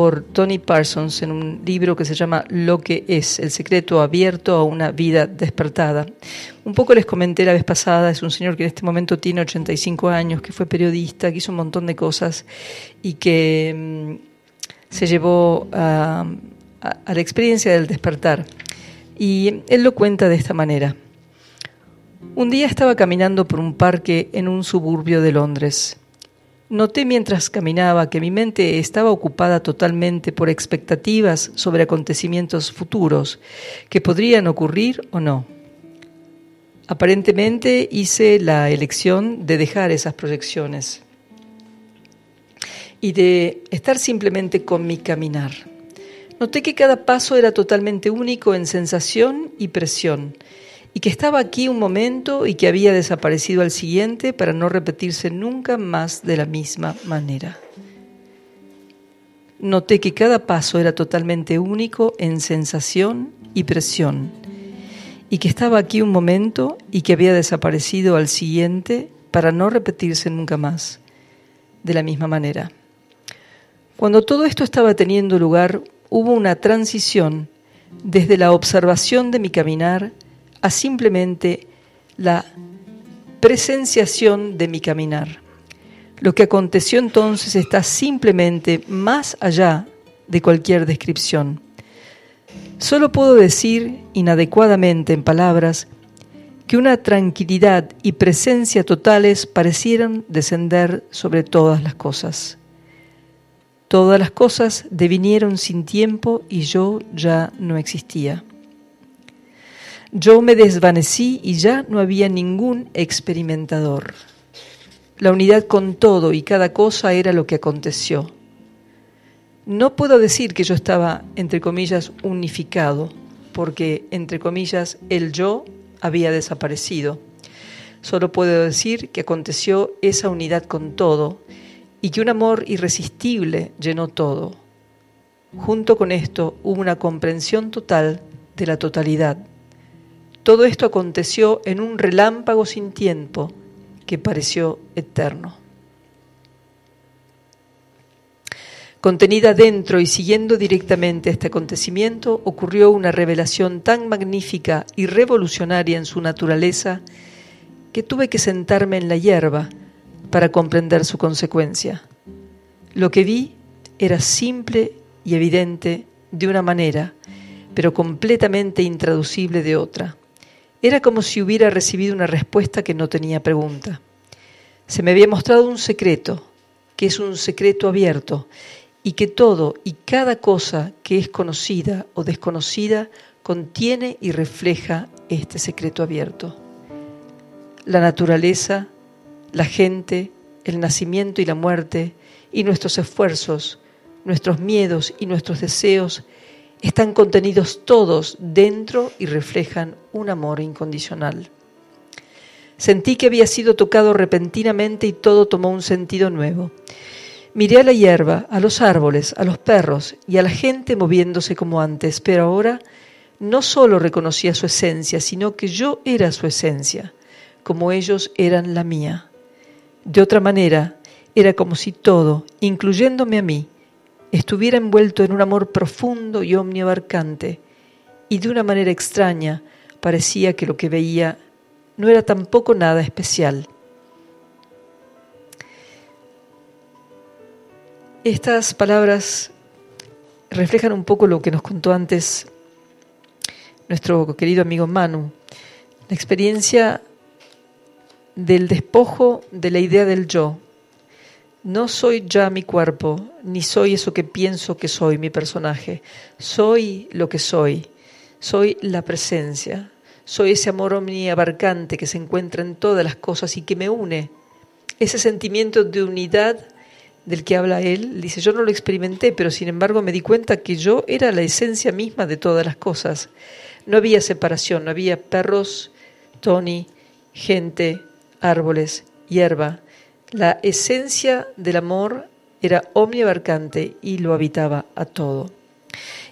[0.00, 4.54] por Tony Parsons en un libro que se llama Lo que es, el secreto abierto
[4.54, 6.06] a una vida despertada.
[6.64, 9.42] Un poco les comenté la vez pasada, es un señor que en este momento tiene
[9.42, 12.46] 85 años, que fue periodista, que hizo un montón de cosas
[13.02, 14.14] y que mm,
[14.88, 16.24] se llevó a
[16.80, 18.46] la experiencia del despertar.
[19.18, 20.96] Y él lo cuenta de esta manera.
[22.36, 25.99] Un día estaba caminando por un parque en un suburbio de Londres.
[26.70, 33.40] Noté mientras caminaba que mi mente estaba ocupada totalmente por expectativas sobre acontecimientos futuros
[33.88, 35.46] que podrían ocurrir o no.
[36.86, 41.02] Aparentemente hice la elección de dejar esas proyecciones
[43.00, 45.50] y de estar simplemente con mi caminar.
[46.38, 50.36] Noté que cada paso era totalmente único en sensación y presión,
[50.92, 55.30] y que estaba aquí un momento y que había desaparecido al siguiente para no repetirse
[55.30, 57.58] nunca más de la misma manera.
[59.60, 64.30] Noté que cada paso era totalmente único en sensación y presión,
[65.28, 70.30] y que estaba aquí un momento y que había desaparecido al siguiente para no repetirse
[70.30, 70.98] nunca más
[71.82, 72.72] de la misma manera.
[73.96, 77.48] Cuando todo esto estaba teniendo lugar, hubo una transición
[78.02, 80.12] desde la observación de mi caminar
[80.62, 81.66] a simplemente
[82.16, 82.44] la
[83.40, 85.40] presenciación de mi caminar.
[86.18, 89.86] Lo que aconteció entonces está simplemente más allá
[90.28, 91.60] de cualquier descripción.
[92.78, 95.88] Solo puedo decir inadecuadamente en palabras
[96.66, 102.58] que una tranquilidad y presencia totales parecieron descender sobre todas las cosas.
[103.88, 108.44] Todas las cosas devinieron sin tiempo y yo ya no existía.
[110.12, 114.14] Yo me desvanecí y ya no había ningún experimentador.
[115.18, 118.32] La unidad con todo y cada cosa era lo que aconteció.
[119.66, 123.10] No puedo decir que yo estaba, entre comillas, unificado,
[123.52, 125.64] porque, entre comillas, el yo
[126.00, 127.20] había desaparecido.
[128.00, 131.38] Solo puedo decir que aconteció esa unidad con todo
[132.00, 134.56] y que un amor irresistible llenó todo.
[135.56, 138.22] Junto con esto hubo una comprensión total
[138.56, 139.36] de la totalidad.
[140.42, 143.52] Todo esto aconteció en un relámpago sin tiempo
[144.06, 145.56] que pareció eterno.
[149.00, 156.04] Contenida dentro y siguiendo directamente este acontecimiento, ocurrió una revelación tan magnífica y revolucionaria en
[156.04, 157.00] su naturaleza
[157.92, 159.70] que tuve que sentarme en la hierba
[160.30, 162.02] para comprender su consecuencia.
[162.92, 163.54] Lo que vi
[163.98, 164.92] era simple
[165.24, 167.14] y evidente de una manera,
[167.74, 170.16] pero completamente intraducible de otra.
[170.82, 174.00] Era como si hubiera recibido una respuesta que no tenía pregunta.
[174.86, 176.46] Se me había mostrado un secreto,
[176.96, 178.48] que es un secreto abierto,
[179.02, 183.10] y que todo y cada cosa que es conocida o desconocida
[183.42, 186.56] contiene y refleja este secreto abierto.
[187.84, 188.88] La naturaleza,
[189.52, 190.30] la gente,
[190.64, 192.14] el nacimiento y la muerte,
[192.52, 193.78] y nuestros esfuerzos,
[194.24, 196.24] nuestros miedos y nuestros deseos
[196.80, 201.50] están contenidos todos dentro y reflejan un amor incondicional.
[202.76, 206.70] Sentí que había sido tocado repentinamente y todo tomó un sentido nuevo.
[207.52, 211.54] Miré a la hierba, a los árboles, a los perros y a la gente moviéndose
[211.54, 212.80] como antes, pero ahora
[213.38, 217.12] no solo reconocía su esencia, sino que yo era su esencia,
[217.62, 219.30] como ellos eran la mía.
[220.04, 220.96] De otra manera,
[221.34, 223.68] era como si todo, incluyéndome a mí,
[224.32, 227.60] estuviera envuelto en un amor profundo y omniabarcante,
[228.28, 229.62] y de una manera extraña
[230.00, 231.38] parecía que lo que veía
[231.96, 233.66] no era tampoco nada especial.
[238.22, 239.50] Estas palabras
[240.50, 242.46] reflejan un poco lo que nos contó antes
[243.88, 245.32] nuestro querido amigo Manu,
[246.08, 247.02] la experiencia
[248.36, 250.58] del despojo de la idea del yo,
[251.62, 256.02] no soy ya mi cuerpo, ni soy eso que pienso que soy, mi personaje.
[256.38, 257.86] Soy lo que soy.
[258.38, 259.90] Soy la presencia.
[260.24, 264.30] Soy ese amor omniabarcante que se encuentra en todas las cosas y que me une.
[264.98, 266.58] Ese sentimiento de unidad
[267.26, 270.58] del que habla él, dice, yo no lo experimenté, pero sin embargo me di cuenta
[270.58, 273.28] que yo era la esencia misma de todas las cosas.
[273.84, 275.92] No había separación, no había perros,
[276.40, 276.86] Tony,
[277.34, 278.00] gente,
[278.40, 279.80] árboles, hierba
[280.30, 282.28] la esencia del amor
[282.62, 285.50] era omniabarcante y lo habitaba a todo.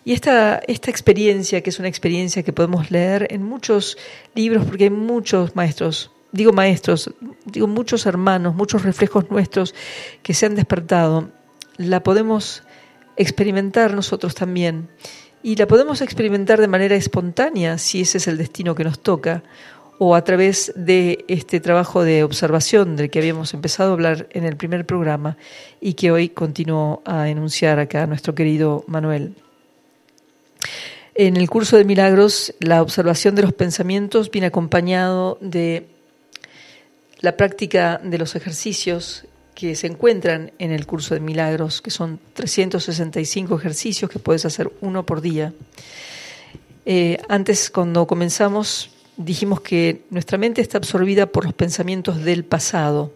[0.04, 3.98] Y esta, esta experiencia, que es una experiencia que podemos leer en muchos
[4.34, 7.12] libros, porque hay muchos maestros, digo maestros,
[7.44, 9.74] digo muchos hermanos, muchos reflejos nuestros
[10.22, 11.30] que se han despertado,
[11.76, 12.62] la podemos
[13.16, 14.88] experimentar nosotros también.
[15.42, 19.42] Y la podemos experimentar de manera espontánea, si ese es el destino que nos toca,
[19.98, 24.44] o a través de este trabajo de observación del que habíamos empezado a hablar en
[24.44, 25.36] el primer programa
[25.80, 29.34] y que hoy continuó a enunciar acá nuestro querido Manuel.
[31.14, 35.88] En el curso de milagros, la observación de los pensamientos viene acompañado de
[37.20, 39.26] la práctica de los ejercicios
[39.56, 44.70] que se encuentran en el curso de milagros, que son 365 ejercicios que puedes hacer
[44.80, 45.52] uno por día.
[46.86, 53.12] Eh, antes, cuando comenzamos, dijimos que nuestra mente está absorbida por los pensamientos del pasado.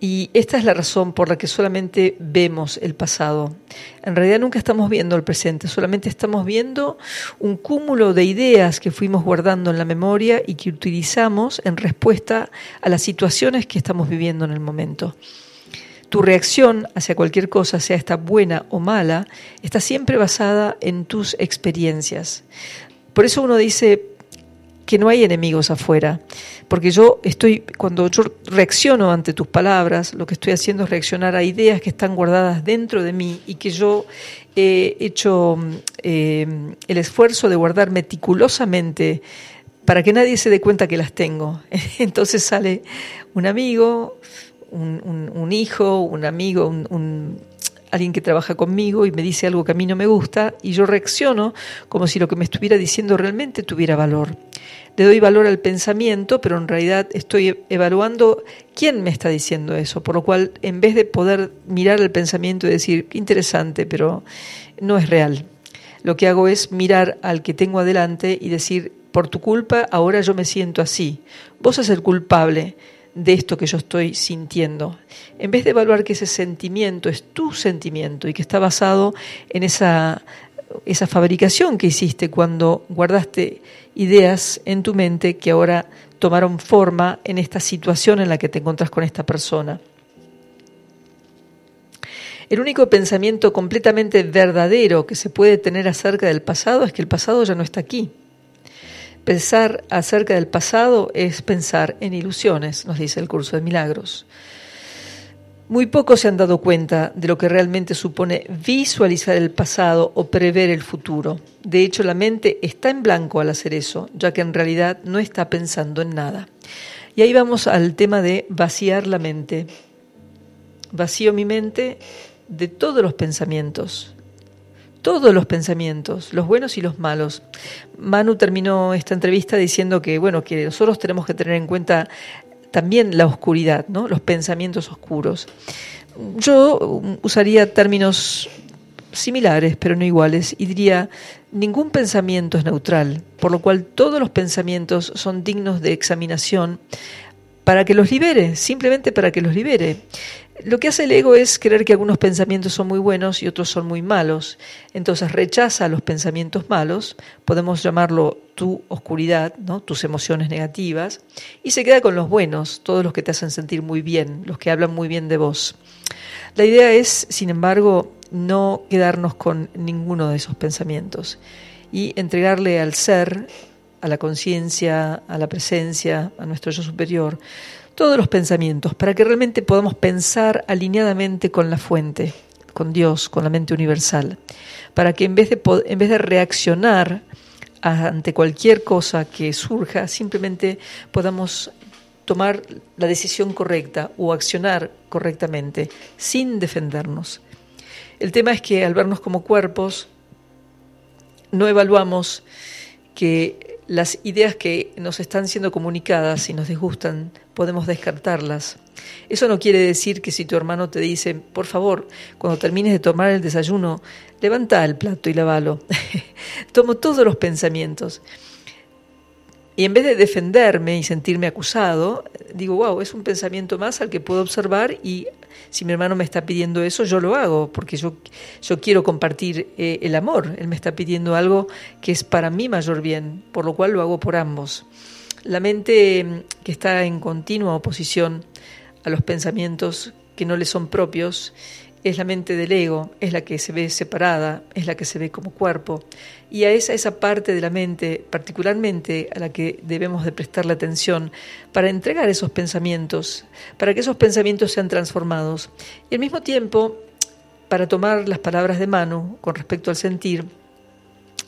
[0.00, 3.54] Y esta es la razón por la que solamente vemos el pasado.
[4.02, 6.98] En realidad nunca estamos viendo el presente, solamente estamos viendo
[7.38, 12.50] un cúmulo de ideas que fuimos guardando en la memoria y que utilizamos en respuesta
[12.80, 15.14] a las situaciones que estamos viviendo en el momento.
[16.08, 19.28] Tu reacción hacia cualquier cosa, sea esta buena o mala,
[19.62, 22.42] está siempre basada en tus experiencias.
[23.12, 24.02] Por eso uno dice
[24.86, 26.20] que no hay enemigos afuera,
[26.68, 31.36] porque yo estoy, cuando yo reacciono ante tus palabras, lo que estoy haciendo es reaccionar
[31.36, 34.06] a ideas que están guardadas dentro de mí y que yo
[34.56, 35.58] he hecho
[36.02, 39.22] eh, el esfuerzo de guardar meticulosamente
[39.84, 41.60] para que nadie se dé cuenta que las tengo.
[41.98, 42.82] Entonces sale
[43.34, 44.18] un amigo,
[44.70, 47.38] un, hijo, un amigo, un
[47.92, 50.72] alguien que trabaja conmigo y me dice algo que a mí no me gusta y
[50.72, 51.54] yo reacciono
[51.88, 54.36] como si lo que me estuviera diciendo realmente tuviera valor.
[54.96, 58.42] Le doy valor al pensamiento, pero en realidad estoy evaluando
[58.74, 62.66] quién me está diciendo eso, por lo cual en vez de poder mirar el pensamiento
[62.66, 64.22] y decir, interesante, pero
[64.80, 65.46] no es real,
[66.02, 70.20] lo que hago es mirar al que tengo adelante y decir, por tu culpa ahora
[70.20, 71.20] yo me siento así,
[71.60, 72.76] vos sos el culpable,
[73.14, 74.98] de esto que yo estoy sintiendo.
[75.38, 79.14] En vez de evaluar que ese sentimiento es tu sentimiento y que está basado
[79.50, 80.22] en esa,
[80.86, 83.62] esa fabricación que hiciste cuando guardaste
[83.94, 85.86] ideas en tu mente que ahora
[86.18, 89.80] tomaron forma en esta situación en la que te encuentras con esta persona.
[92.48, 97.08] El único pensamiento completamente verdadero que se puede tener acerca del pasado es que el
[97.08, 98.10] pasado ya no está aquí.
[99.24, 104.26] Pensar acerca del pasado es pensar en ilusiones, nos dice el curso de milagros.
[105.68, 110.26] Muy pocos se han dado cuenta de lo que realmente supone visualizar el pasado o
[110.26, 111.38] prever el futuro.
[111.62, 115.20] De hecho, la mente está en blanco al hacer eso, ya que en realidad no
[115.20, 116.48] está pensando en nada.
[117.14, 119.66] Y ahí vamos al tema de vaciar la mente.
[120.90, 121.98] Vacío mi mente
[122.48, 124.14] de todos los pensamientos,
[125.02, 127.42] todos los pensamientos, los buenos y los malos.
[127.98, 132.08] Manu terminó esta entrevista diciendo que, bueno, que nosotros tenemos que tener en cuenta
[132.70, 134.08] también la oscuridad, ¿no?
[134.08, 135.48] los pensamientos oscuros.
[136.38, 138.48] Yo usaría términos
[139.12, 141.10] similares, pero no iguales, y diría,
[141.50, 146.80] ningún pensamiento es neutral, por lo cual todos los pensamientos son dignos de examinación
[147.64, 149.98] para que los libere, simplemente para que los libere.
[150.64, 153.68] Lo que hace el ego es creer que algunos pensamientos son muy buenos y otros
[153.68, 154.58] son muy malos.
[154.94, 159.80] Entonces rechaza los pensamientos malos, podemos llamarlo tu oscuridad, ¿no?
[159.80, 161.20] tus emociones negativas,
[161.64, 164.58] y se queda con los buenos, todos los que te hacen sentir muy bien, los
[164.58, 165.74] que hablan muy bien de vos.
[166.54, 171.38] La idea es, sin embargo, no quedarnos con ninguno de esos pensamientos
[171.90, 173.48] y entregarle al ser,
[174.00, 177.38] a la conciencia, a la presencia, a nuestro yo superior,
[177.94, 182.34] todos los pensamientos, para que realmente podamos pensar alineadamente con la fuente,
[182.72, 184.38] con Dios, con la mente universal,
[184.94, 187.22] para que en vez de, en vez de reaccionar
[187.80, 190.78] ante cualquier cosa que surja, simplemente
[191.10, 191.70] podamos
[192.24, 192.62] tomar
[192.96, 197.40] la decisión correcta o accionar correctamente, sin defendernos.
[198.20, 200.08] El tema es que al vernos como cuerpos,
[201.50, 202.44] no evaluamos
[203.14, 208.78] que las ideas que nos están siendo comunicadas y nos disgustan, podemos descartarlas.
[209.28, 212.08] Eso no quiere decir que si tu hermano te dice, por favor,
[212.38, 214.00] cuando termines de tomar el desayuno,
[214.40, 215.80] levanta el plato y lávalo.
[216.72, 218.22] Tomo todos los pensamientos.
[219.74, 222.24] Y en vez de defenderme y sentirme acusado,
[222.54, 225.26] digo, wow, es un pensamiento más al que puedo observar y
[225.70, 228.16] si mi hermano me está pidiendo eso, yo lo hago, porque yo,
[228.60, 230.54] yo quiero compartir eh, el amor.
[230.58, 231.66] Él me está pidiendo algo
[232.02, 234.84] que es para mi mayor bien, por lo cual lo hago por ambos.
[235.44, 238.44] La mente mm, que está en continua oposición
[239.04, 241.54] a los pensamientos que no le son propios
[242.04, 245.18] es la mente del ego, es la que se ve separada, es la que se
[245.18, 246.02] ve como cuerpo.
[246.50, 250.72] Y a esa, esa parte de la mente, particularmente a la que debemos de prestarle
[250.72, 251.30] atención
[251.72, 253.44] para entregar esos pensamientos,
[253.78, 255.70] para que esos pensamientos sean transformados.
[256.10, 256.98] Y al mismo tiempo,
[257.68, 260.44] para tomar las palabras de Manu con respecto al sentir,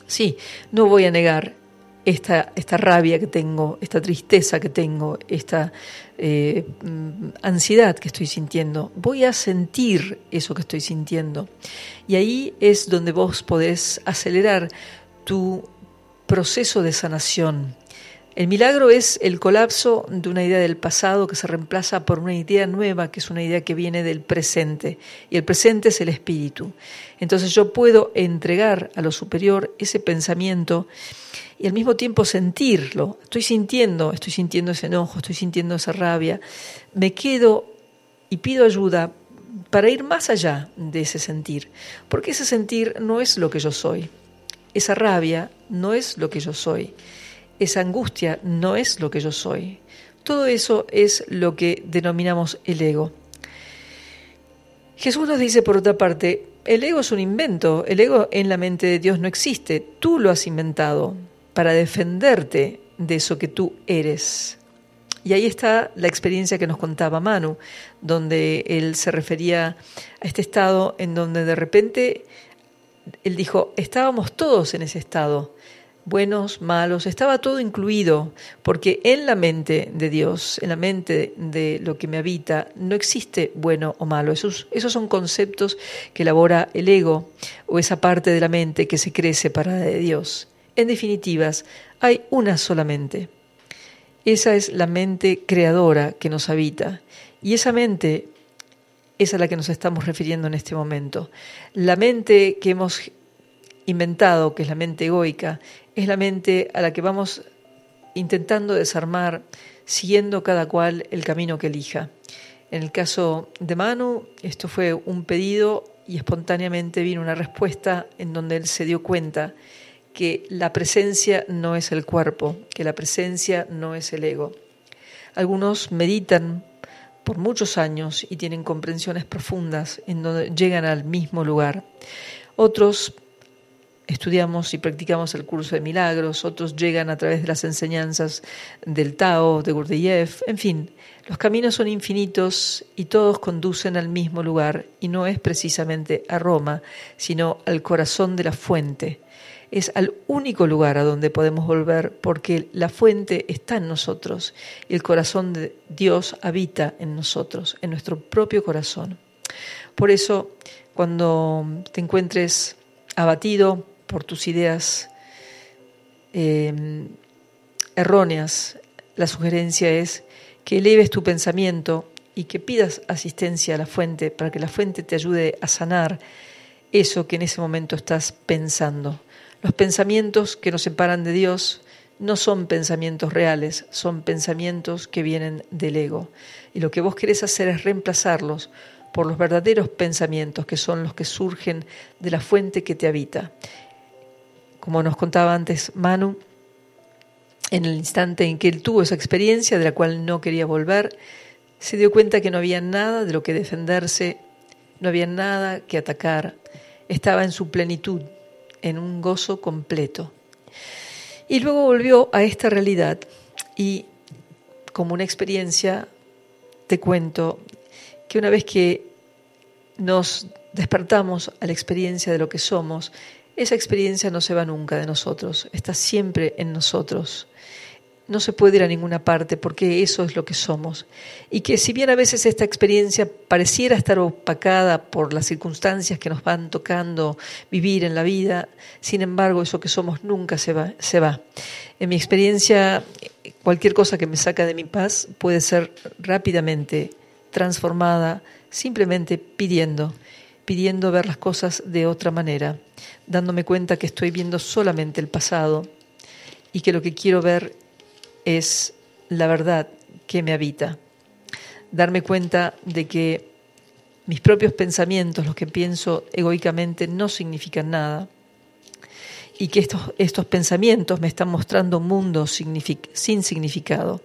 [0.07, 0.37] sí,
[0.71, 1.64] no voy a negar
[2.05, 5.73] esta, esta rabia que tengo, esta tristeza que tengo, esta
[6.17, 8.91] eh, mm, ansiedad que estoy sintiendo.
[8.95, 11.49] Voy a sentir eso que estoy sintiendo.
[12.07, 14.69] Y ahí es donde vos podés acelerar
[15.23, 15.67] tu
[16.27, 17.75] proceso de sanación.
[18.35, 22.35] El milagro es el colapso de una idea del pasado que se reemplaza por una
[22.35, 24.99] idea nueva, que es una idea que viene del presente.
[25.29, 26.73] Y el presente es el espíritu.
[27.21, 30.85] Entonces yo puedo entregar a lo superior ese pensamiento
[31.57, 33.17] y al mismo tiempo sentirlo.
[33.23, 36.39] Estoy sintiendo, estoy sintiendo ese enojo, estoy sintiendo esa rabia.
[36.93, 37.65] Me quedo
[38.29, 39.11] y pido ayuda
[39.69, 41.69] para ir más allá de ese sentir,
[42.09, 44.09] porque ese sentir no es lo que yo soy.
[44.73, 46.93] Esa rabia no es lo que yo soy.
[47.59, 49.79] Esa angustia no es lo que yo soy.
[50.23, 53.13] Todo eso es lo que denominamos el ego.
[54.97, 58.57] Jesús nos dice, por otra parte, el ego es un invento, el ego en la
[58.57, 61.15] mente de Dios no existe, tú lo has inventado
[61.55, 64.59] para defenderte de eso que tú eres.
[65.23, 67.57] Y ahí está la experiencia que nos contaba Manu,
[68.01, 69.77] donde él se refería
[70.21, 72.25] a este estado en donde de repente
[73.23, 75.55] él dijo, estábamos todos en ese estado,
[76.03, 81.79] buenos, malos, estaba todo incluido, porque en la mente de Dios, en la mente de
[81.81, 84.31] lo que me habita, no existe bueno o malo.
[84.31, 85.77] Esos, esos son conceptos
[86.13, 87.31] que elabora el ego
[87.65, 90.49] o esa parte de la mente que se cree separada de Dios.
[90.75, 91.65] En definitivas,
[91.99, 93.29] hay una solamente.
[94.25, 97.01] Esa es la mente creadora que nos habita.
[97.41, 98.27] Y esa mente
[99.17, 101.29] es a la que nos estamos refiriendo en este momento.
[101.73, 103.11] La mente que hemos
[103.85, 105.59] inventado, que es la mente egoica,
[105.95, 107.43] es la mente a la que vamos
[108.15, 109.43] intentando desarmar,
[109.85, 112.09] siguiendo cada cual el camino que elija.
[112.71, 118.33] En el caso de Manu, esto fue un pedido y espontáneamente vino una respuesta en
[118.33, 119.53] donde él se dio cuenta
[120.15, 124.53] que la presencia no es el cuerpo, que la presencia no es el ego.
[125.35, 126.63] Algunos meditan
[127.25, 131.83] por muchos años y tienen comprensiones profundas en donde llegan al mismo lugar.
[132.55, 133.13] Otros
[134.07, 138.41] estudiamos y practicamos el curso de milagros, otros llegan a través de las enseñanzas
[138.85, 140.91] del Tao, de Gurdjieff, en fin,
[141.27, 146.37] los caminos son infinitos y todos conducen al mismo lugar y no es precisamente a
[146.37, 146.83] Roma,
[147.17, 149.21] sino al corazón de la fuente,
[149.75, 154.53] es al único lugar a donde podemos volver porque la fuente está en nosotros
[154.87, 159.19] y el corazón de Dios habita en nosotros, en nuestro propio corazón.
[159.93, 160.51] Por eso,
[160.93, 162.77] cuando te encuentres
[163.17, 165.09] abatido por tus ideas
[166.31, 167.09] em,
[167.97, 168.79] erróneas,
[169.17, 170.23] la sugerencia es
[170.63, 175.03] que eleves tu pensamiento y que pidas asistencia a la fuente para que la fuente
[175.03, 176.19] te ayude a sanar
[176.93, 179.19] eso que en ese momento estás pensando.
[179.61, 181.81] Los pensamientos que nos separan de Dios
[182.19, 186.29] no son pensamientos reales, son pensamientos que vienen del ego.
[186.73, 188.69] Y lo que vos querés hacer es reemplazarlos
[189.13, 191.85] por los verdaderos pensamientos, que son los que surgen
[192.19, 193.51] de la fuente que te habita.
[194.79, 196.37] Como nos contaba antes Manu,
[197.71, 201.17] en el instante en que él tuvo esa experiencia de la cual no quería volver,
[201.79, 204.37] se dio cuenta que no había nada de lo que defenderse,
[204.99, 206.55] no había nada que atacar,
[207.09, 208.21] estaba en su plenitud,
[208.85, 210.31] en un gozo completo.
[211.49, 213.19] Y luego volvió a esta realidad
[213.75, 214.05] y
[214.93, 216.07] como una experiencia
[216.87, 217.59] te cuento
[218.29, 219.07] que una vez que
[219.97, 223.11] nos despertamos a la experiencia de lo que somos,
[223.55, 227.47] esa experiencia no se va nunca de nosotros, está siempre en nosotros.
[228.27, 231.05] No se puede ir a ninguna parte porque eso es lo que somos.
[231.51, 236.29] Y que si bien a veces esta experiencia pareciera estar opacada por las circunstancias que
[236.29, 237.37] nos van tocando
[237.69, 238.67] vivir en la vida,
[238.99, 240.93] sin embargo eso que somos nunca se va.
[240.97, 241.41] Se va.
[241.99, 243.03] En mi experiencia,
[243.63, 247.11] cualquier cosa que me saca de mi paz puede ser rápidamente
[247.51, 248.41] transformada
[248.75, 250.13] simplemente pidiendo,
[250.65, 252.77] pidiendo ver las cosas de otra manera,
[253.25, 255.87] dándome cuenta que estoy viendo solamente el pasado
[256.73, 257.73] y que lo que quiero ver
[258.45, 258.93] es
[259.29, 259.89] la verdad
[260.27, 260.97] que me habita.
[261.91, 263.49] Darme cuenta de que
[264.27, 268.27] mis propios pensamientos, los que pienso egoicamente, no significan nada
[269.57, 272.81] y que estos, estos pensamientos me están mostrando un mundo sin
[273.43, 274.21] significado.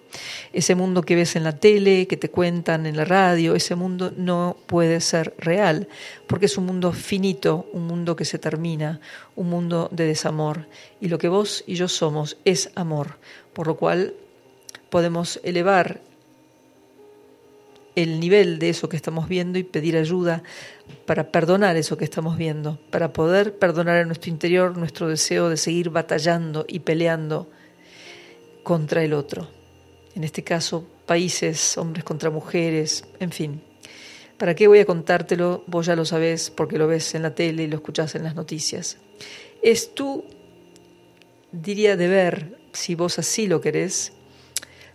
[0.52, 4.12] Ese mundo que ves en la tele, que te cuentan en la radio, ese mundo
[4.16, 5.88] no puede ser real,
[6.26, 9.00] porque es un mundo finito, un mundo que se termina,
[9.36, 10.66] un mundo de desamor.
[11.00, 13.18] Y lo que vos y yo somos es amor,
[13.52, 14.14] por lo cual
[14.90, 16.00] podemos elevar
[17.96, 20.42] el nivel de eso que estamos viendo y pedir ayuda
[21.06, 25.56] para perdonar eso que estamos viendo, para poder perdonar en nuestro interior nuestro deseo de
[25.56, 27.50] seguir batallando y peleando
[28.62, 29.48] contra el otro.
[30.14, 33.62] En este caso, países, hombres contra mujeres, en fin.
[34.38, 35.64] ¿Para qué voy a contártelo?
[35.66, 38.34] Vos ya lo sabés porque lo ves en la tele y lo escuchás en las
[38.34, 38.96] noticias.
[39.62, 40.24] Es tu,
[41.52, 44.12] diría, deber, si vos así lo querés,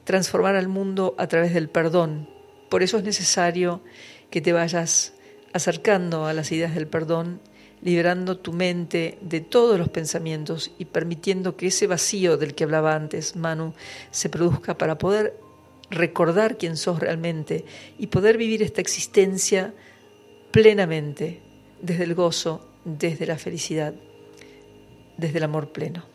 [0.04, 2.30] transformar al mundo a través del perdón,
[2.70, 3.82] por eso es necesario
[4.30, 5.14] que te vayas
[5.54, 7.40] acercando a las ideas del perdón,
[7.82, 12.96] liberando tu mente de todos los pensamientos y permitiendo que ese vacío del que hablaba
[12.96, 13.74] antes Manu
[14.12, 15.40] se produzca para poder
[15.90, 17.66] recordar quién sos realmente
[17.98, 19.74] y poder vivir esta existencia
[20.52, 21.42] plenamente,
[21.82, 23.94] desde el gozo, desde la felicidad,
[25.18, 26.15] desde el amor pleno.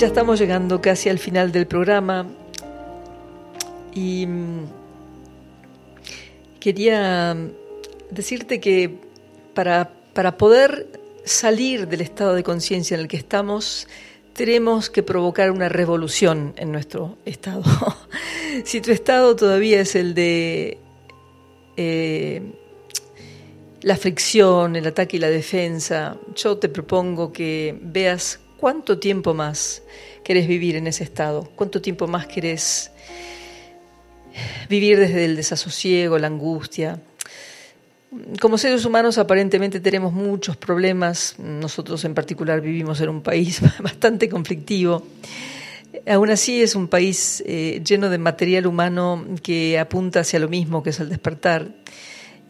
[0.00, 2.26] Ya estamos llegando casi al final del programa
[3.92, 4.64] y mm,
[6.58, 7.36] quería
[8.10, 8.94] decirte que
[9.52, 10.88] para, para poder
[11.26, 13.88] salir del estado de conciencia en el que estamos,
[14.32, 17.62] tenemos que provocar una revolución en nuestro estado.
[18.64, 20.78] si tu estado todavía es el de
[21.76, 22.40] eh,
[23.82, 29.82] la fricción, el ataque y la defensa, yo te propongo que veas cuánto tiempo más
[30.22, 31.48] querés vivir en ese estado?
[31.56, 32.90] ¿Cuánto tiempo más querés
[34.68, 37.00] vivir desde el desasosiego, la angustia?
[38.38, 44.28] Como seres humanos aparentemente tenemos muchos problemas, nosotros en particular vivimos en un país bastante
[44.28, 45.06] conflictivo.
[46.06, 50.82] Aún así es un país eh, lleno de material humano que apunta hacia lo mismo,
[50.82, 51.68] que es el despertar.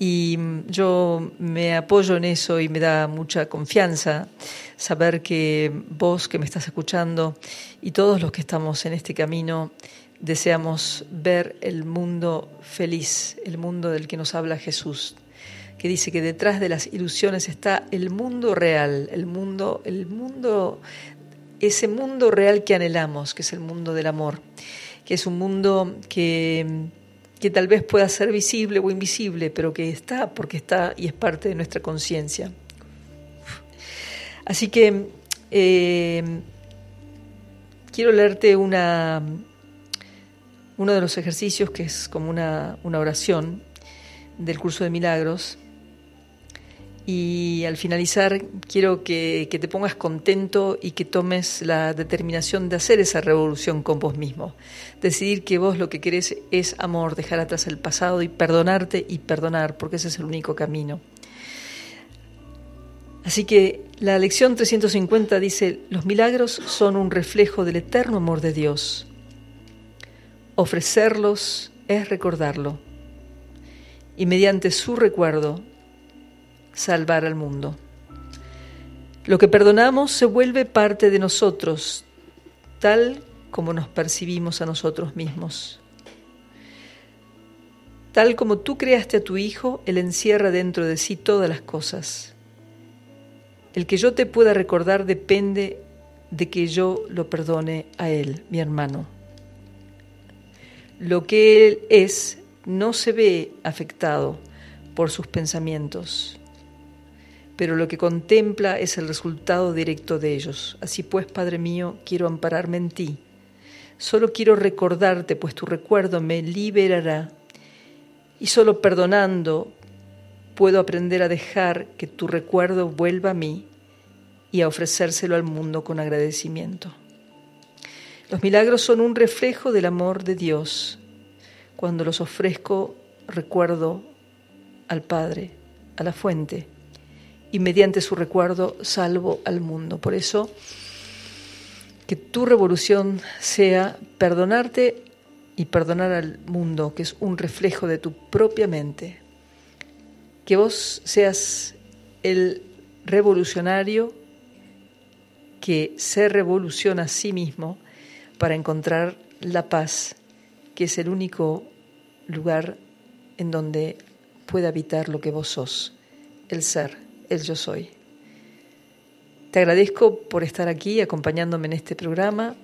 [0.02, 4.28] Y yo me apoyo en eso y me da mucha confianza
[4.80, 7.36] saber que vos que me estás escuchando
[7.82, 9.70] y todos los que estamos en este camino
[10.20, 15.16] deseamos ver el mundo feliz, el mundo del que nos habla Jesús,
[15.76, 20.80] que dice que detrás de las ilusiones está el mundo real, el mundo, el mundo,
[21.60, 24.40] ese mundo real que anhelamos, que es el mundo del amor,
[25.04, 26.88] que es un mundo que
[27.38, 31.14] que tal vez pueda ser visible o invisible, pero que está porque está y es
[31.14, 32.52] parte de nuestra conciencia.
[34.50, 35.06] Así que
[35.52, 36.24] eh,
[37.92, 39.22] quiero leerte una,
[40.76, 43.62] uno de los ejercicios que es como una, una oración
[44.38, 45.56] del curso de milagros
[47.06, 52.98] y al finalizar quiero que, te pongas contento y que tomes la determinación de hacer
[52.98, 54.56] esa revolución con vos mismo.
[55.00, 59.18] Decidir que vos lo que querés es amor, dejar atrás el pasado y perdonarte y
[59.18, 61.00] perdonar, porque ese es el único camino.
[63.24, 68.52] Así que la lección 350 dice, los milagros son un reflejo del eterno amor de
[68.52, 69.06] Dios.
[70.54, 72.78] Ofrecerlos es recordarlo.
[74.16, 75.60] Y mediante su recuerdo
[76.72, 77.76] salvar al mundo.
[79.26, 82.04] Lo que perdonamos se vuelve parte de nosotros,
[82.78, 85.80] tal como nos percibimos a nosotros mismos.
[88.12, 92.34] Tal como tú creaste a tu Hijo, Él encierra dentro de sí todas las cosas.
[93.74, 95.78] El que yo te pueda recordar depende
[96.30, 99.06] de que yo lo perdone a Él, mi hermano.
[100.98, 104.38] Lo que Él es no se ve afectado
[104.94, 106.40] por sus pensamientos
[107.60, 110.78] pero lo que contempla es el resultado directo de ellos.
[110.80, 113.18] Así pues, Padre mío, quiero ampararme en ti.
[113.98, 117.28] Solo quiero recordarte, pues tu recuerdo me liberará.
[118.38, 119.74] Y solo perdonando
[120.60, 123.66] puedo aprender a dejar que tu recuerdo vuelva a mí
[124.52, 126.92] y a ofrecérselo al mundo con agradecimiento.
[128.28, 130.98] Los milagros son un reflejo del amor de Dios.
[131.76, 132.94] Cuando los ofrezco,
[133.26, 134.02] recuerdo
[134.88, 135.52] al Padre,
[135.96, 136.66] a la fuente
[137.50, 139.96] y mediante su recuerdo salvo al mundo.
[139.96, 140.50] Por eso,
[142.06, 145.04] que tu revolución sea perdonarte
[145.56, 149.29] y perdonar al mundo, que es un reflejo de tu propia mente.
[150.50, 151.76] Que vos seas
[152.24, 152.62] el
[153.04, 154.12] revolucionario
[155.60, 157.78] que se revoluciona a sí mismo
[158.36, 160.16] para encontrar la paz,
[160.74, 161.62] que es el único
[162.26, 162.78] lugar
[163.38, 163.98] en donde
[164.46, 165.94] puede habitar lo que vos sos,
[166.48, 166.96] el ser
[167.28, 167.90] el yo soy.
[169.52, 172.56] Te agradezco por estar aquí acompañándome en este programa.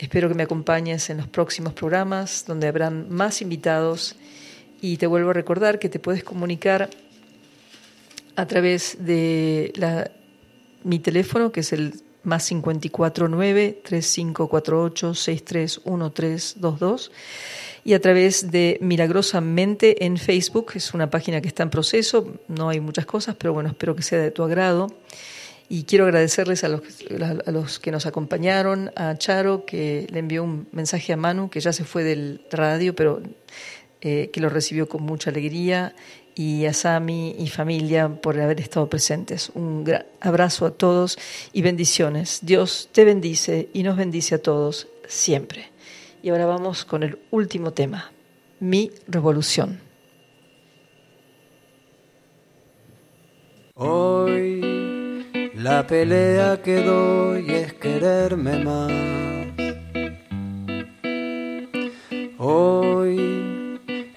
[0.00, 4.16] Espero que me acompañes en los próximos programas donde habrán más invitados
[4.84, 6.90] y te vuelvo a recordar que te puedes comunicar
[8.36, 9.72] a través de
[10.82, 17.12] mi teléfono que es el más 549 3548 631322
[17.82, 20.72] y a través de Milagrosamente en Facebook.
[20.74, 24.02] Es una página que está en proceso, no hay muchas cosas, pero bueno, espero que
[24.02, 24.88] sea de tu agrado.
[25.66, 26.82] Y quiero agradecerles a los,
[27.46, 31.60] a los que nos acompañaron, a Charo, que le envió un mensaje a Manu, que
[31.60, 33.22] ya se fue del radio, pero
[34.04, 35.94] eh, que lo recibió con mucha alegría,
[36.34, 39.50] y a Sami y familia por haber estado presentes.
[39.54, 41.18] Un gran abrazo a todos
[41.52, 42.40] y bendiciones.
[42.42, 45.70] Dios te bendice y nos bendice a todos siempre.
[46.22, 48.12] Y ahora vamos con el último tema,
[48.60, 49.80] mi revolución.
[53.74, 54.60] Hoy
[55.54, 58.92] la pelea que doy es quererme más.
[62.38, 63.43] Hoy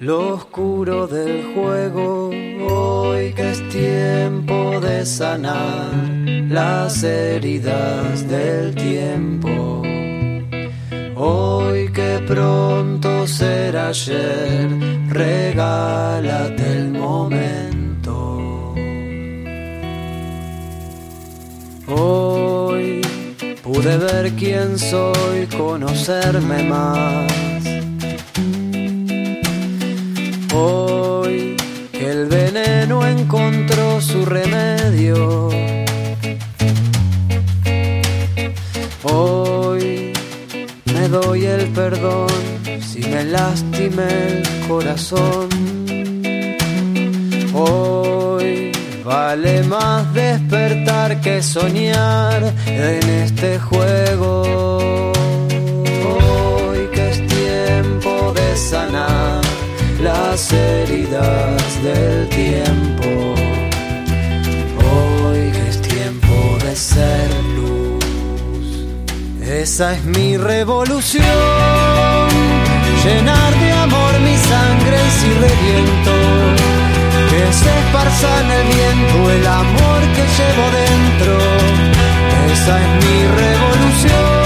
[0.00, 2.30] lo oscuro del juego.
[2.68, 5.92] Hoy que es tiempo de sanar
[6.48, 9.82] las heridas del tiempo.
[11.16, 14.68] Hoy que pronto será ayer,
[15.08, 18.74] regálate el momento.
[21.88, 23.00] Hoy
[23.62, 27.45] pude ver quién soy, conocerme más
[30.58, 31.54] Hoy
[31.92, 35.50] el veneno encontró su remedio.
[39.02, 40.12] Hoy
[40.86, 42.28] me doy el perdón
[42.80, 45.48] si me lastime el corazón.
[47.52, 48.72] Hoy
[49.04, 55.12] vale más despertar que soñar en este juego.
[56.14, 59.55] Hoy que es tiempo de sanar
[60.06, 63.08] las heridas del tiempo.
[64.88, 67.28] Hoy es tiempo de ser
[67.58, 68.04] luz.
[69.42, 71.24] Esa es mi revolución.
[73.04, 76.14] Llenar de amor mi sangre si reviento.
[77.30, 81.32] Que se esparza en el viento el amor que llevo dentro.
[82.52, 84.45] Esa es mi revolución.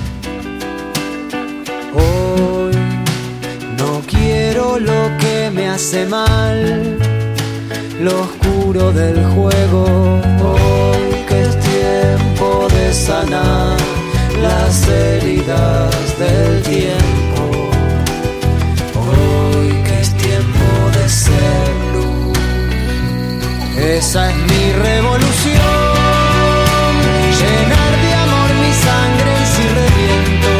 [4.61, 6.97] Lo que me hace mal,
[7.99, 9.83] lo oscuro del juego,
[10.49, 13.77] hoy que es tiempo de sanar
[14.41, 17.43] las heridas del tiempo,
[18.95, 20.67] hoy que es tiempo
[20.97, 22.37] de ser luz,
[23.77, 25.91] esa es mi revolución.
[27.41, 30.51] Llenar de amor mi sangre en si reviento,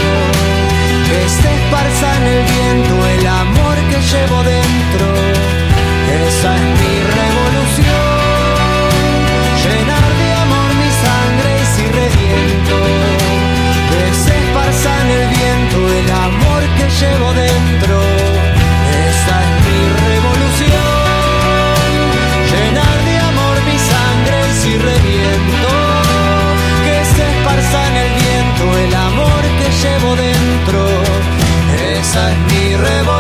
[1.08, 3.51] que se esparza en el viento el amor
[4.02, 5.06] llevo dentro.
[6.28, 8.22] Esa es mi revolución.
[9.64, 12.78] Llenar de amor mi sangre y si reviento,
[13.90, 17.96] que se esparza en el viento el amor que llevo dentro.
[19.08, 21.02] Esa es mi revolución.
[22.52, 25.72] Llenar de amor mi sangre y si reviento,
[26.86, 30.80] que se esparza en el viento el amor que llevo dentro.
[32.00, 33.11] Esa es mi revolución.